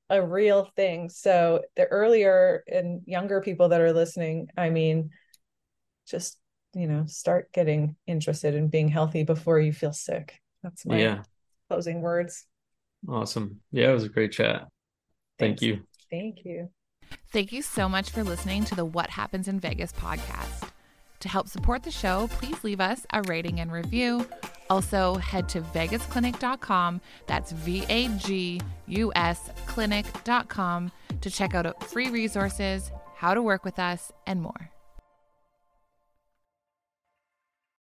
a 0.09 0.21
real 0.21 0.69
thing. 0.75 1.07
So 1.07 1.61
the 1.77 1.85
earlier 1.85 2.65
and 2.67 3.03
younger 3.05 3.39
people 3.39 3.69
that 3.69 3.79
are 3.79 3.93
listening, 3.93 4.49
I 4.57 4.69
mean, 4.69 5.11
just 6.07 6.37
you 6.73 6.87
know 6.87 7.05
start 7.05 7.51
getting 7.53 7.95
interested 8.07 8.55
in 8.55 8.67
being 8.67 8.87
healthy 8.87 9.23
before 9.23 9.59
you 9.59 9.73
feel 9.73 9.93
sick 9.93 10.40
that's 10.63 10.85
my 10.85 10.99
yeah. 10.99 11.23
closing 11.69 12.01
words. 12.01 12.45
Awesome. 13.07 13.61
Yeah, 13.71 13.91
it 13.91 13.93
was 13.93 14.03
a 14.03 14.09
great 14.09 14.31
chat. 14.31 14.67
Thank 15.39 15.61
you. 15.61 15.81
Thank 16.09 16.45
you. 16.45 16.69
Thank 17.31 17.51
you 17.51 17.61
so 17.61 17.89
much 17.89 18.09
for 18.09 18.23
listening 18.23 18.63
to 18.65 18.75
the 18.75 18.85
What 18.85 19.09
Happens 19.09 19.47
in 19.47 19.59
Vagus 19.59 19.91
podcast. 19.91 20.69
To 21.21 21.29
help 21.29 21.47
support 21.47 21.83
the 21.83 21.91
show, 21.91 22.27
please 22.33 22.63
leave 22.63 22.81
us 22.81 23.05
a 23.13 23.21
rating 23.23 23.59
and 23.59 23.71
review. 23.71 24.27
Also, 24.69 25.15
head 25.15 25.47
to 25.49 25.61
vagusclinic.com. 25.61 27.01
That's 27.27 27.51
V 27.51 27.85
A 27.89 28.07
G 28.17 28.61
U 28.87 29.11
S 29.15 29.49
clinic.com 29.67 30.91
to 31.21 31.29
check 31.29 31.53
out 31.53 31.83
free 31.83 32.09
resources, 32.09 32.91
how 33.15 33.33
to 33.33 33.41
work 33.41 33.63
with 33.63 33.79
us, 33.79 34.11
and 34.25 34.41
more. 34.41 34.71